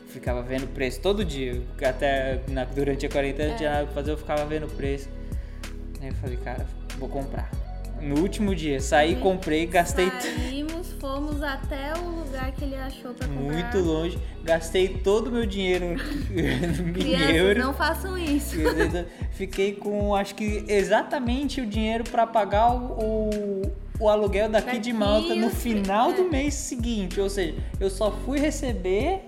Ficava 0.07 0.41
vendo 0.41 0.63
o 0.63 0.67
preço 0.67 1.01
todo 1.01 1.25
dia. 1.25 1.61
Até 1.85 2.39
na- 2.47 2.63
durante 2.65 3.05
a 3.05 3.09
quarentena 3.09 3.49
não 3.49 3.57
tinha 3.57 3.71
nada 3.71 3.85
pra 3.85 3.93
fazer, 3.95 4.11
eu 4.11 4.17
ficava 4.17 4.45
vendo 4.45 4.67
o 4.67 4.69
preço. 4.69 5.09
Aí 6.01 6.07
eu 6.07 6.13
falei, 6.15 6.37
cara, 6.37 6.65
vou 6.97 7.09
comprar. 7.09 7.51
No 8.01 8.19
último 8.21 8.53
dia, 8.55 8.79
saí, 8.79 9.15
comprei, 9.15 9.65
gastei 9.65 10.09
t- 10.11 10.21
saímos, 10.21 10.62
fomos 11.03 11.43
até 11.43 11.91
o 11.99 12.21
lugar 12.23 12.53
que 12.53 12.63
ele 12.63 12.77
achou 12.77 13.13
pra 13.13 13.27
comprar. 13.27 13.41
muito 13.51 13.77
longe, 13.79 14.17
gastei 14.41 14.87
todo 14.87 15.27
o 15.27 15.31
meu 15.33 15.45
dinheiro 15.45 15.83
em 15.85 15.97
Crianças, 16.93 17.35
euros. 17.35 17.61
não 17.65 17.73
façam 17.73 18.17
isso. 18.17 18.55
Fiquei 19.31 19.73
com, 19.73 20.15
acho 20.15 20.33
que 20.33 20.63
exatamente 20.65 21.59
o 21.59 21.65
dinheiro 21.65 22.05
para 22.05 22.25
pagar 22.25 22.71
o, 22.73 22.93
o, 23.03 23.61
o 23.99 24.07
aluguel 24.07 24.47
daqui, 24.47 24.67
Daqui 24.67 24.79
de 24.79 24.93
Malta 24.93 25.35
no 25.35 25.47
os- 25.47 25.61
final 25.61 26.11
é. 26.11 26.13
do 26.13 26.23
mês 26.31 26.53
seguinte. 26.53 27.19
Ou 27.19 27.29
seja, 27.29 27.53
eu 27.81 27.89
só 27.89 28.09
fui 28.09 28.39
receber 28.39 29.23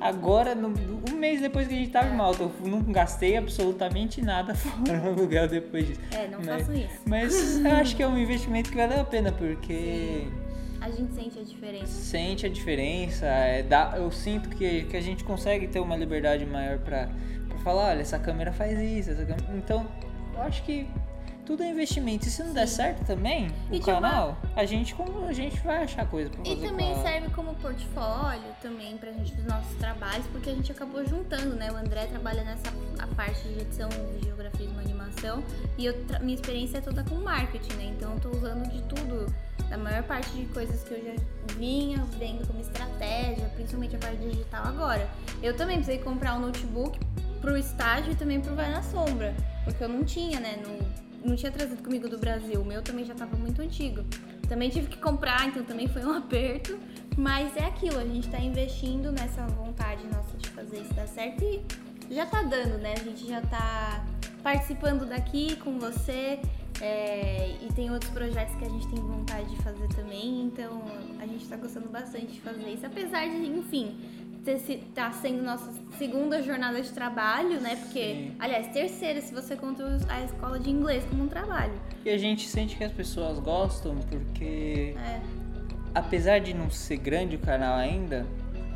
agora, 0.00 0.54
no, 0.54 0.72
um 1.12 1.16
mês 1.18 1.42
depois 1.42 1.68
que 1.68 1.74
a 1.74 1.76
gente 1.76 1.90
tava 1.90 2.08
É. 2.08 2.12
em 2.14 2.16
Malta. 2.16 2.44
Eu 2.44 2.50
não 2.64 2.80
gastei 2.80 3.36
absolutamente 3.36 4.22
nada 4.22 4.54
fora 4.56 5.02
o 5.04 5.08
aluguel 5.08 5.46
depois 5.48 5.86
disso. 5.86 6.00
É, 6.12 6.26
não 6.28 6.38
Mas- 6.42 6.62
façam 6.62 6.74
isso. 6.74 7.00
Mas 7.04 7.58
eu 7.62 7.72
acho 7.72 7.94
que 7.94 8.02
é 8.02 8.08
um 8.08 8.16
investimento 8.16 8.70
que 8.70 8.76
valeu 8.78 9.02
a 9.02 9.04
pena, 9.04 9.30
porque 9.30 10.26
A 10.80 10.90
gente 10.90 11.12
sente 11.12 11.38
a 11.38 11.42
diferença. 11.42 11.86
sente 11.86 12.46
a 12.46 12.48
diferença, 12.48 13.26
é, 13.26 13.62
dá, 13.62 13.94
eu 13.96 14.10
sinto 14.10 14.48
que, 14.48 14.84
que 14.84 14.96
a 14.96 15.00
gente 15.00 15.22
consegue 15.24 15.68
ter 15.68 15.78
uma 15.80 15.96
liberdade 15.96 16.46
maior 16.46 16.78
pra 16.78 17.08
falar, 17.62 17.90
olha, 17.90 18.00
essa 18.00 18.18
câmera 18.18 18.52
faz 18.52 18.78
isso, 18.78 19.10
essa 19.10 19.24
câmera... 19.24 19.44
então 19.54 19.86
eu 20.34 20.40
acho 20.42 20.62
que 20.62 20.86
tudo 21.50 21.64
é 21.64 21.68
investimento. 21.68 22.28
E 22.28 22.30
se 22.30 22.44
não 22.44 22.52
der 22.52 22.68
certo 22.68 23.04
também, 23.04 23.48
o 23.48 23.74
E, 23.74 23.80
tipo, 23.80 23.86
canal, 23.86 24.38
a 24.54 24.64
gente 24.64 24.94
como 24.94 25.26
a 25.26 25.32
gente 25.32 25.58
vai 25.62 25.82
achar 25.82 26.06
coisa 26.06 26.30
pra 26.30 26.42
E 26.42 26.54
fazer 26.54 26.68
também 26.68 26.86
com 26.86 27.00
ela. 27.00 27.02
serve 27.02 27.30
como 27.30 27.54
portfólio 27.56 28.54
também 28.62 28.96
pra 28.96 29.10
gente 29.10 29.34
dos 29.34 29.44
nossos 29.46 29.74
trabalhos, 29.74 30.24
porque 30.28 30.48
a 30.48 30.54
gente 30.54 30.70
acabou 30.70 31.04
juntando, 31.04 31.56
né? 31.56 31.72
O 31.72 31.76
André 31.76 32.06
trabalha 32.06 32.44
nessa 32.44 32.72
a 33.00 33.06
parte 33.16 33.42
de 33.48 33.62
edição, 33.62 33.88
videografismo, 34.14 34.78
animação, 34.78 35.42
e 35.76 35.86
eu 35.86 35.94
minha 36.20 36.36
experiência 36.36 36.78
é 36.78 36.80
toda 36.80 37.02
com 37.02 37.16
marketing, 37.16 37.72
né? 37.72 37.84
Então 37.96 38.12
eu 38.12 38.20
tô 38.20 38.28
usando 38.28 38.70
de 38.70 38.80
tudo, 38.82 39.26
da 39.68 39.76
maior 39.76 40.04
parte 40.04 40.30
de 40.30 40.46
coisas 40.46 40.84
que 40.84 40.94
eu 40.94 41.04
já 41.04 41.54
vinha 41.56 41.98
vendo 42.16 42.46
como 42.46 42.60
estratégia, 42.60 43.48
principalmente 43.56 43.96
a 43.96 43.98
parte 43.98 44.18
digital 44.18 44.66
agora. 44.66 45.10
Eu 45.42 45.56
também 45.56 45.78
precisei 45.78 45.98
comprar 45.98 46.34
um 46.34 46.40
notebook 46.42 46.96
pro 47.40 47.56
estágio 47.56 48.12
e 48.12 48.14
também 48.14 48.40
pro 48.40 48.54
Vai 48.54 48.70
na 48.70 48.82
Sombra, 48.84 49.34
porque 49.64 49.82
eu 49.82 49.88
não 49.88 50.04
tinha, 50.04 50.38
né? 50.38 50.56
No, 50.64 51.09
não 51.24 51.36
tinha 51.36 51.52
trazido 51.52 51.82
comigo 51.82 52.08
do 52.08 52.18
Brasil, 52.18 52.60
o 52.60 52.64
meu 52.64 52.82
também 52.82 53.04
já 53.04 53.14
tava 53.14 53.36
muito 53.36 53.60
antigo. 53.60 54.04
Também 54.48 54.68
tive 54.70 54.88
que 54.88 54.98
comprar, 54.98 55.48
então 55.48 55.62
também 55.64 55.86
foi 55.86 56.04
um 56.04 56.12
aperto. 56.16 56.78
Mas 57.16 57.56
é 57.56 57.64
aquilo, 57.64 57.98
a 57.98 58.04
gente 58.04 58.28
tá 58.28 58.38
investindo 58.38 59.12
nessa 59.12 59.46
vontade 59.46 60.02
nossa 60.06 60.36
de 60.38 60.48
fazer 60.48 60.80
isso 60.80 60.94
dar 60.94 61.06
certo 61.06 61.44
e 61.44 61.62
já 62.14 62.26
tá 62.26 62.42
dando, 62.42 62.78
né? 62.78 62.94
A 62.94 63.04
gente 63.04 63.26
já 63.26 63.40
tá 63.42 64.04
participando 64.42 65.06
daqui 65.06 65.56
com 65.56 65.78
você 65.78 66.40
é, 66.80 67.56
e 67.60 67.72
tem 67.74 67.90
outros 67.90 68.10
projetos 68.10 68.54
que 68.56 68.64
a 68.64 68.68
gente 68.68 68.88
tem 68.88 68.98
vontade 69.00 69.50
de 69.50 69.62
fazer 69.62 69.86
também, 69.88 70.44
então 70.44 70.82
a 71.18 71.26
gente 71.26 71.46
tá 71.46 71.56
gostando 71.56 71.88
bastante 71.88 72.28
de 72.28 72.40
fazer 72.40 72.70
isso. 72.70 72.86
Apesar 72.86 73.28
de, 73.28 73.46
enfim, 73.46 73.98
tá 74.94 75.12
sendo 75.12 75.42
nossa 75.42 75.70
segunda 75.98 76.42
jornada 76.42 76.80
de 76.80 76.90
trabalho, 76.90 77.60
né? 77.60 77.76
Porque, 77.76 78.00
Sim. 78.00 78.32
aliás, 78.38 78.68
terceira, 78.68 79.20
se 79.20 79.32
você 79.34 79.54
conta 79.56 79.84
a 80.08 80.22
escola 80.22 80.58
de 80.58 80.70
inglês 80.70 81.04
como 81.08 81.24
um 81.24 81.28
trabalho. 81.28 81.72
E 82.04 82.10
a 82.10 82.18
gente 82.18 82.48
sente 82.48 82.76
que 82.76 82.84
as 82.84 82.92
pessoas 82.92 83.38
gostam 83.38 83.96
porque, 84.08 84.94
É. 84.96 85.20
apesar 85.94 86.38
de 86.40 86.54
não 86.54 86.70
ser 86.70 86.96
grande 86.96 87.36
o 87.36 87.38
canal 87.38 87.76
ainda, 87.76 88.26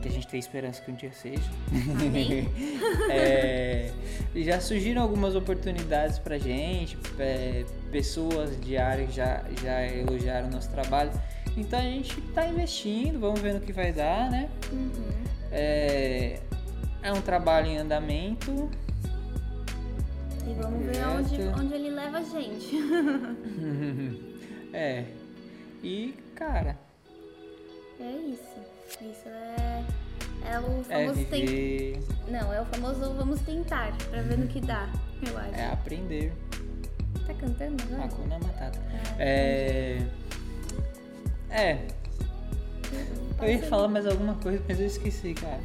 que 0.02 0.08
a 0.08 0.12
gente 0.12 0.26
tem 0.28 0.38
esperança 0.38 0.82
que 0.82 0.90
um 0.90 0.94
dia 0.94 1.12
seja, 1.12 1.42
é, 3.10 3.90
já 4.36 4.60
surgiram 4.60 5.00
algumas 5.00 5.34
oportunidades 5.34 6.18
pra 6.18 6.36
gente, 6.36 6.98
é, 7.18 7.64
pessoas 7.90 8.60
de 8.60 8.76
área 8.76 9.06
já, 9.10 9.42
já 9.62 9.82
elogiaram 9.86 10.48
o 10.48 10.50
nosso 10.50 10.70
trabalho. 10.70 11.10
Então 11.56 11.78
a 11.78 11.82
gente 11.82 12.20
tá 12.34 12.46
investindo, 12.46 13.18
vamos 13.18 13.40
ver 13.40 13.54
no 13.54 13.60
que 13.60 13.72
vai 13.72 13.92
dar, 13.92 14.30
né? 14.30 14.50
Uhum. 14.70 15.24
É, 15.56 16.40
é 17.02 17.12
um 17.12 17.22
trabalho 17.22 17.68
em 17.68 17.78
andamento. 17.78 18.68
E 20.46 20.52
vamos 20.60 20.84
ver 20.84 21.06
onde, 21.06 21.42
onde 21.60 21.74
ele 21.74 21.90
leva 21.90 22.18
a 22.18 22.22
gente. 22.22 22.76
é. 24.74 25.04
E, 25.82 26.14
cara, 26.34 26.76
É 28.00 28.10
isso. 28.10 28.58
Isso 29.00 29.28
é. 29.28 29.84
É 30.46 30.58
o 30.58 30.80
é 30.90 31.06
famoso 31.06 31.24
tem... 31.26 31.46
viver, 31.46 32.00
Não, 32.28 32.52
é 32.52 32.60
o 32.60 32.66
famoso 32.66 33.14
vamos 33.14 33.40
tentar, 33.40 33.96
pra 34.10 34.20
ver 34.20 34.36
no 34.36 34.46
que 34.46 34.60
dá, 34.60 34.90
eu 35.26 35.38
acho. 35.38 35.54
é 35.54 35.72
aprender. 35.72 36.32
Tá 37.26 37.32
cantando 37.32 37.82
agora? 37.84 38.04
Hakuna 38.04 38.38
Matata. 38.38 38.78
É. 39.18 40.02
É. 41.48 41.86
Eu 43.42 43.48
ia 43.48 43.62
falar 43.62 43.88
mais 43.88 44.06
alguma 44.06 44.34
coisa, 44.34 44.62
mas 44.68 44.80
eu 44.80 44.86
esqueci, 44.86 45.34
cara. 45.34 45.60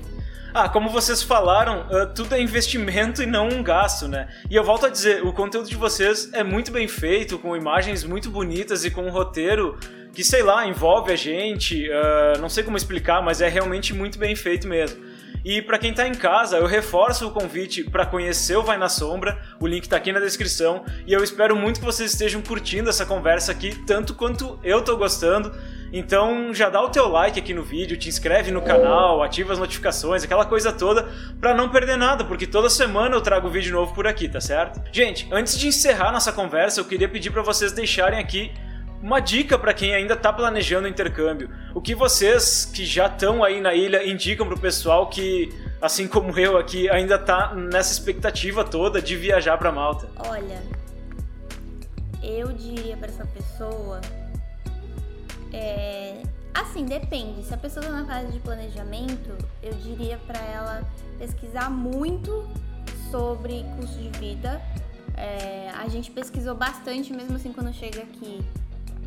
Ah, 0.54 0.68
como 0.68 0.90
vocês 0.90 1.22
falaram, 1.22 1.86
ah, 1.92 2.08
tudo 2.08 2.34
é 2.34 2.42
investimento 2.42 3.22
e 3.22 3.26
não 3.26 3.48
um 3.48 3.64
gasto, 3.64 4.08
né? 4.08 4.28
E 4.50 4.56
eu 4.56 4.64
volto 4.64 4.86
a 4.86 4.90
dizer, 4.90 5.24
o 5.24 5.32
conteúdo 5.32 5.70
de 5.70 5.76
vocês 5.76 6.30
é 6.34 6.44
muito 6.44 6.72
bem 6.72 6.88
feito, 6.88 7.38
com 7.38 7.56
imagens 7.56 8.04
muito 8.04 8.30
bonitas 8.30 8.84
e 8.84 8.92
com 8.92 9.04
um 9.04 9.12
roteiro 9.12 9.78
que, 10.12 10.24
sei 10.24 10.42
lá, 10.42 10.66
envolve 10.66 11.12
a 11.12 11.16
gente. 11.16 11.90
ah, 11.92 12.34
não 12.40 12.50
sei 12.50 12.64
como 12.64 12.78
explicar, 12.78 13.22
mas 13.22 13.42
é 13.42 13.48
realmente 13.48 13.94
muito 13.94 14.18
bem 14.18 14.36
feito 14.36 14.68
mesmo. 14.68 15.10
E 15.46 15.62
pra 15.62 15.78
quem 15.78 15.94
tá 15.94 16.06
em 16.08 16.14
casa, 16.14 16.58
eu 16.58 16.66
reforço 16.66 17.28
o 17.28 17.32
convite 17.32 17.84
pra 17.84 18.06
conhecer 18.06 18.58
o 18.58 18.64
Vai 18.64 18.78
na 18.78 18.90
Sombra, 18.90 19.40
o 19.60 19.68
link 19.68 19.88
tá 19.88 19.96
aqui 19.96 20.12
na 20.12 20.20
descrição, 20.20 20.84
e 21.08 21.14
eu 21.14 21.24
espero 21.24 21.56
muito 21.56 21.80
que 21.80 21.86
vocês 21.86 22.12
estejam 22.12 22.42
curtindo 22.42 22.90
essa 22.90 23.06
conversa 23.06 23.52
aqui, 23.52 23.74
tanto 23.86 24.14
quanto 24.14 24.60
eu 24.64 24.82
tô 24.82 24.98
gostando. 24.98 25.56
Então 25.92 26.54
já 26.54 26.70
dá 26.70 26.82
o 26.82 26.90
teu 26.90 27.08
like 27.08 27.40
aqui 27.40 27.54
no 27.54 27.64
vídeo, 27.64 27.98
te 27.98 28.10
inscreve 28.10 28.52
no 28.52 28.62
canal, 28.62 29.24
ativa 29.24 29.54
as 29.54 29.60
notificações, 29.60 30.24
aquela 30.24 30.46
coisa 30.46 30.72
toda, 30.72 31.08
pra 31.40 31.54
não 31.54 31.70
perder 31.70 31.98
nada, 31.98 32.24
porque 32.24 32.46
toda 32.46 32.70
semana 32.70 33.16
eu 33.16 33.22
trago 33.22 33.50
vídeo 33.50 33.74
novo 33.74 33.94
por 33.94 34.06
aqui, 34.06 34.30
tá 34.30 34.40
certo? 34.40 34.82
Gente, 34.92 35.28
antes 35.32 35.58
de 35.58 35.68
encerrar 35.68 36.12
nossa 36.12 36.32
conversa, 36.32 36.80
eu 36.80 36.86
queria 36.86 37.10
pedir 37.10 37.32
pra 37.32 37.42
vocês 37.42 37.72
deixarem 37.72 38.20
aqui 38.20 38.52
uma 39.02 39.20
dica 39.20 39.58
para 39.58 39.74
quem 39.74 39.96
ainda 39.96 40.14
está 40.14 40.32
planejando 40.32 40.86
o 40.86 40.90
intercâmbio. 40.90 41.50
O 41.74 41.82
que 41.82 41.96
vocês 41.96 42.66
que 42.66 42.86
já 42.86 43.08
estão 43.08 43.44
aí 43.44 43.62
na 43.62 43.74
ilha 43.74 44.06
indicam 44.06 44.46
para 44.46 44.56
o 44.56 44.60
pessoal 44.60 45.08
que, 45.10 45.50
assim 45.82 46.08
como 46.08 46.38
eu 46.38 46.58
aqui, 46.58 46.90
ainda 46.90 47.16
está 47.16 47.56
nessa 47.56 47.94
expectativa 47.94 48.64
toda 48.64 49.02
de 49.02 49.16
viajar 49.16 49.58
para 49.58 49.72
Malta? 49.72 50.10
Olha, 50.18 50.62
eu 52.22 52.52
diria 52.52 52.98
pra 52.98 53.08
essa 53.08 53.26
pessoa. 53.26 54.02
É, 55.54 56.22
assim, 56.54 56.86
depende. 56.86 57.44
Se 57.44 57.54
a 57.54 57.58
pessoa 57.58 57.86
tá 57.86 57.92
na 57.92 58.06
fase 58.06 58.32
de 58.32 58.40
planejamento, 58.40 59.36
eu 59.62 59.74
diria 59.76 60.18
pra 60.28 60.40
ela 60.40 60.84
pesquisar 61.18 61.70
muito 61.70 62.48
sobre 63.12 63.66
custo 63.78 63.98
de 63.98 64.10
vida. 64.20 64.62
É, 65.16 65.70
a 65.78 65.88
gente 65.88 66.12
pesquisou 66.12 66.56
bastante, 66.56 67.12
mesmo 67.14 67.36
assim, 67.36 67.52
quando 67.52 67.74
chega 67.74 68.04
aqui. 68.04 68.44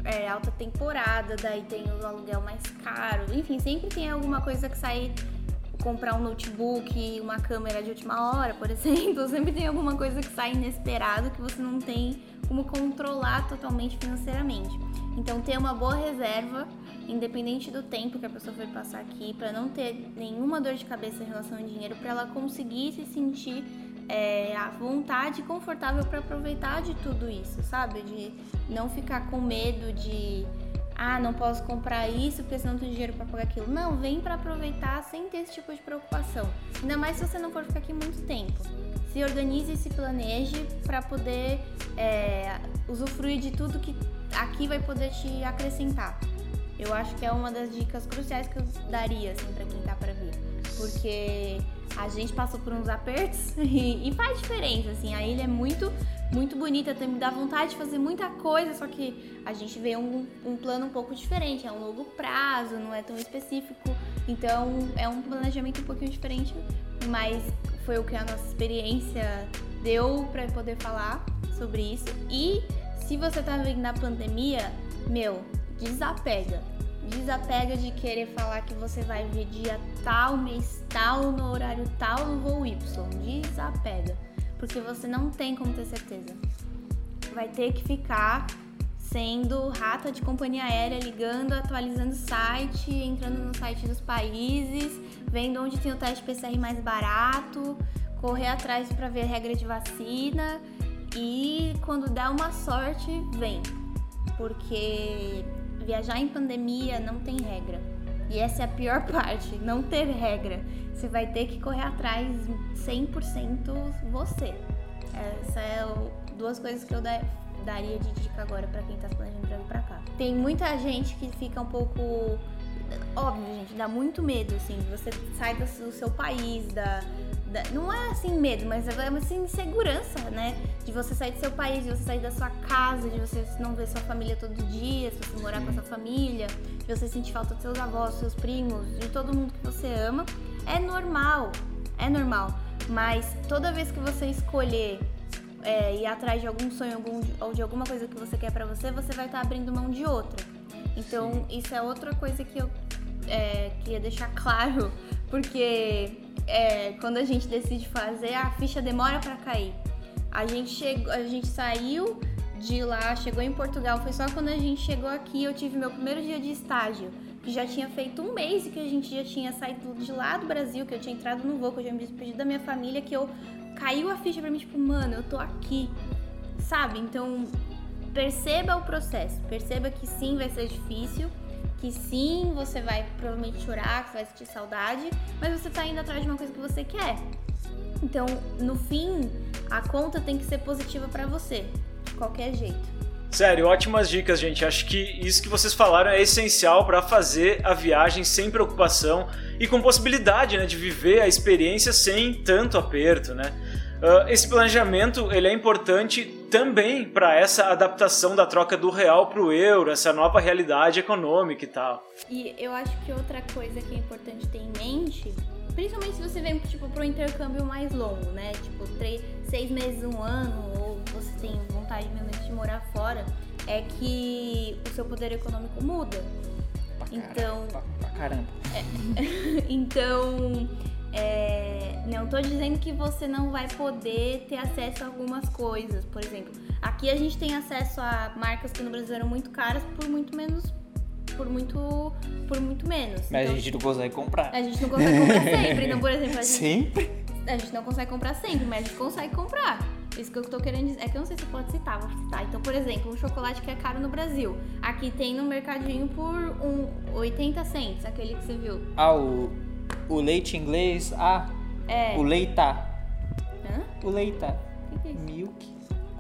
É 0.05 0.29
alta 0.29 0.51
temporada, 0.51 1.37
daí 1.41 1.63
tem 1.63 1.85
o 1.85 2.05
aluguel 2.05 2.41
mais 2.41 2.63
caro. 2.83 3.33
Enfim, 3.33 3.61
sempre 3.61 3.89
tem 3.89 4.11
alguma 4.11 4.41
coisa 4.41 4.69
que 4.69 4.77
sai 4.77 5.13
comprar 5.83 6.15
um 6.15 6.23
notebook, 6.23 7.21
uma 7.21 7.39
câmera 7.41 7.83
de 7.83 7.91
última 7.91 8.33
hora, 8.33 8.55
por 8.55 8.71
exemplo, 8.71 9.29
sempre 9.29 9.53
tem 9.53 9.67
alguma 9.67 9.97
coisa 9.97 10.21
que 10.21 10.33
sai 10.35 10.53
inesperado 10.53 11.31
que 11.31 11.41
você 11.41 11.61
não 11.61 11.81
tem 11.81 12.23
como 12.49 12.65
controlar 12.65 13.49
totalmente 13.49 13.99
financeiramente. 13.99 14.79
Então 15.17 15.41
ter 15.41 15.59
uma 15.59 15.75
boa 15.75 15.95
reserva, 15.95 16.67
independente 17.07 17.71
do 17.71 17.83
tempo 17.83 18.19
que 18.19 18.27
a 18.27 18.31
pessoa 18.31 18.55
foi 18.55 18.67
passar 18.67 19.01
aqui, 19.01 19.35
para 19.35 19.53
não 19.53 19.69
ter 19.69 20.11
nenhuma 20.17 20.61
dor 20.61 20.75
de 20.75 20.85
cabeça 20.85 21.23
em 21.23 21.27
relação 21.27 21.59
ao 21.59 21.65
dinheiro, 21.65 21.95
para 21.97 22.11
ela 22.11 22.27
conseguir 22.27 22.93
se 22.93 23.05
sentir 23.07 23.65
é, 24.09 24.57
à 24.57 24.71
vontade 24.71 25.43
confortável 25.43 26.05
para 26.05 26.19
aproveitar 26.19 26.83
de 26.83 26.95
tudo 26.97 27.29
isso, 27.31 27.63
sabe? 27.63 28.03
De 28.03 28.33
não 28.69 28.89
ficar 28.89 29.31
com 29.31 29.41
medo 29.41 29.93
de 29.93 30.47
ah, 30.95 31.19
não 31.19 31.33
posso 31.33 31.63
comprar 31.65 32.09
isso 32.09 32.43
porque 32.43 32.59
senão 32.59 32.75
não 32.75 32.81
tenho 32.81 32.93
dinheiro 32.93 33.13
para 33.15 33.27
pagar 33.27 33.45
aquilo. 33.45 33.67
Não, 33.67 33.97
vem 33.97 34.21
para 34.21 34.35
aproveitar 34.35 35.03
sem 35.05 35.29
ter 35.29 35.39
esse 35.39 35.55
tipo 35.55 35.75
de 35.75 35.81
preocupação. 35.81 36.49
Ainda 36.81 36.97
mais 36.97 37.17
se 37.17 37.27
você 37.27 37.39
não 37.39 37.51
for 37.51 37.65
ficar 37.65 37.81
aqui 37.81 37.93
muito 37.93 38.25
tempo. 38.27 38.61
Se 39.13 39.23
organize 39.23 39.73
e 39.73 39.77
se 39.77 39.91
planeje 39.91 40.67
para 40.85 41.03
poder 41.03 41.61
é, 41.97 42.59
usufruir 42.89 43.41
de 43.41 43.51
tudo 43.51 43.79
que 43.79 43.95
aqui 44.39 44.67
vai 44.67 44.81
poder 44.81 45.11
te 45.11 45.43
acrescentar. 45.45 46.19
Eu 46.79 46.93
acho 46.93 47.15
que 47.17 47.25
é 47.25 47.31
uma 47.31 47.51
das 47.51 47.75
dicas 47.75 48.07
cruciais 48.07 48.49
que 48.49 48.59
eu 48.59 48.63
daria 48.91 49.33
assim 49.33 49.53
para 49.53 49.65
quem 49.65 49.81
tá 49.83 49.95
para 49.95 50.13
vir, 50.13 50.33
porque 50.77 51.61
a 51.97 52.09
gente 52.09 52.33
passou 52.33 52.59
por 52.61 52.73
uns 52.73 52.89
apertos 52.89 53.53
e, 53.59 54.09
e 54.09 54.13
faz 54.15 54.39
diferença 54.41 54.91
assim. 54.91 55.15
A 55.15 55.27
ilha 55.27 55.43
é 55.43 55.47
muito 55.47 55.93
muito 56.33 56.57
bonita, 56.57 56.95
tem, 56.95 57.19
dá 57.19 57.29
vontade 57.29 57.73
de 57.73 57.77
fazer 57.77 57.99
muita 57.99 58.27
coisa, 58.31 58.73
só 58.73 58.87
que 58.87 59.43
a 59.45 59.53
gente 59.53 59.79
vê 59.79 59.97
um, 59.97 60.27
um 60.47 60.57
plano 60.57 60.87
um 60.87 60.89
pouco 60.89 61.15
diferente, 61.15 61.67
é 61.67 61.71
um 61.71 61.79
longo 61.79 62.05
prazo, 62.05 62.77
não 62.77 62.95
é 62.95 63.03
tão 63.03 63.17
específico, 63.17 63.95
então 64.27 64.89
é 64.97 65.07
um 65.07 65.21
planejamento 65.21 65.83
um 65.83 65.85
pouquinho 65.85 66.11
diferente, 66.11 66.55
mas 67.09 67.43
foi 67.85 67.99
o 67.99 68.05
que 68.05 68.17
a 68.17 68.23
nossa 68.23 68.47
experiência 68.47 69.47
deu 69.83 70.27
para 70.33 70.47
poder 70.47 70.77
falar 70.77 71.23
sobre 71.59 71.83
isso. 71.83 72.07
E 72.31 72.63
se 73.07 73.17
você 73.17 73.43
tá 73.43 73.57
vendo 73.57 73.81
na 73.81 73.93
pandemia, 73.93 74.73
meu, 75.07 75.43
desapega. 75.79 76.63
Desapega 77.09 77.77
de 77.77 77.91
querer 77.91 78.27
falar 78.29 78.63
que 78.63 78.75
você 78.75 79.03
vai 79.03 79.27
ver 79.29 79.47
dia 79.47 79.79
tal, 80.05 80.37
mês 80.37 80.83
tal, 80.89 81.33
no 81.33 81.51
horário 81.51 81.85
tal, 81.99 82.27
no 82.27 82.41
voo 82.41 82.65
Y. 82.65 82.77
Desapega 83.43 84.17
porque 84.63 84.79
você 84.79 85.09
não 85.09 85.29
tem 85.29 85.57
como 85.57 85.73
ter 85.73 85.85
certeza. 85.85 86.37
Vai 87.35 87.49
ter 87.49 87.73
que 87.73 87.83
ficar 87.83 88.47
sendo 88.97 89.71
rata 89.71 90.13
de 90.13 90.23
companhia 90.23 90.63
aérea, 90.63 91.01
ligando, 91.01 91.53
atualizando 91.53 92.13
o 92.13 92.15
site, 92.15 92.93
entrando 92.93 93.39
no 93.39 93.57
site 93.57 93.89
dos 93.89 94.01
países, 94.01 95.01
vendo 95.27 95.61
onde 95.61 95.79
tem 95.79 95.91
o 95.91 95.97
teste 95.97 96.23
PCR 96.23 96.57
mais 96.61 96.79
barato, 96.79 97.77
correr 98.21 98.47
atrás 98.47 98.89
para 98.93 99.09
ver 99.09 99.25
regra 99.25 99.53
de 99.53 99.67
vacina 99.67 100.61
e 101.17 101.75
quando 101.85 102.09
dá 102.11 102.31
uma 102.31 102.53
sorte, 102.53 103.11
vem. 103.37 103.63
Porque 104.37 105.45
viajar 105.85 106.19
em 106.19 106.29
pandemia 106.29 107.01
não 107.01 107.19
tem 107.21 107.41
regra. 107.41 107.81
E 108.31 108.39
essa 108.39 108.63
é 108.63 108.65
a 108.65 108.69
pior 108.69 109.05
parte, 109.11 109.57
não 109.59 109.83
ter 109.83 110.05
regra. 110.07 110.61
Você 110.95 111.09
vai 111.09 111.27
ter 111.27 111.47
que 111.47 111.61
correr 111.61 111.83
atrás 111.83 112.29
100% 112.77 113.93
você. 114.11 114.55
Essa 115.15 115.61
é 115.61 115.85
duas 116.37 116.59
coisas 116.59 116.85
que 116.85 116.95
eu 116.95 117.03
da, 117.03 117.21
daria 117.65 117.99
de 117.99 118.11
dica 118.13 118.43
agora 118.43 118.67
para 118.69 118.83
quem 118.83 118.97
tá 118.97 119.09
planejando 119.09 119.47
pra 119.47 119.57
vir 119.57 119.65
pra 119.67 119.81
cá. 119.83 120.01
Tem 120.17 120.35
muita 120.35 120.77
gente 120.79 121.15
que 121.17 121.29
fica 121.37 121.61
um 121.61 121.67
pouco. 121.67 122.39
Óbvio, 123.17 123.45
gente, 123.59 123.75
dá 123.75 123.89
muito 123.89 124.23
medo, 124.23 124.55
assim. 124.55 124.79
Você 124.91 125.11
sai 125.39 125.55
do, 125.57 125.67
seu 125.67 126.11
país, 126.11 126.73
da- 126.73 127.01
Não 127.73 127.93
é 127.93 128.11
assim 128.11 128.39
medo, 128.39 128.65
mas 128.67 128.87
é 128.89 129.09
assim 129.09 129.45
insegurança, 129.45 130.19
né? 130.31 130.57
De 130.85 130.93
você 130.93 131.15
sair 131.15 131.33
do 131.33 131.41
seu 131.41 131.51
país, 131.51 131.85
de 131.85 131.91
você 131.91 132.03
sair 132.03 132.21
da 132.21 132.31
sua 132.31 132.51
casa, 132.51 133.09
de 133.09 133.19
você 133.19 133.45
não 133.61 133.75
ver 133.75 133.87
sua 133.89 134.01
família 134.03 134.37
todo 134.37 134.55
dia, 134.55 135.11
se 135.11 135.19
você 135.19 135.43
morar 135.43 135.61
com 135.61 135.71
a 135.71 135.73
sua 135.73 135.83
família, 135.83 136.47
de 136.47 136.97
você 136.97 137.09
sentir 137.09 137.33
falta 137.33 137.55
dos 137.55 137.63
seus 137.63 137.79
avós, 137.79 138.15
seus 138.15 138.35
primos, 138.35 138.87
de 138.99 139.09
todo 139.09 139.35
mundo 139.35 139.53
que 139.53 139.67
você 139.67 139.87
ama. 139.87 140.25
É 140.67 140.79
normal, 140.79 141.53
é 141.99 142.09
normal. 142.09 142.55
Mas 142.89 143.27
toda 143.49 143.73
vez 143.73 143.91
que 143.91 144.01
você 144.01 144.27
escolher 144.27 145.01
é, 145.63 145.95
ir 145.97 146.07
atrás 146.07 146.41
de 146.41 146.47
algum 146.47 146.71
sonho 146.71 146.95
algum, 146.95 147.21
ou 147.41 147.53
de 147.53 147.63
alguma 147.63 147.85
coisa 147.85 148.07
que 148.07 148.19
você 148.19 148.37
quer 148.37 148.53
pra 148.53 148.65
você, 148.65 148.91
você 148.91 149.13
vai 149.13 149.27
estar 149.27 149.41
abrindo 149.41 149.73
mão 149.73 149.91
de 149.91 150.05
outra. 150.05 150.45
Então, 150.97 151.47
isso 151.49 151.75
é 151.75 151.81
outra 151.81 152.15
coisa 152.15 152.45
que 152.45 152.59
eu 152.59 152.71
é, 153.29 153.71
queria 153.83 154.01
deixar 154.01 154.31
claro, 154.35 154.93
porque 155.33 156.11
é, 156.47 156.93
quando 157.01 157.17
a 157.17 157.25
gente 157.25 157.49
decide 157.49 157.89
fazer, 157.89 158.35
a 158.35 158.51
ficha 158.51 158.83
demora 158.83 159.19
pra 159.19 159.35
cair. 159.37 159.73
A 160.31 160.47
gente, 160.47 160.69
chegou, 160.69 161.11
a 161.11 161.23
gente 161.23 161.47
saiu 161.47 162.21
de 162.59 162.85
lá, 162.85 163.17
chegou 163.17 163.43
em 163.43 163.51
Portugal, 163.51 163.99
foi 164.03 164.13
só 164.13 164.29
quando 164.29 164.49
a 164.49 164.59
gente 164.59 164.83
chegou 164.83 165.09
aqui, 165.09 165.43
eu 165.43 165.55
tive 165.55 165.79
meu 165.79 165.91
primeiro 165.91 166.21
dia 166.21 166.39
de 166.39 166.51
estágio. 166.53 167.11
que 167.43 167.51
já 167.51 167.67
tinha 167.67 167.89
feito 167.89 168.21
um 168.21 168.35
mês 168.35 168.67
e 168.67 168.71
que 168.71 168.79
a 168.79 168.85
gente 168.85 169.13
já 169.17 169.25
tinha 169.25 169.53
saído 169.53 169.95
de 169.95 170.13
lá 170.13 170.37
do 170.37 170.47
Brasil, 170.47 170.85
que 170.85 170.95
eu 170.95 171.01
tinha 171.01 171.15
entrado 171.15 171.43
no 171.49 171.57
voo, 171.57 171.73
que 171.73 171.81
eu 171.81 171.85
já 171.85 171.93
me 171.93 171.99
despedi 171.99 172.35
da 172.35 172.45
minha 172.45 172.61
família, 172.61 173.01
que 173.01 173.17
eu 173.17 173.29
caiu 173.75 174.11
a 174.11 174.17
ficha 174.17 174.41
pra 174.41 174.51
mim, 174.51 174.59
tipo, 174.59 174.79
mano, 174.79 175.15
eu 175.15 175.23
tô 175.23 175.39
aqui, 175.39 175.89
sabe? 176.61 177.01
Então, 177.01 177.47
perceba 178.13 178.77
o 178.77 178.83
processo, 178.83 179.41
perceba 179.49 179.91
que 179.91 180.07
sim, 180.07 180.37
vai 180.37 180.51
ser 180.51 180.69
difícil, 180.69 181.29
que 181.83 181.91
sim, 181.91 182.53
você 182.55 182.81
vai 182.81 183.05
provavelmente 183.19 183.61
chorar, 183.65 184.07
que 184.07 184.13
vai 184.13 184.25
sentir 184.25 184.47
saudade, 184.47 185.11
mas 185.41 185.61
você 185.61 185.69
tá 185.69 185.85
indo 185.85 185.99
atrás 185.99 186.23
de 186.23 186.29
uma 186.29 186.39
coisa 186.39 186.53
que 186.53 186.61
você 186.61 186.85
quer. 186.85 187.17
Então, 188.01 188.25
no 188.61 188.77
fim, 188.77 189.29
a 189.69 189.81
conta 189.81 190.21
tem 190.21 190.39
que 190.39 190.45
ser 190.45 190.59
positiva 190.59 191.09
para 191.09 191.27
você, 191.27 191.65
de 192.05 192.15
qualquer 192.15 192.55
jeito. 192.55 192.79
Sério, 193.33 193.67
ótimas 193.67 194.09
dicas, 194.09 194.39
gente. 194.39 194.65
Acho 194.65 194.87
que 194.87 194.97
isso 195.27 195.43
que 195.43 195.49
vocês 195.49 195.75
falaram 195.75 196.13
é 196.13 196.23
essencial 196.23 196.87
para 196.87 197.03
fazer 197.03 197.61
a 197.65 197.75
viagem 197.75 198.23
sem 198.23 198.49
preocupação 198.49 199.27
e 199.59 199.67
com 199.67 199.83
possibilidade 199.83 200.57
né, 200.57 200.67
de 200.67 200.77
viver 200.77 201.21
a 201.21 201.27
experiência 201.27 201.93
sem 201.93 202.35
tanto 202.45 202.79
aperto, 202.79 203.35
né? 203.35 203.53
Uh, 204.03 204.29
esse 204.29 204.49
planejamento 204.49 205.31
ele 205.33 205.47
é 205.47 205.53
importante 205.53 206.25
também 206.51 207.05
para 207.05 207.37
essa 207.39 207.67
adaptação 207.67 208.35
da 208.35 208.45
troca 208.45 208.77
do 208.77 208.91
real 208.91 209.29
para 209.29 209.41
o 209.41 209.53
euro, 209.53 209.93
essa 209.93 210.13
nova 210.13 210.41
realidade 210.41 210.99
econômica 210.99 211.65
e 211.65 211.69
tal. 211.69 212.05
E 212.29 212.53
eu 212.59 212.73
acho 212.73 212.91
que 213.07 213.13
outra 213.13 213.41
coisa 213.55 213.81
que 213.81 213.95
é 213.95 213.99
importante 213.99 214.47
ter 214.49 214.59
em 214.59 214.73
mente, 214.77 215.33
principalmente 215.75 216.17
se 216.17 216.23
você 216.23 216.41
vem 216.41 216.59
tipo, 216.59 216.89
para 216.89 217.03
um 217.03 217.05
intercâmbio 217.05 217.65
mais 217.65 217.93
longo, 217.93 218.27
né? 218.33 218.51
Tipo, 218.63 218.87
três, 218.99 219.23
seis 219.49 219.71
meses, 219.71 220.03
um 220.03 220.21
ano, 220.21 220.73
ou 220.81 221.01
você 221.15 221.31
tem 221.41 221.53
vontade 221.71 222.09
mesmo 222.09 222.31
de 222.45 222.53
morar 222.53 222.81
fora, 222.93 223.25
é 223.69 223.83
que 223.83 224.77
o 224.85 224.95
seu 224.95 225.05
poder 225.05 225.31
econômico 225.31 225.81
muda. 225.83 226.21
Pra 226.99 227.07
Então- 227.13 227.67
Pra, 227.71 227.81
pra 228.01 228.11
caramba. 228.19 228.49
Então, 229.69 230.69
é, 231.13 232.03
não 232.07 232.27
tô 232.27 232.41
dizendo 232.41 232.79
que 232.79 232.93
você 232.93 233.27
não 233.29 233.51
vai 233.51 233.69
poder 233.69 234.47
ter 234.49 234.57
acesso 234.57 235.05
a 235.05 235.07
algumas 235.07 235.49
coisas. 235.51 236.05
Por 236.07 236.23
exemplo, 236.25 236.53
aqui 236.81 237.11
a 237.11 237.17
gente 237.17 237.37
tem 237.39 237.55
acesso 237.55 238.01
a 238.01 238.33
marcas 238.37 238.73
que 238.73 238.83
no 238.83 238.91
Brasil 238.91 239.15
eram 239.15 239.29
muito 239.29 239.51
caras 239.51 239.83
por 239.97 240.09
muito 240.09 240.37
menos. 240.37 240.73
Por 241.37 241.49
muito, 241.49 242.13
por 242.47 242.61
muito 242.61 242.87
menos. 242.87 243.23
Mas 243.31 243.43
Então, 243.45 243.53
a 243.55 243.59
gente 243.59 243.71
não 243.73 243.81
consegue 243.81 244.15
comprar. 244.15 244.51
a 244.55 244.63
gente 244.63 244.83
não 244.83 244.89
consegue 244.91 245.19
comprar 245.19 245.43
sempre. 245.63 245.87
Então, 245.87 246.01
por 246.01 246.11
exemplo, 246.11 246.39
a 246.39 246.43
gente, 246.43 246.47
Sempre? 246.47 247.11
a 247.47 247.57
gente 247.57 247.73
não 247.73 247.83
consegue 247.83 248.11
comprar 248.11 248.35
sempre, 248.35 248.67
mas 248.67 248.85
a 248.85 248.89
gente 248.89 248.99
consegue 248.99 249.35
comprar. 249.35 249.79
Isso 250.19 250.31
que 250.31 250.39
eu 250.39 250.43
tô 250.43 250.59
querendo 250.61 250.89
dizer. 250.89 251.01
É 251.01 251.09
que 251.09 251.17
eu 251.17 251.21
não 251.21 251.27
sei 251.27 251.39
se 251.39 251.47
pode 251.47 251.73
citar, 251.73 251.99
vou 251.99 252.11
citar. 252.25 252.43
Então, 252.45 252.61
por 252.61 252.75
exemplo, 252.75 253.11
um 253.11 253.17
chocolate 253.17 253.63
que 253.63 253.71
é 253.71 253.75
caro 253.75 253.99
no 253.99 254.11
Brasil. 254.11 254.55
Aqui 254.83 255.11
tem 255.11 255.35
no 255.35 255.45
mercadinho 255.45 256.07
por 256.09 256.35
um 256.35 256.87
80 257.15 257.65
cents, 257.65 258.05
aquele 258.05 258.35
que 258.35 258.45
você 258.45 258.55
viu. 258.55 258.83
Ah, 258.95 259.15
o, 259.15 259.51
o 260.15 260.21
leite 260.21 260.57
inglês. 260.57 261.13
Ah, 261.17 261.49
É. 261.89 262.17
o 262.17 262.23
leita. 262.23 262.71
Hã? 263.65 263.83
O 264.05 264.11
leita. 264.11 264.57
O 264.93 264.99
que, 264.99 265.03
que 265.03 265.09
é 265.09 265.11
isso? 265.13 265.21
Milk 265.23 265.67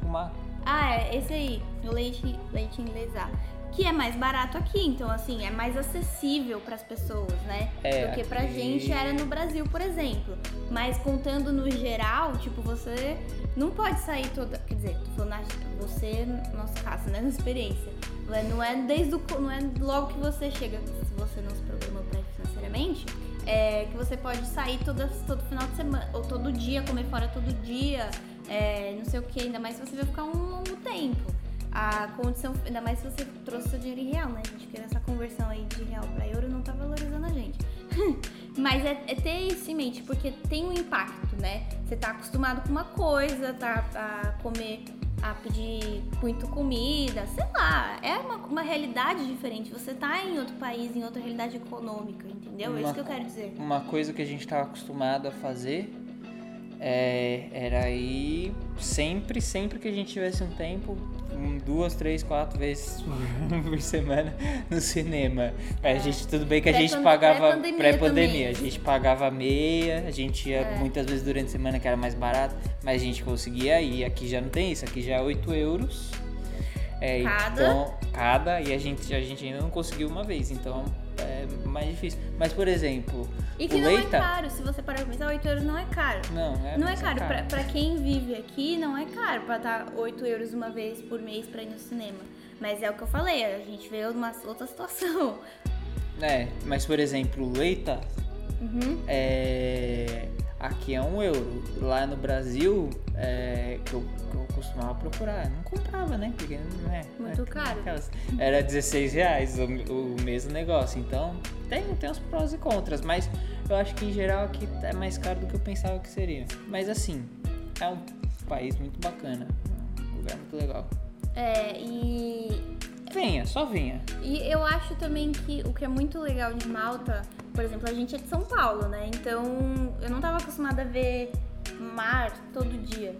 com 0.00 0.06
uma. 0.06 0.32
Ah, 0.64 0.94
é 0.96 1.16
esse 1.16 1.32
aí, 1.32 1.62
o 1.84 1.90
leite, 1.92 2.38
leite 2.52 2.80
inglês 2.80 3.14
A. 3.16 3.28
Que 3.72 3.86
é 3.86 3.92
mais 3.92 4.14
barato 4.14 4.58
aqui, 4.58 4.86
então 4.86 5.10
assim, 5.10 5.46
é 5.46 5.50
mais 5.50 5.76
acessível 5.78 6.60
para 6.60 6.74
as 6.74 6.82
pessoas, 6.82 7.32
né? 7.46 7.70
É, 7.82 8.06
Do 8.08 8.14
que 8.14 8.24
pra 8.24 8.40
aqui- 8.40 8.52
gente 8.52 8.92
era 8.92 9.14
no 9.14 9.24
Brasil, 9.24 9.64
por 9.66 9.80
exemplo. 9.80 10.36
Mas 10.70 10.98
contando 10.98 11.50
no 11.50 11.70
geral, 11.70 12.36
tipo, 12.36 12.60
você 12.60 13.16
não 13.56 13.70
pode 13.70 13.98
sair 14.00 14.28
toda. 14.34 14.58
Quer 14.58 14.74
dizer, 14.74 14.98
tô 14.98 15.10
falando 15.12 15.30
na- 15.30 15.42
você, 15.80 16.26
no 16.26 16.58
nosso 16.58 16.74
caso, 16.84 17.08
né? 17.08 17.20
Na 17.22 17.28
experiência. 17.30 17.90
Não 18.50 18.62
é- 18.62 18.72
é 18.74 18.76
desde 18.82 19.14
o. 19.14 19.22
Não 19.40 19.50
é 19.50 19.58
logo 19.80 20.08
que 20.08 20.18
você 20.18 20.50
chega, 20.50 20.78
se 20.78 21.14
você 21.16 21.40
não 21.40 21.50
se 21.50 21.62
programou 21.62 22.02
pra 22.04 22.20
ir 22.20 22.24
financeiramente, 22.36 23.06
é 23.46 23.86
que 23.90 23.96
você 23.96 24.16
pode 24.16 24.46
sair 24.46 24.78
todo 24.84 25.08
final 25.48 25.66
de 25.68 25.76
semana, 25.76 26.08
ou 26.12 26.22
todo 26.22 26.52
dia, 26.52 26.82
comer 26.82 27.04
fora 27.04 27.28
todo 27.28 27.52
dia, 27.62 28.10
é, 28.48 28.94
não 28.96 29.04
sei 29.04 29.20
o 29.20 29.22
que, 29.22 29.40
ainda 29.40 29.58
mais 29.58 29.76
se 29.76 29.82
você 29.82 29.96
vai 29.96 30.04
ficar 30.04 30.24
um 30.24 30.32
longo 30.32 30.76
tempo. 30.76 31.32
A 31.74 32.08
condição, 32.08 32.52
ainda 32.66 32.82
mais 32.82 32.98
se 32.98 33.08
você 33.08 33.24
trouxe 33.46 33.70
seu 33.70 33.78
dinheiro 33.78 34.00
em 34.02 34.12
real, 34.12 34.28
né, 34.28 34.42
gente? 34.50 34.66
Porque 34.66 34.80
essa 34.80 35.00
conversão 35.00 35.48
aí 35.48 35.64
de 35.64 35.84
real 35.84 36.04
pra 36.14 36.26
euro 36.28 36.48
não 36.50 36.60
tá 36.60 36.72
valorizando 36.72 37.24
a 37.24 37.30
gente. 37.30 37.58
Mas 38.58 38.84
é, 38.84 39.02
é 39.06 39.14
ter 39.14 39.48
isso 39.48 39.70
em 39.70 39.74
mente, 39.74 40.02
porque 40.02 40.32
tem 40.50 40.66
um 40.66 40.72
impacto, 40.72 41.34
né? 41.40 41.66
Você 41.86 41.96
tá 41.96 42.10
acostumado 42.10 42.62
com 42.62 42.68
uma 42.68 42.84
coisa, 42.84 43.54
tá 43.54 43.86
a 43.94 44.42
comer, 44.42 44.84
a 45.22 45.34
pedir 45.34 46.02
muito 46.20 46.48
comida, 46.48 47.24
sei 47.28 47.44
lá. 47.54 47.96
É 48.02 48.16
uma, 48.18 48.36
uma 48.36 48.62
realidade 48.62 49.24
diferente. 49.26 49.70
Você 49.72 49.94
tá 49.94 50.24
em 50.24 50.38
outro 50.38 50.54
país, 50.56 50.94
em 50.96 51.04
outra 51.04 51.20
realidade 51.20 51.56
econômica, 51.56 52.26
entendeu? 52.26 52.76
É 52.76 52.80
isso 52.80 52.88
Uma- 52.88 52.94
que 52.94 53.00
eu 53.00 53.04
quero 53.04 53.24
dizer. 53.24 53.54
Uma 53.56 53.80
coisa 53.82 54.12
que 54.12 54.20
a 54.20 54.24
gente 54.26 54.40
estava 54.40 54.64
acostumado 54.64 55.28
a 55.28 55.30
fazer 55.30 55.92
é, 56.80 57.48
era 57.52 57.88
ir 57.88 58.52
sempre, 58.78 59.40
sempre 59.40 59.78
que 59.78 59.86
a 59.86 59.92
gente 59.92 60.12
tivesse 60.12 60.42
um 60.42 60.50
tempo, 60.50 60.98
duas, 61.64 61.94
três, 61.94 62.22
quatro 62.22 62.58
vezes 62.58 63.02
por 63.64 63.80
semana 63.80 64.34
no 64.70 64.80
cinema. 64.80 65.52
A 65.82 65.94
gente, 65.94 66.26
tudo 66.26 66.44
bem 66.46 66.60
que 66.62 66.68
a 66.68 66.72
gente 66.72 66.96
pagava 66.98 67.50
pré-pandemia 67.56 67.78
pré-pandemia, 67.78 68.48
a 68.50 68.52
gente 68.52 68.80
pagava 68.80 69.30
meia, 69.30 70.04
a 70.06 70.10
gente 70.10 70.48
ia 70.48 70.60
É. 70.60 70.78
muitas 70.78 71.06
vezes 71.06 71.22
durante 71.24 71.46
a 71.46 71.50
semana 71.50 71.78
que 71.78 71.86
era 71.86 71.96
mais 71.96 72.14
barato, 72.14 72.54
mas 72.82 73.00
a 73.02 73.04
gente 73.04 73.22
conseguia 73.22 73.80
ir. 73.80 74.04
Aqui 74.04 74.28
já 74.28 74.40
não 74.40 74.48
tem 74.48 74.72
isso, 74.72 74.84
aqui 74.84 75.02
já 75.02 75.16
é 75.16 75.20
8 75.20 75.52
euros. 75.54 76.10
É, 77.00 77.22
Cada? 77.24 77.62
Então, 77.62 77.94
cada, 78.12 78.60
e 78.60 78.72
a 78.72 78.78
gente, 78.78 79.12
a 79.12 79.20
gente 79.20 79.44
ainda 79.44 79.60
não 79.60 79.70
conseguiu 79.70 80.08
uma 80.08 80.22
vez, 80.22 80.52
então 80.52 80.84
é 81.18 81.46
mais 81.68 81.86
difícil. 81.88 82.20
Mas, 82.38 82.52
por 82.52 82.66
exemplo, 82.68 83.28
E 83.58 83.68
que 83.68 83.74
o 83.76 83.78
não 83.80 83.88
Leita. 83.88 84.16
é 84.16 84.20
caro, 84.20 84.50
se 84.50 84.62
você 84.62 84.82
parar 84.82 84.98
pra 85.02 85.06
pensar, 85.12 85.28
8 85.28 85.46
euros 85.48 85.64
não 85.64 85.78
é 85.78 85.84
caro. 85.86 86.20
Não, 86.32 86.54
é, 86.66 86.78
Não 86.78 86.86
é 86.88 86.90
mas 86.92 87.02
caro, 87.02 87.16
Pra, 87.26 87.42
pra 87.44 87.64
quem 87.64 87.96
vive 88.02 88.34
aqui 88.34 88.76
não 88.76 88.96
é 88.96 89.04
caro 89.06 89.42
pra 89.42 89.58
dar 89.58 89.92
8 89.96 90.24
euros 90.26 90.52
uma 90.54 90.70
vez 90.70 91.00
por 91.02 91.20
mês 91.20 91.46
pra 91.46 91.62
ir 91.62 91.70
no 91.70 91.78
cinema. 91.78 92.18
Mas 92.60 92.82
é 92.82 92.90
o 92.90 92.94
que 92.94 93.02
eu 93.02 93.08
falei, 93.08 93.44
a 93.44 93.58
gente 93.58 93.88
vê 93.88 94.06
uma 94.06 94.32
outra 94.44 94.66
situação. 94.66 95.38
É, 96.20 96.46
mas 96.66 96.84
por 96.86 96.98
exemplo, 97.00 97.44
o 97.46 97.52
Leita 97.56 98.00
Uhum. 98.60 99.02
é, 99.08 100.28
aqui 100.62 100.94
é 100.94 101.02
um 101.02 101.22
euro. 101.22 101.62
Lá 101.80 102.06
no 102.06 102.16
Brasil, 102.16 102.88
é, 103.16 103.78
que, 103.84 103.92
eu, 103.94 104.00
que 104.30 104.36
eu 104.36 104.46
costumava 104.54 104.94
procurar, 104.94 105.50
não 105.50 105.62
comprava, 105.64 106.16
né? 106.16 106.32
Porque 106.38 106.58
não 106.82 106.92
é. 106.92 107.04
Muito 107.18 107.42
é, 107.42 107.44
caro. 107.46 107.80
aquelas- 107.80 108.10
era 108.38 108.62
16 108.62 109.12
reais 109.12 109.58
o, 109.58 109.64
o 109.64 110.16
mesmo 110.22 110.52
negócio. 110.52 110.98
Então 111.00 111.34
tem, 111.68 111.82
tem 111.96 112.10
os 112.10 112.18
prós 112.18 112.52
e 112.52 112.58
contras, 112.58 113.00
mas 113.02 113.28
eu 113.68 113.76
acho 113.76 113.94
que 113.94 114.06
em 114.06 114.12
geral 114.12 114.44
aqui 114.44 114.68
é 114.82 114.94
mais 114.94 115.18
caro 115.18 115.40
do 115.40 115.46
que 115.46 115.54
eu 115.54 115.60
pensava 115.60 115.98
que 115.98 116.08
seria. 116.08 116.46
Mas 116.68 116.88
assim, 116.88 117.24
é 117.80 117.88
um 117.88 117.98
país 118.48 118.78
muito 118.78 118.98
bacana, 119.00 119.46
um 120.12 120.16
lugar 120.18 120.36
muito 120.36 120.56
legal. 120.56 120.88
É, 121.34 121.78
e 121.80 122.72
Venha, 123.12 123.44
só 123.44 123.66
venha. 123.66 124.00
E 124.22 124.38
eu 124.50 124.64
acho 124.64 124.94
também 124.94 125.32
que 125.32 125.62
o 125.66 125.72
que 125.74 125.84
é 125.84 125.88
muito 125.88 126.18
legal 126.18 126.54
de 126.54 126.66
Malta, 126.66 127.20
por 127.54 127.62
exemplo, 127.64 127.88
a 127.88 127.92
gente 127.92 128.14
é 128.14 128.18
de 128.18 128.26
São 128.28 128.42
Paulo, 128.42 128.88
né? 128.88 129.10
Então 129.14 129.42
eu 130.00 130.10
não 130.10 130.20
tava 130.20 130.38
acostumada 130.38 130.82
a 130.82 130.84
ver 130.84 131.32
mar 131.78 132.32
todo 132.52 132.70
dia. 132.86 133.16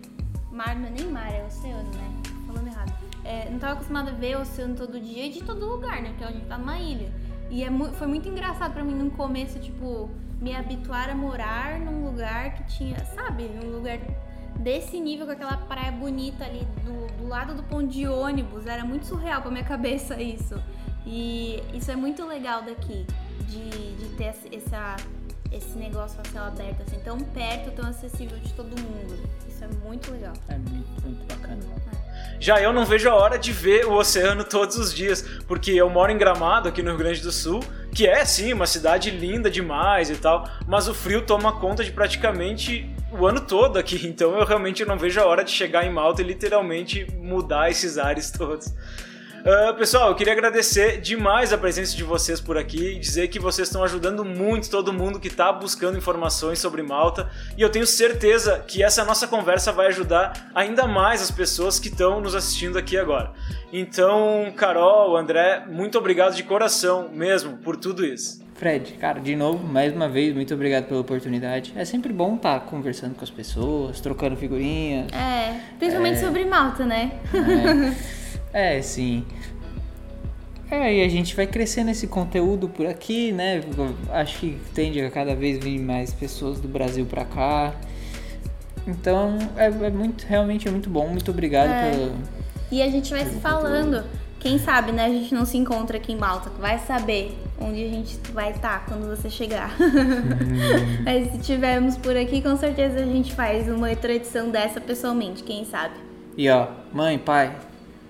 Mar 0.51 0.75
não 0.77 0.87
é 0.87 0.90
nem 0.90 1.07
mar, 1.07 1.33
é 1.33 1.45
oceano, 1.45 1.90
né? 1.95 2.23
Falando 2.47 2.66
errado. 2.66 2.92
É, 3.25 3.49
não 3.51 3.59
tava 3.59 3.75
acostumada 3.75 4.11
a 4.11 4.14
ver 4.14 4.37
oceano 4.37 4.75
todo 4.75 4.99
dia 5.01 5.27
e 5.27 5.31
de 5.31 5.42
todo 5.42 5.64
lugar, 5.66 6.03
né? 6.03 6.11
Porque 6.11 6.25
a 6.25 6.31
gente 6.33 6.47
tá 6.47 6.59
numa 6.59 6.79
ilha. 6.79 7.12
E 7.51 7.62
é 7.62 7.71
mu- 7.71 7.92
foi 7.92 8.07
muito 8.07 8.29
engraçado 8.29 8.73
pra 8.73 8.83
mim 8.83 8.95
no 8.95 9.11
começo, 9.11 9.59
tipo, 9.59 10.11
me 10.40 10.55
habituar 10.55 11.09
a 11.11 11.14
morar 11.14 11.79
num 11.79 12.05
lugar 12.05 12.55
que 12.55 12.64
tinha, 12.64 12.99
sabe? 13.14 13.45
Num 13.45 13.71
lugar 13.71 13.99
desse 14.59 14.99
nível, 15.01 15.27
com 15.27 15.33
aquela 15.33 15.57
praia 15.57 15.92
bonita 15.92 16.45
ali 16.45 16.66
do, 16.85 17.07
do 17.18 17.29
lado 17.29 17.55
do 17.55 17.62
ponto 17.62 17.87
de 17.87 18.07
ônibus. 18.07 18.66
Era 18.66 18.85
muito 18.85 19.07
surreal 19.07 19.40
pra 19.42 19.51
minha 19.51 19.64
cabeça 19.64 20.21
isso. 20.21 20.55
E 21.07 21.62
isso 21.75 21.90
é 21.90 21.97
muito 21.97 22.25
legal 22.27 22.62
daqui, 22.62 23.07
de, 23.42 23.96
de 23.96 24.09
ter 24.16 24.24
esse- 24.31 24.55
essa, 24.57 24.96
esse 25.50 25.78
negócio 25.78 26.18
a 26.24 26.28
céu 26.28 26.44
aberto, 26.44 26.83
assim, 26.87 26.98
tão 27.00 27.18
perto, 27.18 27.70
tão 27.72 27.88
acessível 27.88 28.38
de 28.38 28.52
todo 28.55 28.68
mundo. 28.81 29.18
Isso 29.48 29.64
é 29.64 29.68
muito 29.87 30.11
legal. 30.11 30.33
É 30.48 30.57
muito, 30.57 31.03
muito 31.03 31.24
bacana. 31.26 31.61
Já 32.40 32.61
eu 32.61 32.72
não 32.72 32.84
vejo 32.84 33.09
a 33.09 33.14
hora 33.14 33.38
de 33.38 33.53
ver 33.53 33.86
o 33.86 33.93
oceano 33.93 34.43
todos 34.45 34.76
os 34.76 34.93
dias, 34.93 35.22
porque 35.47 35.70
eu 35.70 35.88
moro 35.88 36.11
em 36.11 36.18
Gramado, 36.18 36.68
aqui 36.68 36.82
no 36.82 36.90
Rio 36.90 36.99
Grande 36.99 37.20
do 37.20 37.30
Sul, 37.30 37.61
que 37.95 38.05
é 38.07 38.24
sim 38.24 38.53
uma 38.53 38.66
cidade 38.66 39.11
linda 39.11 39.49
demais 39.49 40.11
e 40.11 40.16
tal, 40.16 40.49
mas 40.66 40.88
o 40.88 40.95
frio 40.95 41.22
toma 41.22 41.53
conta 41.61 41.84
de 41.84 41.93
praticamente 41.93 42.90
o 43.12 43.26
ano 43.26 43.40
todo 43.40 43.78
aqui, 43.78 44.01
então 44.09 44.36
eu 44.36 44.45
realmente 44.45 44.84
não 44.84 44.99
vejo 44.99 45.20
a 45.20 45.26
hora 45.26 45.45
de 45.45 45.53
chegar 45.53 45.86
em 45.86 45.90
Malta 45.93 46.20
e 46.20 46.24
literalmente 46.24 47.07
mudar 47.16 47.70
esses 47.70 47.97
ares 47.97 48.30
todos. 48.32 48.72
Uh, 49.43 49.74
pessoal, 49.76 50.11
eu 50.11 50.14
queria 50.14 50.32
agradecer 50.32 51.01
demais 51.01 51.53
a 51.53 51.59
presença 51.59 51.97
de 51.97 52.05
vocês 52.05 52.40
por 52.40 52.57
aqui 52.57 52.93
e 52.93 52.99
dizer 53.01 53.26
que 53.26 53.40
vocês 53.40 53.66
estão 53.66 53.82
ajudando 53.82 54.24
muito 54.24 54.70
todo 54.70 54.93
mundo 54.93 55.18
que 55.18 55.26
está 55.26 55.53
buscando 55.53 55.99
informações 55.99 56.61
sobre 56.61 56.80
Malta 56.80 57.28
e 57.59 57.61
eu 57.61 57.68
tenho 57.68 57.84
certeza 57.84 58.61
que 58.68 58.84
essa 58.84 59.05
nossa 59.05 59.26
conversa 59.26 59.72
vai 59.72 59.88
ajudar 59.88 60.49
ainda 60.55 60.86
mais 60.86 61.20
as 61.20 61.32
pessoas 61.32 61.80
que 61.80 61.88
estão 61.88 62.20
nos 62.20 62.36
assistindo 62.36 62.78
aqui 62.78 62.97
agora. 62.97 63.32
Então, 63.72 64.53
Carol, 64.57 65.16
André, 65.16 65.64
muito 65.68 65.99
obrigado 65.99 66.36
de 66.36 66.45
coração 66.45 67.09
mesmo 67.12 67.57
por 67.57 67.76
tudo 67.76 68.07
isso. 68.07 68.40
Fred, 68.55 68.93
cara, 68.93 69.18
de 69.18 69.34
novo, 69.34 69.66
mais 69.66 69.93
uma 69.93 70.09
vez, 70.09 70.32
muito 70.32 70.55
obrigado 70.55 70.84
pela 70.84 71.01
oportunidade. 71.01 71.72
É 71.74 71.84
sempre 71.84 72.12
bom 72.12 72.36
estar 72.36 72.61
tá 72.61 72.66
conversando 72.66 73.16
com 73.16 73.24
as 73.24 73.30
pessoas, 73.30 74.01
trocando 74.01 74.36
figurinhas. 74.36 75.12
É, 75.12 75.59
principalmente 75.80 76.18
é... 76.18 76.20
sobre 76.20 76.45
Malta, 76.45 76.84
né? 76.84 77.18
É, 77.34 78.12
é 78.53 78.82
sim. 78.82 79.24
É, 80.70 80.94
e 80.94 81.05
a 81.05 81.09
gente 81.09 81.36
vai 81.36 81.46
crescendo 81.46 81.90
esse 81.90 82.07
conteúdo 82.07 82.66
por 82.66 82.86
aqui, 82.86 83.30
né? 83.30 83.61
Acho 84.11 84.38
que 84.38 84.59
tende 84.74 85.00
a 85.03 85.11
cada 85.11 85.34
vez 85.34 85.62
vir 85.62 85.78
mais 85.78 86.14
pessoas 86.14 86.61
do 86.61 86.66
Brasil 86.66 87.05
para 87.05 87.26
cá. 87.26 87.74
Então, 88.86 89.36
é, 89.57 89.66
é, 89.66 89.90
muito, 89.90 90.24
realmente 90.26 90.66
é 90.66 90.70
muito 90.70 90.88
bom. 90.88 91.09
Muito 91.09 91.30
obrigado 91.30 91.68
é. 91.68 91.90
pelo. 91.90 92.12
E 92.70 92.80
a 92.80 92.88
gente 92.88 93.11
vai 93.11 93.26
se 93.26 93.36
falando. 93.36 94.03
Conteúdo. 94.03 94.22
Quem 94.40 94.59
sabe, 94.59 94.90
né? 94.90 95.05
A 95.05 95.09
gente 95.09 95.32
não 95.32 95.44
se 95.44 95.57
encontra 95.57 95.98
aqui 95.98 96.12
em 96.12 96.16
Malta. 96.16 96.50
Vai 96.59 96.78
saber 96.80 97.38
onde 97.61 97.84
a 97.84 97.88
gente 97.88 98.18
vai 98.32 98.50
estar 98.50 98.86
quando 98.86 99.07
você 99.07 99.30
chegar. 99.30 99.76
Hum. 99.80 101.05
Mas 101.05 101.30
se 101.32 101.38
tivermos 101.38 101.96
por 101.96 102.16
aqui, 102.16 102.42
com 102.42 102.57
certeza 102.57 102.98
a 102.98 103.05
gente 103.05 103.32
faz 103.34 103.68
uma 103.68 103.88
outra 103.88 104.14
edição 104.14 104.50
dessa 104.50 104.80
pessoalmente, 104.80 105.44
quem 105.44 105.64
sabe. 105.64 105.94
E 106.36 106.48
ó, 106.48 106.66
mãe, 106.92 107.18
pai, 107.18 107.55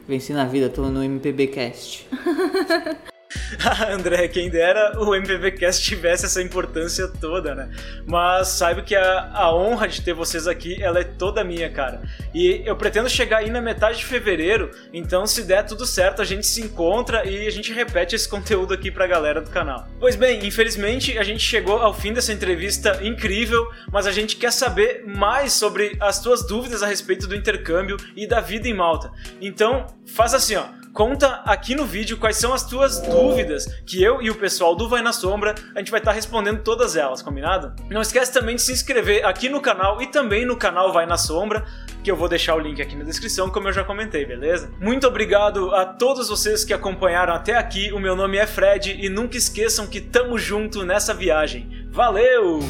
venci 0.06 0.32
na 0.32 0.44
vida, 0.44 0.68
tô 0.68 0.88
no 0.90 1.02
MPBcast. 1.02 2.06
André, 3.90 4.28
quem 4.28 4.50
dera 4.50 4.98
o 4.98 5.14
MPVcast 5.14 5.82
tivesse 5.82 6.26
essa 6.26 6.42
importância 6.42 7.08
toda, 7.08 7.54
né? 7.54 7.70
Mas 8.06 8.48
saiba 8.48 8.82
que 8.82 8.94
a, 8.94 9.30
a 9.32 9.54
honra 9.54 9.88
de 9.88 10.00
ter 10.02 10.14
vocês 10.14 10.46
aqui, 10.46 10.82
ela 10.82 11.00
é 11.00 11.04
toda 11.04 11.44
minha, 11.44 11.70
cara. 11.70 12.02
E 12.34 12.62
eu 12.64 12.76
pretendo 12.76 13.08
chegar 13.08 13.38
aí 13.38 13.50
na 13.50 13.60
metade 13.60 13.98
de 13.98 14.04
fevereiro, 14.04 14.70
então 14.92 15.26
se 15.26 15.42
der 15.44 15.64
tudo 15.64 15.86
certo, 15.86 16.22
a 16.22 16.24
gente 16.24 16.46
se 16.46 16.60
encontra 16.60 17.24
e 17.24 17.46
a 17.46 17.50
gente 17.50 17.72
repete 17.72 18.14
esse 18.14 18.28
conteúdo 18.28 18.74
aqui 18.74 18.90
pra 18.90 19.06
galera 19.06 19.40
do 19.40 19.50
canal. 19.50 19.86
Pois 19.98 20.16
bem, 20.16 20.44
infelizmente 20.46 21.18
a 21.18 21.22
gente 21.22 21.40
chegou 21.40 21.78
ao 21.78 21.94
fim 21.94 22.12
dessa 22.12 22.32
entrevista 22.32 23.00
incrível, 23.02 23.66
mas 23.90 24.06
a 24.06 24.12
gente 24.12 24.36
quer 24.36 24.52
saber 24.52 25.04
mais 25.06 25.52
sobre 25.52 25.96
as 26.00 26.20
tuas 26.20 26.46
dúvidas 26.46 26.82
a 26.82 26.86
respeito 26.86 27.26
do 27.26 27.34
intercâmbio 27.34 27.96
e 28.16 28.26
da 28.26 28.40
vida 28.40 28.68
em 28.68 28.74
Malta. 28.74 29.10
Então, 29.40 29.86
faz 30.06 30.34
assim, 30.34 30.56
ó 30.56 30.81
Conta 30.92 31.40
aqui 31.46 31.74
no 31.74 31.86
vídeo 31.86 32.18
quais 32.18 32.36
são 32.36 32.52
as 32.52 32.66
tuas 32.66 33.00
dúvidas, 33.00 33.64
que 33.86 34.02
eu 34.02 34.20
e 34.20 34.28
o 34.28 34.34
pessoal 34.34 34.76
do 34.76 34.90
Vai 34.90 35.00
na 35.00 35.12
Sombra, 35.12 35.54
a 35.74 35.78
gente 35.78 35.90
vai 35.90 36.00
estar 36.00 36.10
tá 36.10 36.14
respondendo 36.14 36.62
todas 36.62 36.96
elas, 36.96 37.22
combinado? 37.22 37.74
Não 37.90 38.02
esquece 38.02 38.30
também 38.30 38.56
de 38.56 38.62
se 38.62 38.72
inscrever 38.72 39.24
aqui 39.24 39.48
no 39.48 39.60
canal 39.60 40.02
e 40.02 40.06
também 40.08 40.44
no 40.44 40.54
canal 40.54 40.92
Vai 40.92 41.06
na 41.06 41.16
Sombra, 41.16 41.64
que 42.04 42.10
eu 42.10 42.16
vou 42.16 42.28
deixar 42.28 42.56
o 42.56 42.58
link 42.58 42.82
aqui 42.82 42.94
na 42.94 43.04
descrição, 43.04 43.48
como 43.48 43.68
eu 43.68 43.72
já 43.72 43.84
comentei, 43.84 44.26
beleza? 44.26 44.70
Muito 44.78 45.06
obrigado 45.06 45.74
a 45.74 45.86
todos 45.86 46.28
vocês 46.28 46.62
que 46.62 46.74
acompanharam 46.74 47.32
até 47.32 47.56
aqui. 47.56 47.90
O 47.92 47.98
meu 47.98 48.14
nome 48.14 48.36
é 48.36 48.46
Fred 48.46 48.98
e 49.00 49.08
nunca 49.08 49.38
esqueçam 49.38 49.86
que 49.86 50.00
tamo 50.00 50.38
junto 50.38 50.84
nessa 50.84 51.14
viagem. 51.14 51.88
Valeu! 51.90 52.60